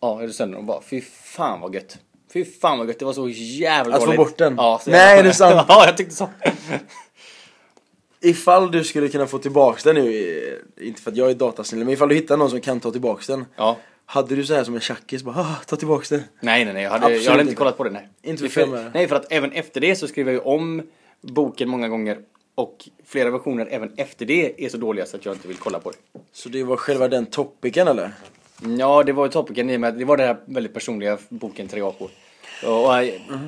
ja, 0.00 0.12
jag 0.12 0.20
gjorde 0.20 0.32
sönder 0.32 0.52
den 0.52 0.60
och 0.60 0.66
bara 0.66 0.82
fy 0.82 1.00
fan 1.00 1.60
vad 1.60 1.74
gött. 1.74 1.98
Fy 2.32 2.44
fan 2.44 2.78
vad 2.78 2.88
gött, 2.88 2.98
det 2.98 3.04
var 3.04 3.12
så 3.12 3.28
jävla 3.28 3.94
Att 3.96 4.00
få 4.00 4.06
dåligt. 4.06 4.18
bort 4.18 4.38
den? 4.38 4.54
Ja, 4.56 4.80
så 4.84 4.90
Nej, 4.90 5.00
jävla- 5.00 5.20
är 5.20 5.24
det 5.24 5.34
sant? 5.34 5.66
ja, 5.68 5.86
jag 5.86 5.96
tyckte 5.96 6.14
så. 6.14 6.28
Ifall 8.20 8.70
du 8.70 8.84
skulle 8.84 9.08
kunna 9.08 9.26
få 9.26 9.38
tillbaks 9.38 9.82
den 9.84 9.94
nu, 9.94 10.58
eh, 10.78 10.86
inte 10.88 11.02
för 11.02 11.10
att 11.10 11.16
jag 11.16 11.30
är 11.30 11.34
datasnille, 11.34 11.84
men 11.84 11.94
ifall 11.94 12.08
du 12.08 12.14
hittar 12.14 12.36
någon 12.36 12.50
som 12.50 12.60
kan 12.60 12.80
ta 12.80 12.90
tillbaks 12.90 13.26
den. 13.26 13.44
Ja. 13.56 13.76
Hade 14.06 14.36
du 14.36 14.44
så 14.46 14.54
här 14.54 14.64
som 14.64 14.74
en 14.74 14.80
tjackis 14.80 15.22
bara 15.22 15.40
ah, 15.40 15.56
ta 15.66 15.76
tillbaks 15.76 16.08
det? 16.08 16.22
Nej, 16.40 16.64
nej, 16.64 16.74
nej. 16.74 16.82
Jag 16.82 16.90
hade, 16.90 17.04
Absolut 17.04 17.24
jag 17.24 17.30
hade 17.30 17.40
inte 17.42 17.50
inte. 17.50 17.58
kollat 17.58 17.76
på 17.76 17.84
det, 17.84 17.90
nej. 17.90 18.08
Inte 18.22 18.42
för 18.42 18.48
för, 18.48 18.60
fem 18.60 18.74
öre. 18.74 18.90
Nej, 18.94 19.08
för 19.08 19.16
att 19.16 19.32
även 19.32 19.52
efter 19.52 19.80
det 19.80 19.96
så 19.96 20.08
skrev 20.08 20.26
jag 20.26 20.34
ju 20.34 20.40
om 20.40 20.82
boken 21.20 21.68
många 21.68 21.88
gånger. 21.88 22.18
Och 22.54 22.88
flera 23.06 23.30
versioner 23.30 23.68
även 23.70 23.92
efter 23.96 24.26
det 24.26 24.64
är 24.64 24.68
så 24.68 24.76
dåliga 24.76 25.06
så 25.06 25.16
att 25.16 25.24
jag 25.24 25.34
inte 25.34 25.48
vill 25.48 25.56
kolla 25.56 25.78
på 25.80 25.90
det. 25.90 25.96
Så 26.32 26.48
det 26.48 26.62
var 26.64 26.76
själva 26.76 27.08
den 27.08 27.26
topicen 27.26 27.88
eller? 27.88 28.10
Ja, 28.78 29.02
det 29.02 29.12
var 29.12 29.26
ju 29.26 29.32
topicen 29.32 29.70
i 29.70 29.76
och 29.76 29.80
med 29.80 29.88
att 29.88 29.98
det 29.98 30.04
var 30.04 30.16
den 30.16 30.26
här 30.26 30.36
väldigt 30.44 30.74
personliga 30.74 31.18
boken 31.28 31.68
Tre 31.68 31.80
apor. 31.80 32.10
Och, 32.64 32.86
och, 32.86 32.92
jag, 32.92 33.04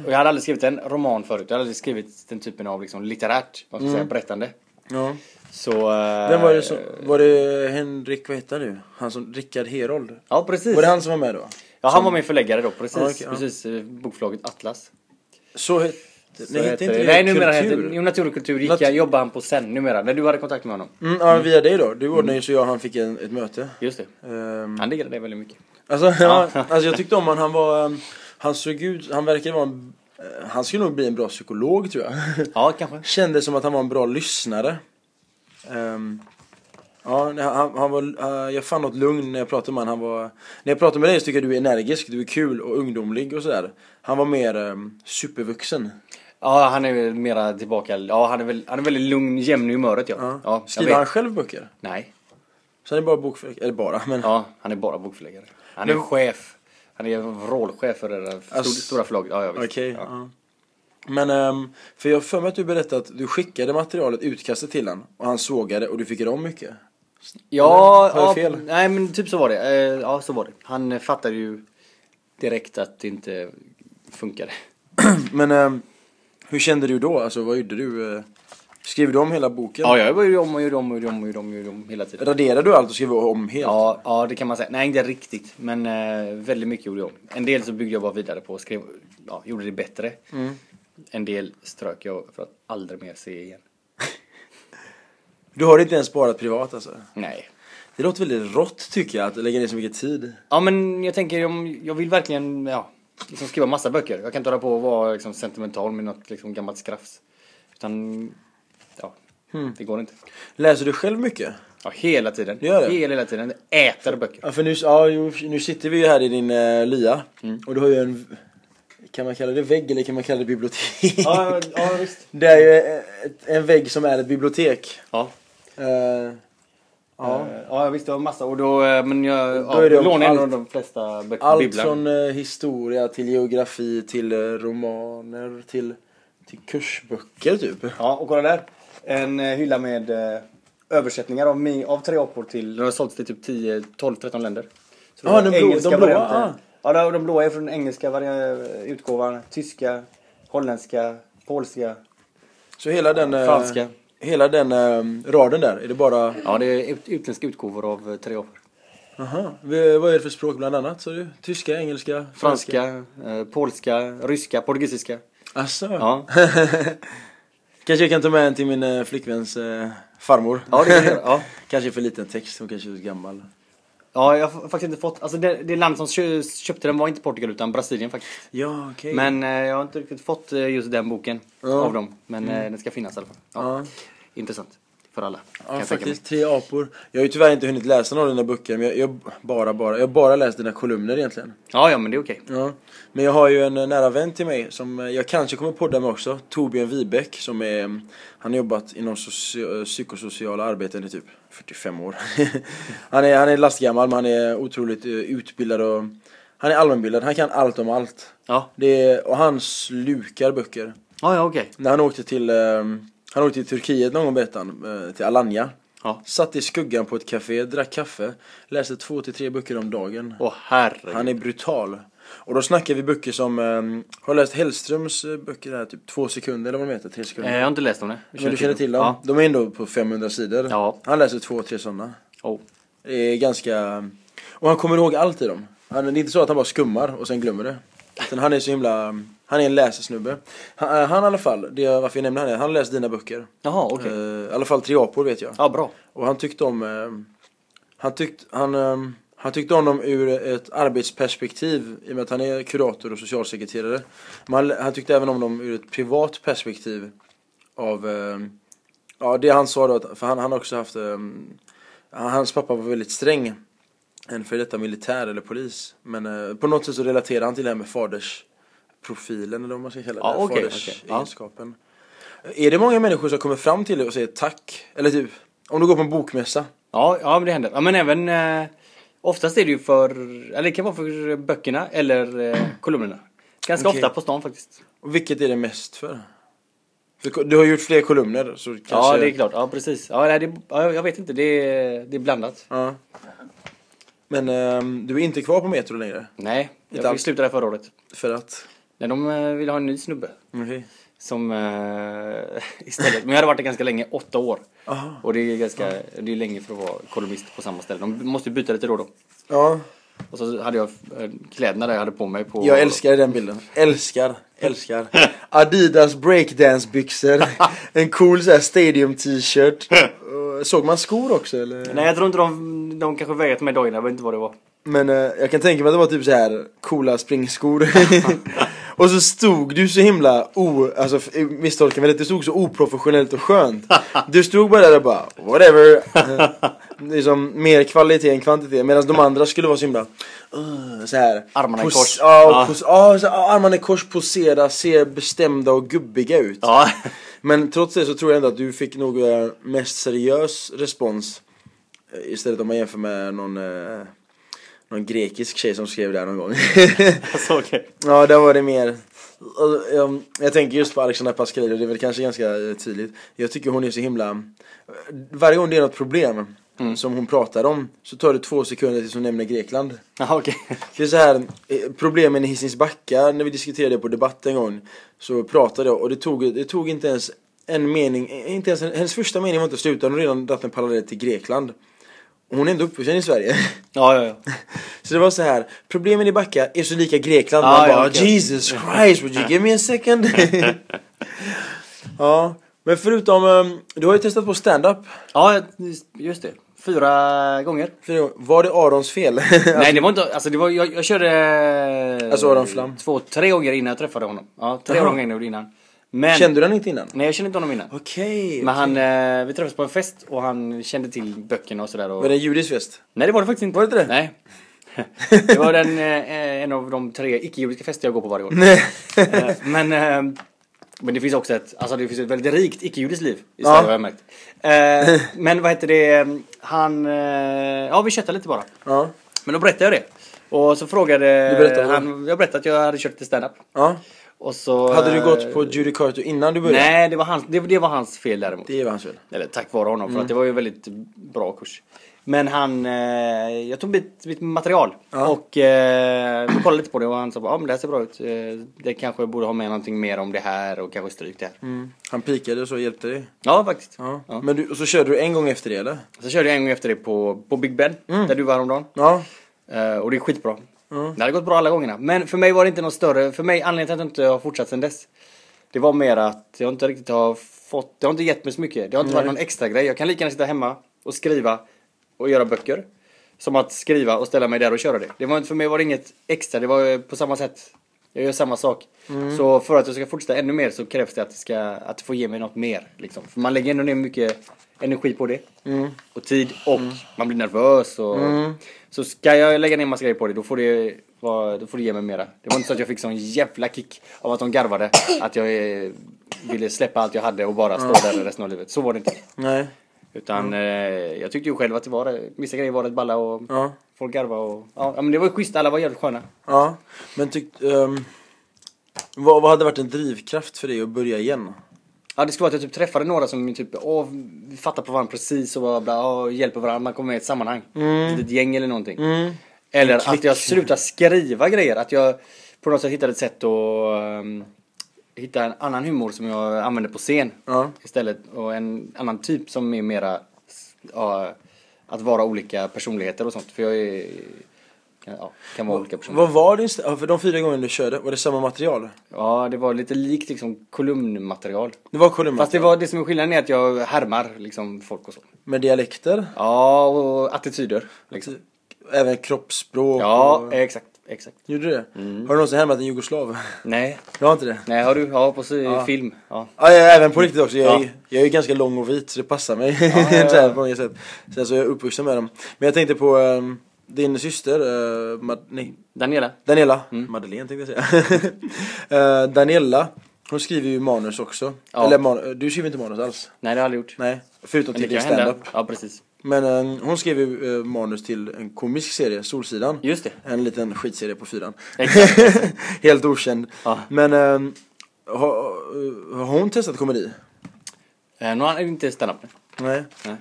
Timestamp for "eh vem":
5.70-6.40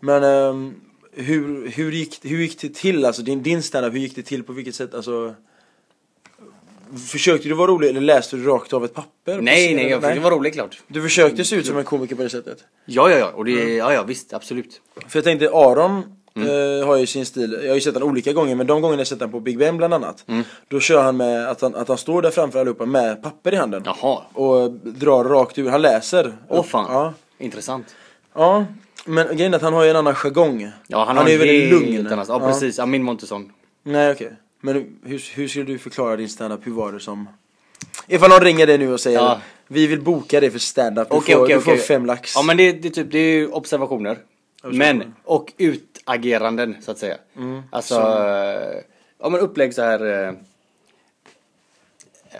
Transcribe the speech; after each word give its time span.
Men 0.00 0.24
ehm, 0.24 0.74
hur, 1.12 1.68
hur, 1.68 1.92
gick, 1.92 2.24
hur 2.24 2.38
gick 2.38 2.60
det 2.60 2.74
till? 2.74 3.04
Alltså 3.04 3.22
din, 3.22 3.42
din 3.42 3.62
standup, 3.62 3.94
hur 3.94 3.98
gick 4.00 4.14
det 4.16 4.22
till? 4.22 4.42
På 4.42 4.52
vilket 4.52 4.74
sätt? 4.74 4.94
Alltså, 4.94 5.34
försökte 7.08 7.48
du 7.48 7.54
vara 7.54 7.70
rolig 7.70 7.88
eller 7.88 8.00
läste 8.00 8.36
du 8.36 8.44
rakt 8.44 8.72
av 8.72 8.84
ett 8.84 8.94
papper? 8.94 9.40
Nej, 9.40 9.74
nej, 9.74 9.88
jag 9.88 10.00
försökte 10.02 10.20
vara 10.22 10.34
rolig 10.34 10.52
klart. 10.52 10.80
Du 10.88 11.02
försökte 11.02 11.44
se 11.44 11.56
ut 11.56 11.66
som 11.66 11.78
en 11.78 11.84
komiker 11.84 12.16
på 12.16 12.22
det 12.22 12.30
sättet? 12.30 12.58
Ja, 12.84 13.10
ja, 13.10 13.18
ja. 13.18 13.30
Och 13.34 13.44
det, 13.44 13.52
Mm. 13.62 13.76
ja, 13.76 13.92
ja, 13.92 14.02
visst, 14.02 14.32
absolut. 14.34 14.80
För 15.08 15.18
jag 15.18 15.24
tänkte 15.24 15.50
Aron 15.50 16.02
Mm. 16.36 16.80
eh, 16.80 16.86
har 16.86 16.96
ju 16.96 17.06
sin 17.06 17.26
stil, 17.26 17.58
jag 17.62 17.68
har 17.70 17.74
ju 17.74 17.80
sett 17.80 17.94
honom 17.94 18.08
olika 18.08 18.32
gånger 18.32 18.54
men 18.54 18.66
de 18.66 18.80
gångerna 18.82 19.00
jag 19.00 19.06
sett 19.06 19.18
honom 19.20 19.32
på 19.32 19.40
Big 19.40 19.58
Ben 19.58 19.76
bland 19.76 19.94
annat 19.94 20.24
Mm. 20.28 20.42
Då 20.68 20.80
kör 20.80 21.02
han 21.02 21.16
med 21.16 21.48
att 21.48 21.60
han, 21.60 21.74
att 21.74 21.88
han 21.88 21.98
står 21.98 22.22
där 22.22 22.30
framför 22.30 22.60
allihopa 22.60 22.86
med 22.86 23.22
papper 23.22 23.52
i 23.52 23.56
handen 23.56 23.82
Jaha. 23.84 24.22
Och 24.32 24.70
drar 24.72 25.24
rakt 25.24 25.58
ur, 25.58 25.68
han 25.70 25.82
läser 25.82 26.36
Åh 26.48 26.62
fan. 26.64 26.86
Ja, 26.88 27.14
Intressant. 27.38 27.94
ja. 28.34 28.64
men 29.04 29.36
grejen 29.36 29.52
är 29.54 29.56
att 29.56 29.62
han 29.62 29.72
har 29.72 29.84
ju 29.84 29.90
en 29.90 29.96
annan 29.96 30.14
jargong 30.14 30.70
Ja, 30.88 30.98
han, 30.98 31.06
Han 31.06 31.16
har 31.16 31.24
är 31.26 31.30
ju 31.32 31.38
väldigt 31.38 31.70
lugn. 31.70 32.06
annan- 32.12 32.24
Ja, 32.28 32.38
Ja. 32.40 32.46
precis. 32.48 32.78
Ja, 32.78 32.86
min 32.86 33.02
Montesson. 33.02 33.52
Nej 33.82 34.12
okej, 34.12 34.32
men 34.66 34.98
hur, 35.04 35.22
hur 35.36 35.48
skulle 35.48 35.64
du 35.64 35.78
förklara 35.78 36.16
din 36.16 36.28
standup, 36.28 36.66
hur 36.66 36.72
var 36.72 36.92
det 36.92 37.00
som 37.00 37.28
Ifall 38.08 38.30
någon 38.30 38.40
ringer 38.40 38.66
dig 38.66 38.78
nu 38.78 38.92
och 38.92 39.00
säger 39.00 39.18
Ja. 39.18 39.40
Vi 39.68 39.86
vill 39.86 40.00
boka 40.00 40.40
dig 40.40 40.50
för 40.50 40.58
standup, 40.58 41.10
du, 41.10 41.16
Okej, 41.16 41.34
får, 41.34 41.42
okej, 41.44 41.54
du 41.56 41.60
får 41.60 41.72
okej. 41.72 41.82
fem 41.84 42.06
lax 42.06 42.32
Ja, 42.36 42.42
men 42.42 42.56
det, 42.56 42.72
det, 42.72 42.90
typ, 42.90 43.10
det 43.12 43.18
är 43.18 43.32
ju 43.34 43.48
observationer. 43.48 44.18
Men, 44.62 45.14
och 45.24 45.52
utageranden 45.58 46.76
så 46.80 46.90
att 46.90 46.98
säga. 46.98 47.16
Mm. 47.36 47.62
Alltså, 47.70 47.94
eh, 47.94 48.82
ja 49.22 49.28
men 49.28 49.40
upplägg 49.40 49.74
så 49.74 49.82
här. 49.82 50.26
eh, 50.28 50.32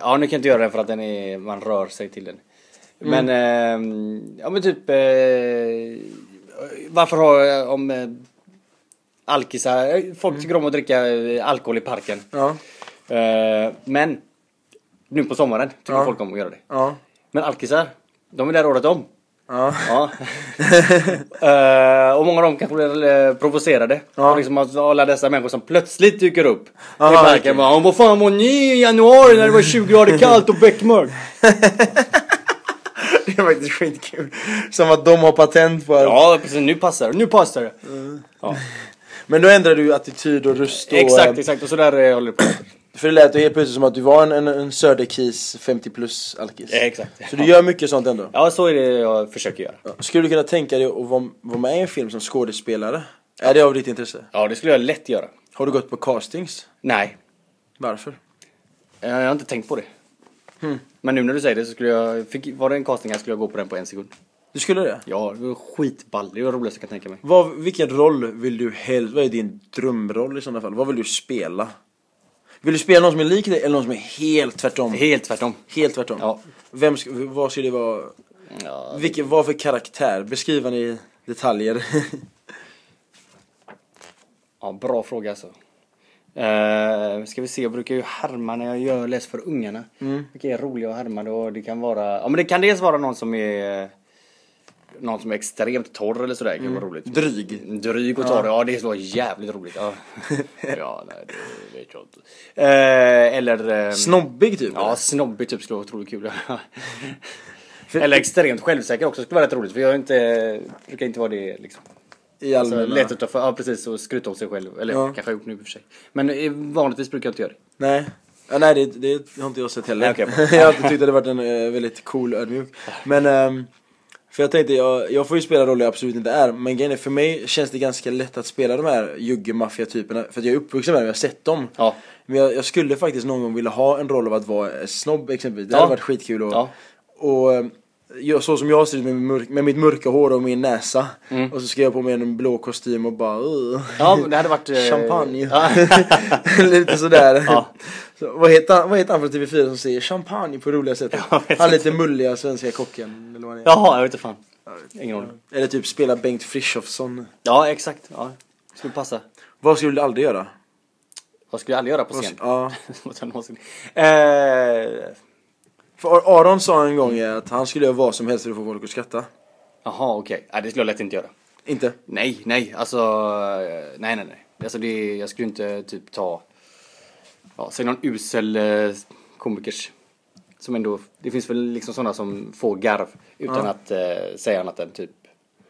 Ja, 0.00 0.16
nu 0.16 0.26
kan 0.26 0.32
jag 0.32 0.38
inte 0.38 0.48
göra 0.48 0.58
den 0.62 0.70
för 0.70 0.78
att 0.78 0.86
den 0.86 1.00
är, 1.00 1.38
man 1.38 1.60
rör 1.60 1.86
sig 1.86 2.08
till 2.08 2.24
den. 2.24 2.36
Men, 2.98 3.28
eh, 3.28 3.78
ja 4.42 4.50
men 4.50 4.62
typ, 4.62 4.90
eh, 4.90 4.96
varför 6.88 7.16
har, 7.16 7.66
om 7.68 7.90
alkisar, 9.26 9.86
eh, 9.96 10.02
folk 10.20 10.40
tycker 10.40 10.56
om 10.56 10.66
att 10.66 10.72
dricka 10.72 11.06
eh, 11.06 11.48
alkohol 11.48 11.78
i 11.78 11.80
parken. 11.80 12.20
Ja, 12.30 12.56
Eh, 13.08 13.72
men, 13.84 14.18
nu 15.08 15.24
på 15.24 15.34
sommaren 15.34 15.68
tycker 15.68 15.92
Ja. 15.92 16.04
folk 16.04 16.20
om 16.20 16.32
att 16.32 16.38
göra 16.38 16.50
det. 16.50 16.56
ja, 16.68 16.94
Men 17.32 17.44
alkisar, 17.44 17.86
de 18.30 18.48
är 18.48 18.52
där 18.52 18.66
året 18.66 18.84
om. 18.84 19.04
ja, 19.48 19.74
Ja. 19.88 20.10
Eh, 21.48 22.12
och 22.16 22.26
många 22.26 22.38
av 22.38 22.42
dem 22.42 22.56
kanske 22.56 22.74
blir 22.74 23.34
provocerade. 23.34 24.00
Ja. 24.14 24.30
Och 24.30 24.36
liksom 24.36 24.58
alla 24.76 25.04
dessa 25.06 25.30
människor 25.30 25.48
som 25.48 25.60
plötsligt 25.60 26.20
dyker 26.20 26.44
upp. 26.44 26.64
Aha, 26.98 27.12
I 27.12 27.16
parken 27.16 27.40
okej. 27.40 27.54
bara, 27.54 27.80
vad 27.80 27.96
fan 27.96 28.18
var 28.18 28.30
ni 28.30 28.44
i 28.72 28.82
januari 28.82 29.36
när 29.36 29.44
det 29.46 29.50
var 29.52 29.62
20 29.62 29.86
grader 29.92 30.18
kallt 30.24 30.48
och 30.48 30.54
beckmörkt? 30.60 31.12
det 33.26 33.38
är 33.38 33.44
faktiskt 33.44 33.72
skitkul 33.72 34.30
Som 34.70 34.90
att 34.90 35.04
de 35.04 35.16
har 35.16 35.32
patent 35.32 35.86
på 35.86 35.94
att 35.94 36.02
Ja 36.02 36.38
precis, 36.42 36.60
nu 36.60 36.74
passar 36.74 37.12
det, 37.12 37.18
nu 37.18 37.26
passar 37.26 37.62
det. 37.62 37.72
Ja. 38.40 38.56
Men 39.26 39.42
då 39.42 39.48
ändrade 39.48 39.82
du 39.82 39.94
attityd 39.94 40.46
och 40.46 40.56
röst 40.56 40.92
och, 40.92 40.98
Exakt, 40.98 41.26
eh, 41.32 41.38
exakt. 41.38 41.62
Och 41.62 41.68
så 41.68 41.76
där 41.76 41.92
eh, 41.92 42.14
håller 42.14 42.32
det 42.32 42.36
på. 42.36 42.44
För 42.94 43.08
det 43.08 43.14
lät 43.14 43.34
ju 43.34 43.40
helt 43.40 43.54
plötsligt 43.54 43.74
som 43.74 43.84
att 43.84 43.94
du 43.94 44.00
var 44.00 44.22
en, 44.22 44.32
en, 44.32 44.48
en 44.48 44.72
Söderkis 44.72 45.56
50 45.60 45.90
plus 45.90 46.36
alkis 46.38 46.70
Ja, 46.72 46.78
exakt. 46.78 47.30
Så 47.30 47.36
du 47.36 47.44
gör 47.44 47.62
mycket 47.62 47.90
sånt 47.90 48.06
ändå? 48.06 48.30
Ja, 48.32 48.50
så 48.50 48.66
är 48.66 48.74
det 48.74 48.80
jag 48.80 49.32
försöker 49.32 49.64
göra. 49.64 49.74
Skulle 49.98 50.22
du 50.22 50.28
kunna 50.28 50.42
tänka 50.42 50.78
dig 50.78 50.86
att 50.86 50.92
vara, 50.94 51.28
vara 51.40 51.58
med 51.58 51.76
i 51.76 51.80
en 51.80 51.88
film 51.88 52.10
som 52.10 52.20
skådespelare? 52.20 53.02
Är 53.40 53.54
det 53.54 53.62
av 53.62 53.74
ditt 53.74 53.86
intresse? 53.86 54.24
Ja, 54.32 54.48
det 54.48 54.56
skulle 54.56 54.72
jag 54.72 54.80
lätt 54.80 55.08
göra. 55.08 55.28
Har 55.52 55.66
du 55.66 55.72
gått 55.72 55.90
på 55.90 55.96
castings? 55.96 56.66
Nej, 56.80 57.16
Varför? 57.78 58.18
eh, 59.00 59.10
jag 59.10 59.24
har 59.24 59.32
inte 59.32 59.44
tänkt 59.44 59.68
på 59.68 59.76
det. 59.76 59.84
Hmm. 60.60 60.78
Men 61.00 61.14
nu 61.14 61.22
när 61.22 61.34
du 61.34 61.40
säger 61.40 61.54
det 61.54 61.64
så 61.64 61.72
skulle 61.72 61.88
jag, 61.88 62.28
fick, 62.28 62.48
var 62.56 62.70
det 62.70 62.76
en 62.76 62.84
casting 62.84 63.10
här 63.12 63.18
skulle 63.18 63.32
jag 63.32 63.38
gå 63.38 63.48
på 63.48 63.56
den 63.56 63.68
på 63.68 63.76
en 63.76 63.86
sekund. 63.86 64.08
Du 64.57 64.61
skulle 64.61 64.80
det? 64.80 65.00
Ja, 65.04 65.34
det 65.38 65.46
var 65.46 65.54
skitball. 65.54 66.30
Det 66.34 66.42
var 66.42 66.52
det 66.52 66.59
roligaste 66.59 66.78
jag 66.78 66.90
kan 66.90 67.00
tänka 67.00 67.09
mig. 67.09 67.18
Vad, 67.22 67.54
vilken 67.54 67.88
roll 67.88 68.32
vill 68.32 68.59
du 68.59 68.70
helst, 68.70 69.14
vad 69.14 69.24
är 69.24 69.28
din 69.28 69.61
drömroll 69.70 70.38
i 70.38 70.40
sådana 70.40 70.61
fall? 70.61 70.74
Vad 70.74 70.86
vill 70.86 70.96
du 70.96 71.04
spela? 71.04 71.68
Vill 72.61 72.72
du 72.72 72.78
spela 72.78 73.00
någon 73.00 73.11
som 73.11 73.20
är 73.20 73.24
lik 73.24 73.44
dig 73.44 73.61
eller 73.61 73.72
någon 73.72 73.82
som 73.82 73.92
är 73.92 73.96
helt 73.96 74.59
tvärtom? 74.59 74.92
Helt 74.92 75.24
tvärtom. 75.24 75.54
Helt 75.68 75.94
tvärtom? 75.94 76.18
Ja. 76.20 76.40
Vem 76.70 76.96
vad 77.09 77.52
skulle 77.52 77.66
det 77.66 77.70
vara? 77.70 78.04
Ja, 78.64 78.96
Vilken, 78.98 79.28
vad 79.28 79.46
för 79.46 79.52
karaktär? 79.52 80.22
Beskriva 80.22 80.70
ni 80.70 80.76
i 80.76 80.96
detaljer. 81.24 81.84
ja 84.61 84.72
bra 84.72 85.02
fråga 85.02 85.30
alltså. 85.30 85.46
Uh, 85.46 87.24
ska 87.24 87.42
vi 87.42 87.48
se, 87.48 87.62
jag 87.62 87.72
brukar 87.72 87.94
ju 87.94 88.02
härma 88.02 88.57
när 88.57 88.66
jag 88.66 88.78
gör 88.78 89.09
läs 89.09 89.26
för 89.26 89.48
ungarna. 89.48 89.84
Mm. 89.98 90.24
Vilka 90.32 90.48
är 90.48 90.59
roliga 90.59 90.90
att 90.90 90.96
härma 90.96 91.22
då? 91.22 91.50
Det 91.50 91.62
kan 91.62 91.80
vara, 91.80 92.20
ja 92.20 92.28
men 92.28 92.36
det 92.36 92.44
kan 92.44 92.61
dels 92.61 92.80
vara 92.80 92.98
någon 92.98 93.14
som 93.14 93.34
är 93.34 93.90
någon 95.01 95.20
som 95.20 95.30
är 95.30 95.34
extremt 95.34 95.92
torr 95.92 96.24
eller 96.24 96.34
sådär, 96.34 96.57
kan 96.57 96.74
vara 96.74 96.84
roligt. 96.84 97.05
Dryg. 97.05 97.80
Dryg 97.82 98.18
och 98.18 98.26
torr, 98.26 98.47
ja, 98.47 98.64
det 98.64 98.72
skulle 98.72 98.86
vara 98.88 98.97
jävligt 98.99 99.55
roligt. 99.55 99.74
Ja, 99.76 99.92
ja 100.78 101.05
nej 101.09 101.24
det 101.72 101.78
vet 101.78 101.88
jag 101.92 102.03
inte. 102.03 102.20
Eh, 102.55 103.36
eller... 103.38 103.86
eh, 103.88 103.92
Snobbig 103.92 104.59
typ? 104.59 104.72
Ja, 104.74 104.97
snobbig 104.97 105.49
typ 105.49 105.62
skulle 105.62 105.74
vara 105.74 105.84
otroligt 105.84 106.09
kul. 106.09 106.30
eller 107.92 108.16
extremt 108.16 108.61
självsäker 108.61 109.07
också 109.07 109.22
skulle 109.22 109.34
vara 109.34 109.47
rätt 109.47 109.53
roligt 109.53 109.72
för 109.72 109.80
jag 109.80 109.90
är 109.90 109.94
inte, 109.94 110.61
brukar 110.86 111.07
inte 111.07 111.18
vara 111.20 111.28
det 111.28 111.57
liksom. 111.59 111.82
I 112.40 112.55
Alltså, 112.55 112.74
allmänna? 112.80 113.01
utanför, 113.01 113.38
ja 113.38 113.53
precis 113.53 113.86
och 113.86 114.01
skryta 114.01 114.30
om 114.30 114.36
sig 114.36 114.49
själv. 114.49 114.80
Eller 114.80 114.94
Ja. 114.94 115.05
kanske 115.12 115.30
jag 115.32 115.38
gjort 115.38 115.47
nu 115.47 115.53
i 115.53 115.57
och 115.57 115.61
för 115.61 115.66
sig. 115.70 115.82
Men 116.12 116.30
eh, 116.30 116.53
vanligtvis 116.53 117.11
brukar 117.11 117.26
jag 117.26 117.32
inte 117.32 117.42
göra 117.42 117.53
det. 117.53 117.59
Nej. 117.76 118.05
Ja, 118.51 118.59
nej 118.59 118.74
det, 118.74 118.86
det 118.86 119.40
har 119.40 119.47
inte 119.49 119.61
jag 119.61 119.70
sett 119.70 119.86
heller. 119.86 120.01
Nej, 120.16 120.24
okej. 120.28 120.49
jag 120.59 120.61
har 120.61 120.66
alltid 120.66 120.88
tyckt 120.88 121.03
att 121.03 121.09
det 121.09 121.12
varit 121.12 121.26
en 121.26 121.38
eh, 121.40 121.70
väldigt 121.72 122.05
cool 122.05 122.34
ödmjuk. 122.34 122.74
Men, 123.05 123.26
ehm, 123.26 123.64
för 124.37 124.43
jag 124.43 124.51
tänkte, 124.51 124.72
jag, 124.74 125.12
jag 125.12 125.28
får 125.28 125.37
ju 125.37 125.43
spela 125.43 125.66
roller 125.66 125.84
jag 125.84 125.93
absolut 125.93 126.14
inte 126.16 126.30
är. 126.30 126.53
Men 126.53 126.76
grejen 126.76 126.93
är, 126.93 126.97
för 126.97 127.11
mig 127.11 127.43
känns 127.47 127.70
det 127.70 127.78
ganska 127.78 128.11
lätt 128.11 128.37
att 128.39 128.47
spela 128.47 128.76
de 128.76 128.87
här 128.87 129.14
jugge-maffia-typerna. 129.18 130.24
För 130.30 130.41
jag 130.43 130.53
är 130.53 130.57
uppvuxen 130.57 130.93
med 130.95 131.01
dem, 131.03 131.07
jag 131.07 131.12
har 131.12 131.16
sett 131.18 131.45
dem. 131.45 131.68
Ja. 131.76 131.95
Men 132.26 132.37
jag, 132.37 132.55
jag 132.55 132.64
skulle 132.64 132.97
faktiskt 132.97 133.26
någon 133.26 133.43
gång 133.43 133.55
vilja 133.55 133.70
ha 133.70 133.99
en 134.01 134.09
roll 134.09 134.26
av 134.26 134.34
att 134.34 134.47
vara 134.49 134.87
snobb 134.87 135.30
exempelvis. 135.30 135.68
Det 135.70 135.76
Ja. 135.76 135.80
hade 135.80 135.91
varit 135.91 136.01
skitkul. 136.01 136.43
Och, 136.43 136.53
Ja. 136.53 136.68
och 137.18 137.51
jag, 138.14 138.42
så 138.42 138.57
som 138.57 138.70
jag 138.70 138.88
ser 138.88 138.98
ut 138.98 139.04
med, 139.04 139.14
mörk, 139.14 139.48
med 139.48 139.64
mitt 139.64 139.76
mörka 139.76 140.09
hår 140.09 140.32
och 140.32 140.42
min 140.42 140.61
näsa. 140.61 141.07
Mm. 141.28 141.52
Och 141.52 141.61
så 141.61 141.68
ska 141.68 141.82
jag 141.82 141.92
på 141.92 142.02
mig 142.02 142.14
en 142.14 142.36
blå 142.36 142.59
kostym 142.59 143.07
och 143.07 143.12
bara 143.12 143.38
uh. 143.38 143.80
Ja, 143.98 144.18
det 144.28 144.36
hade 144.36 144.48
varit... 144.48 144.68
eh, 144.68 144.76
Champagne. 144.76 145.48
Ja. 145.50 145.70
lite 146.64 146.98
sådär. 146.98 147.44
Ja. 147.46 147.66
Så, 148.18 148.32
vad, 148.32 148.50
heter 148.50 148.74
han, 148.74 148.90
vad 148.90 148.98
heter 148.98 149.12
han 149.12 149.20
från 149.20 149.30
TV4 149.30 149.66
som 149.66 149.78
säger 149.78 150.00
champagne 150.00 150.59
på 150.59 150.72
roliga 150.72 150.94
sättet? 150.94 151.20
Han 151.59 151.70
lite 151.70 151.92
mulliga 151.92 152.36
svenska 152.36 152.70
kocken. 152.70 153.34
Eller, 153.36 153.46
vad. 153.46 153.62
Jaha, 153.64 153.96
jag 153.96 154.02
vet 154.02 154.12
inte 154.14 154.22
fan. 154.22 154.36
Ingen 154.92 155.16
aning. 155.16 155.30
eller 155.52 155.66
typ 155.66 155.86
spela 155.86 156.16
Bengt 156.16 156.42
Frithiofsson. 156.42 157.26
Ja, 157.42 157.68
exakt. 157.68 158.11
Ja. 158.16 158.30
Skulle 158.74 158.92
passa. 158.92 159.20
Vad 159.61 159.76
skulle 159.78 159.92
du 159.92 160.00
aldrig 160.00 160.24
göra? 160.24 160.46
Vad 161.50 161.61
skulle 161.61 161.72
jag 161.72 161.78
aldrig 161.78 161.92
göra 161.92 162.04
på 162.04 162.14
scen? 162.14 162.34
Ja. 162.38 162.72
Eh, 163.94 164.90
För 165.97 166.09
Ar- 166.16 166.40
Aron 166.40 166.61
sa 166.61 166.86
en 166.86 166.97
gång 166.97 167.20
att 167.20 167.49
han 167.49 167.66
skulle 167.66 167.84
göra 167.86 167.97
vad 167.97 168.14
som 168.14 168.26
helst 168.26 168.44
för 168.44 168.51
att 168.51 168.57
få 168.57 168.64
folk 168.64 168.84
att 168.84 168.90
skratta. 168.90 169.24
Jaha, 169.82 170.16
okej. 170.16 170.47
Nej, 170.53 170.62
det 170.62 170.68
skulle 170.70 170.80
jag 170.80 170.86
lätt 170.86 171.01
inte 171.01 171.16
göra. 171.16 171.26
Inte? 171.64 171.92
Nej, 172.05 172.40
nej, 172.44 172.74
alltså... 172.76 172.99
eh, 172.99 173.99
Nej, 173.99 174.16
nej, 174.16 174.24
nej. 174.28 174.47
Alltså 174.62 174.78
det, 174.78 175.16
jag 175.16 175.28
skulle 175.28 175.49
inte 175.49 175.82
typ 175.82 176.11
ta... 176.12 176.42
Ja, 177.57 177.68
säg 177.72 177.84
någon 177.86 177.97
usel 178.03 178.57
eh, 178.57 178.90
komikers. 179.38 179.90
Som 180.59 180.74
ändå... 180.74 180.99
Det 181.18 181.30
finns 181.30 181.51
väl 181.51 181.70
liksom 181.72 181.94
sådana 181.94 182.14
som 182.14 182.53
får 182.53 182.76
garv 182.76 183.07
utan 183.38 183.57
Ja. 183.64 183.70
att 183.70 183.90
eh, 183.90 184.36
säga 184.36 184.61
annat 184.61 184.80
än 184.80 184.90
typ... 184.90 185.11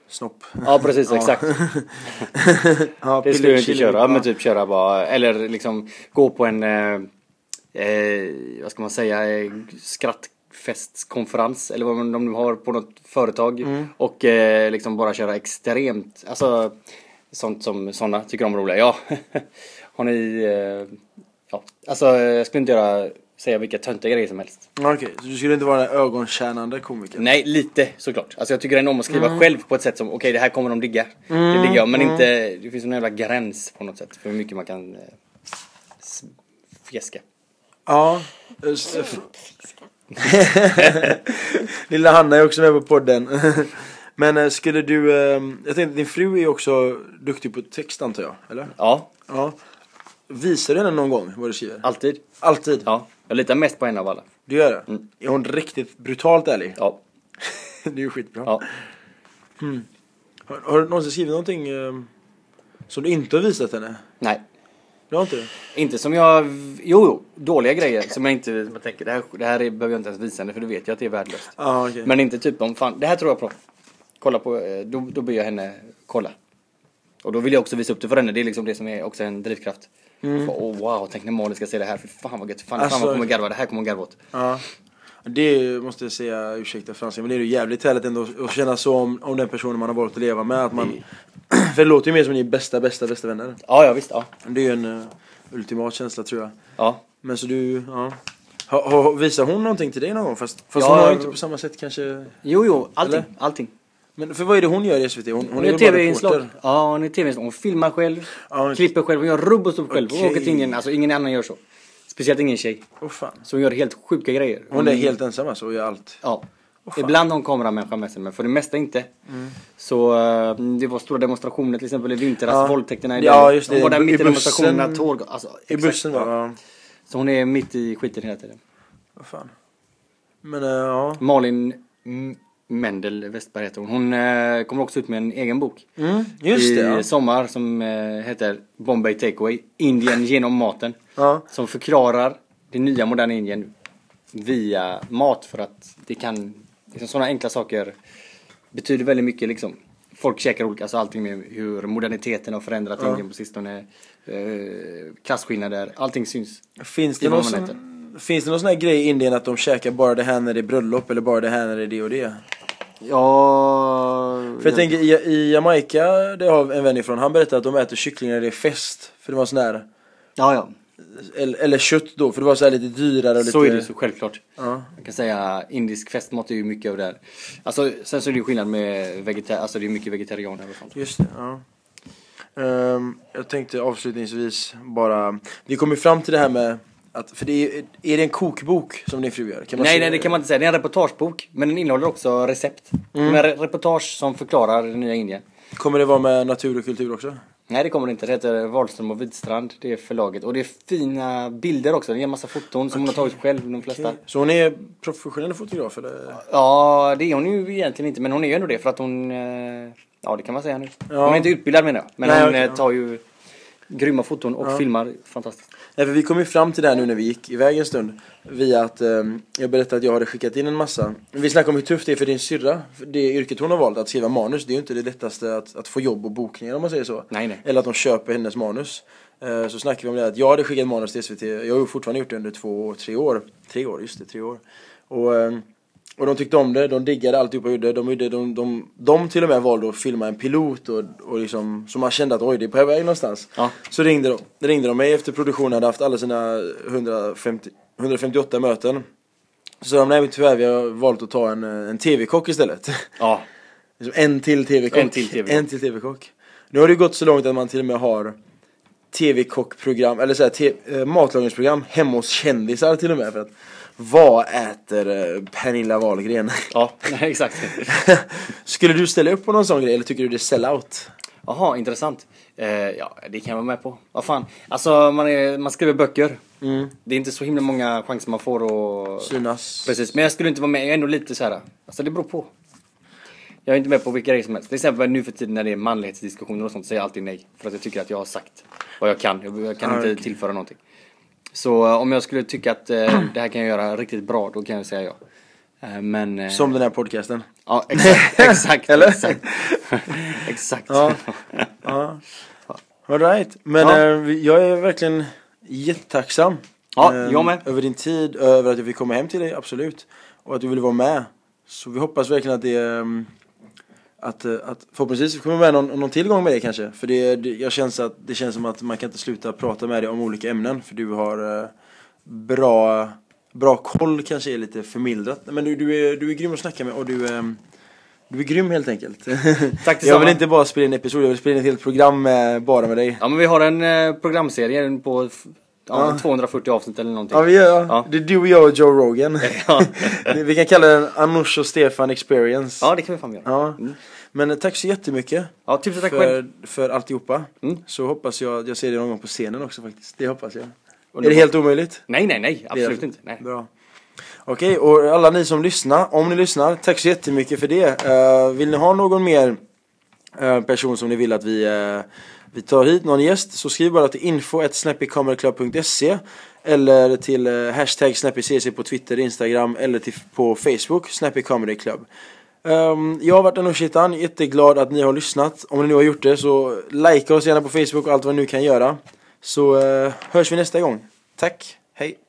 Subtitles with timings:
[0.09, 0.45] Snopp.
[0.67, 1.17] Ja, precis, Ja.
[1.17, 1.43] exakt.
[3.01, 4.09] ja, Det skulle jag inte köra.
[4.09, 5.07] Men typ köra bara...
[5.07, 6.63] Eller liksom gå på en...
[6.63, 7.01] Eh,
[7.77, 9.39] eh, vad ska man säga?
[9.39, 11.71] Eh, skrattfestkonferens.
[11.71, 13.61] Eller vad de nu har på något företag.
[13.61, 13.87] Mm.
[13.97, 16.25] Och eh, liksom bara köra extremt...
[16.27, 16.73] Alltså...
[17.33, 18.77] sånt som sådana tycker om roliga.
[18.77, 18.97] Ja,
[19.83, 20.43] har ni...
[20.43, 20.99] Eh,
[21.51, 24.71] ja, alltså jag skulle inte göra, säga vilka töntiga grejer som helst.
[24.81, 27.25] Okej, så du skulle inte vara den ögontjänande komikern?
[27.25, 28.35] Nej, lite såklart.
[28.39, 30.49] Alltså jag tycker ändå om att skriva själv på ett sätt som, okej det här
[30.49, 31.07] kommer de digga.
[31.29, 34.37] Det diggar jag, men inte, det finns en jävla gräns på något sätt för hur
[34.37, 35.01] mycket man kan eh,
[36.85, 37.19] fjäska.
[37.87, 38.23] Ja.
[41.89, 43.29] Lilla Hanna är också med på podden.
[44.15, 48.23] Men eh, skulle du, eh, jag tänkte din fru är också duktig på text antar
[48.23, 48.67] jag, eller?
[48.77, 49.53] Ja, Ja.
[50.29, 51.81] Visar du henne någon gång vad du skriver?
[51.83, 52.19] alltid.
[52.41, 52.83] Alltid?
[52.85, 54.23] Ja, jag litar mest på en av alla.
[54.45, 54.99] Du gör det?
[55.25, 56.75] Är hon riktigt brutalt ärlig?
[56.79, 56.99] Ja,
[57.85, 58.43] det är ju skitbra.
[58.47, 58.63] ja.
[60.45, 61.93] Har, har du någonsin skrivit någonting eh,
[62.89, 63.97] som du inte har visat henne?
[64.19, 64.41] Nej.
[65.09, 65.47] Du har inte det?
[65.75, 66.47] Inte som jag,
[66.83, 69.93] jo, jo dåliga grejer som jag inte, man tänker det här, det här är, behöver
[69.95, 71.51] jag inte ens visa henne för du vet jag att det är värdelöst.
[71.57, 72.07] Ja, okej.
[72.07, 73.51] Men inte typ om fan, det här tror jag på.
[74.19, 75.73] Kolla på, eh, då, då ber jag henne
[76.07, 76.31] kolla.
[77.23, 78.89] Och då vill jag också visa upp det för henne, det är liksom det som
[78.89, 79.89] är också en drivkraft.
[80.21, 82.79] För, oh, wow, tänk när Malin ska se det här, för fan vad gött, fan,
[82.79, 84.17] fan Alltså- vad kommer garva, det här kommer hon garva åt.
[84.31, 84.61] Ja.
[85.29, 88.77] Det måste jag säga, ursäkta franska, men det är ju jävligt härligt ändå att känna
[88.77, 90.65] så om, om den personen man har valt att leva med.
[90.65, 90.93] Att man,
[91.75, 93.55] för det låter ju mer som ni är bästa, bästa, bästa vänner.
[93.69, 94.25] Ja, ja visst, ja.
[94.47, 95.03] Det är ju en uh,
[95.53, 96.51] ultimat känsla tror jag.
[96.77, 98.13] Ja, Men så du, ja.
[98.69, 100.37] Ha, ha, visar hon någonting till dig någon gång?
[100.37, 102.25] Fast, fast Ja, hon har ju inte på samma sätt kanske.
[102.43, 103.25] jo, jo, allting, Eller?
[103.39, 103.69] allting.
[104.15, 105.27] Men för vad är det hon gör i SVT?
[105.27, 106.47] Hon, hon, Hon är är tv-inslag.
[106.63, 107.43] Ja, hon är tv-inslag.
[107.43, 110.11] Hon filmar själv, Ja, hon- klipper själv, hon gör stubb själv.
[110.11, 110.31] Hon Okej.
[110.31, 111.57] åker till ingen, alltså ingen annan gör så.
[112.17, 112.83] Speciellt ingen tjej.
[113.01, 113.33] Åh fan.
[113.43, 114.63] Så hon gör helt sjuka grejer.
[114.71, 116.19] Hon är helt ensam alltså och gör allt.
[116.23, 116.43] Ja.
[116.87, 117.05] fan.
[117.05, 119.05] Ibland har hon kameramänniska med sig, men för det mesta inte.
[119.77, 122.67] Så eh, det var stora demonstrationer till exempel i vintras, Ja.
[122.67, 123.75] våldtäkterna i Ja, just det.
[123.77, 124.27] Hon var där I mitt i bussen.
[124.27, 125.83] demonstrationerna, tårg, alltså, I exakt.
[125.83, 126.21] bussen va?
[126.27, 126.51] Ja.
[127.05, 128.59] Så hon är mitt i skiten hela tiden.
[129.15, 129.49] Vad fan.
[130.41, 131.17] Men uh, ja.
[131.21, 131.75] Malin
[132.07, 132.37] M-
[132.69, 133.91] Mendel Westberg heter hon.
[133.91, 135.87] Hon eh, kommer också ut med en egen bok.
[135.97, 137.03] Mm, just det I ja.
[137.03, 137.89] sommar som eh,
[138.27, 139.59] heter Bombay Takeaway.
[139.77, 140.95] Indien genom maten.
[141.17, 141.43] Ja.
[141.51, 142.37] Som förklarar
[142.71, 143.75] det nya moderna Indien
[144.33, 146.55] via mat för att det kan,
[146.93, 147.95] liksom sådana enkla saker
[148.71, 149.77] betyder väldigt mycket liksom.
[150.15, 153.09] Folk käkar olika, alltså allting med hur moderniteten har förändrat Ja.
[153.09, 153.85] Indien på sistone.
[154.25, 156.63] Eh, klasskillnader, allting syns.
[156.85, 159.91] Finns det, någon sån, finns det någon sån här grej i Indien att de käkar
[159.91, 162.03] bara det här när det är bröllop eller bara det här när det är det
[162.03, 162.35] och det?
[162.99, 164.43] Ja...
[164.61, 167.65] För jag tänker i, i Jamaica, det har jag en vän ifrån, han berättade att
[167.65, 169.13] de äter kyckling när det är fest.
[169.19, 169.87] För det var sån där,
[170.35, 170.69] Ja, ja.
[171.37, 173.53] Eller, eller kött då, för det var så lite dyrare och lite...
[173.53, 174.41] Så är det så självklart.
[174.57, 174.83] Ja.
[174.97, 177.19] Jag kan säga indisk festmat är ju mycket av det här.
[177.63, 180.77] Alltså sen så är det ju skillnad med vegetar, alltså det är mycket vegetarianer och
[180.77, 180.97] sånt.
[180.97, 181.61] Just det, ja.
[182.63, 186.79] Ehm, jag tänkte avslutningsvis bara, vi kom ju fram till det här med
[187.13, 189.65] att, för det är, är det en kokbok som din fru gör?
[189.65, 190.59] Kan man Nej, nej det kan man inte säga.
[190.59, 191.49] Det är en reportagebok.
[191.53, 192.91] Men den innehåller också recept.
[193.13, 195.43] Med re- reportage som förklarar det nya Indien.
[195.75, 197.37] Kommer det vara med natur och kultur också?
[197.69, 198.27] Nej det kommer det inte.
[198.27, 199.75] Det heter Wahlström och Widstrand.
[199.81, 200.45] Det är förlaget.
[200.45, 202.13] Och det är fina bilder också.
[202.15, 204.13] Det är en massa foton som hon har tagit själv, de flesta.
[204.27, 206.35] Så hon är professionell fotograf eller?
[206.53, 208.21] Ja, det är hon ju egentligen inte.
[208.21, 209.31] Men hon är ju ändå det för att hon...
[209.31, 209.91] eh,
[210.21, 210.89] Ja, det kan man säga nu.
[211.11, 211.25] Ja.
[211.25, 212.11] Hon är inte utbildad menar jag.
[212.17, 212.77] Men Nej, hon okej, eh, ja.
[212.77, 213.19] tar ju
[213.89, 215.66] grymma foton och filmar fantastiskt.
[215.97, 217.85] Nej för vi kom ju fram till det här nu när vi gick iväg en
[217.85, 221.15] stund Via att ehm, jag berättade att jag hade skickat in en massa.
[221.33, 223.79] Vi snackade om hur tufft det är för din syrra för Det yrket hon har
[223.79, 226.31] valt, att skriva manus Det är ju inte det lättaste att, att få jobb och
[226.31, 227.25] bokningar om man säger så.
[227.29, 227.61] Nej, nej.
[227.65, 229.03] Eller att de köper hennes manus.
[229.41, 231.81] Eh, Så snackade vi om det att jag hade skickat manus till SVT Jag har
[231.81, 233.43] ju fortfarande gjort det under två, tre år.
[233.73, 234.59] Tre år, just det, tre år.
[235.09, 235.63] Och, ehm,
[236.19, 239.29] och de tyckte om det, de diggade alltihopa jag gjorde De, gjorde de, de, de
[239.29, 242.43] till och med valde att filma en pilot och, och liksom Så man kände att
[242.43, 243.71] oj det är på väg någonstans Ja.
[243.91, 246.59] så ringde de, ringde de mig efter produktionen hade haft alla sina
[246.89, 249.03] 150, 158 möten.
[249.81, 252.91] Så sa de, nej tyvärr vi har valt att ta en, en TV-kock istället.
[253.19, 253.41] Ja.
[253.99, 254.99] Liksom en till TV-kock.
[254.99, 255.53] En till TV-kock.
[255.53, 256.33] En till TV-kock.
[256.71, 258.35] Nu har det gått så långt att man till och med har
[259.11, 263.33] TV-kockprogram, eller såhär te- eh, matlagningsprogram hemma hos kändisar till och med.
[263.33, 263.49] För att,
[263.97, 266.51] vad äter eh, Pernilla Wahlgren?
[266.75, 267.57] Ja, exakt.
[268.65, 271.11] Skulle du ställa upp på någon sån grej eller tycker du det är sellout?
[271.47, 272.27] Jaha, intressant.
[272.57, 273.99] Eh, ja, det kan jag vara med på.
[274.13, 274.45] Vad fan.
[274.69, 276.39] Alltså, man, är, man skriver böcker.
[276.63, 276.89] Mm.
[277.05, 278.65] Det är inte så himla många chanser man får
[279.17, 279.23] att...
[279.23, 279.85] Synas?
[279.87, 280.81] Precis, men jag skulle inte vara med.
[280.81, 281.61] Jag är ändå lite så här.
[281.87, 282.45] Alltså det beror på.
[283.69, 284.69] Jag är inte med på vilka grejer som helst.
[284.69, 287.47] Till exempel nu för tiden när det är manlighetsdiskussioner och sånt säger jag alltid nej.
[287.57, 288.65] För att jag tycker att jag har sagt
[289.01, 289.41] vad jag kan.
[289.45, 290.23] Jag, jag kan Ah, inte okej.
[290.23, 290.77] tillföra någonting.
[291.53, 292.97] Så eh, om jag skulle tycka att eh,
[293.35, 295.17] det här kan jag göra riktigt bra, då kan jag säga ja.
[295.89, 296.39] Eh, men...
[296.39, 297.43] eh, Som den här podcasten?
[297.67, 298.41] Ja, exakt.
[298.51, 298.91] Exakt.
[298.91, 299.09] Eller?
[299.09, 299.41] Exakt.
[300.49, 300.85] exakt.
[300.89, 301.13] Ja.
[301.83, 302.21] Ja.
[303.07, 303.99] Alright, men Ja.
[303.99, 305.25] eh, jag är verkligen
[305.69, 306.57] jättetacksam.
[306.97, 307.59] Ja, eh, jag med.
[307.65, 310.07] Över din tid, över att jag fick komma hem till dig, absolut.
[310.43, 311.25] Och att du ville vara med.
[311.67, 313.27] Så vi hoppas verkligen att det, ehm,
[314.23, 316.91] att, eh, att förhoppningsvis kommer med någon, någon tillgång med det kanske.
[316.91, 319.87] För det, det, jag känns att, det känns som att man kan inte sluta prata
[319.87, 320.83] med dig om olika ämnen.
[320.83, 321.69] För du har eh,
[322.25, 323.09] bra,
[323.53, 325.43] bra koll kanske är lite förmildrat.
[325.45, 327.43] Men du, du, är, du är grym att snacka med och du, eh,
[328.29, 329.25] du är grym helt enkelt.
[329.85, 331.83] Tack jag vill inte bara spela in en episod, jag vill spela in ett helt
[331.83, 333.19] program med, bara med dig.
[333.21, 335.29] Ja men vi har en eh, programserie på
[335.89, 336.19] ja, Ja.
[336.19, 337.39] 240 avsnitt eller någonting.
[337.39, 338.07] Ja, vi gör, Ja.
[338.11, 339.41] det är du och jag och Joe Rogan.
[339.69, 339.83] Ja.
[340.35, 342.87] vi kan kalla den Anush och Stefan experience.
[342.87, 343.43] ja det kan vi fan göra.
[343.45, 343.75] Ja.
[344.33, 346.51] Men eh, tack så jättemycket Ja, tusen tack själv.
[346.61, 347.45] för, för alltihopa.
[347.63, 347.79] Mm.
[347.87, 350.15] Så hoppas jag att jag ser dig någon gång på scenen också faktiskt.
[350.19, 350.63] Det hoppas jag.
[350.65, 350.69] Är
[351.13, 351.35] Underbart.
[351.35, 352.03] det helt omöjligt?
[352.07, 353.19] Nej nej nej, absolut är- inte.
[353.23, 353.39] Nej.
[353.43, 353.67] Bra.
[354.45, 358.05] Okej, och alla ni som lyssnar, om ni lyssnar, tack så jättemycket för det.
[358.05, 359.57] Eh, vill ni ha någon mer
[360.41, 362.01] eh, person som ni vill att vi, eh,
[362.57, 366.19] vi tar hit, någon gäst, så skriv bara till info.snappycomedyclub.se
[366.65, 372.07] eller till eh, hashtag snappycc på Twitter, Instagram eller till, på Facebook, Snappy Comedy Club.
[372.63, 375.65] Um, jag har varit en Shitan, jätteglad att ni har lyssnat.
[375.69, 378.35] Om ni nu har gjort det så likea oss gärna på Facebook och allt vad
[378.35, 378.97] ni nu kan göra.
[379.41, 381.07] Så uh, hörs vi nästa gång.
[381.37, 382.26] Tack, hej!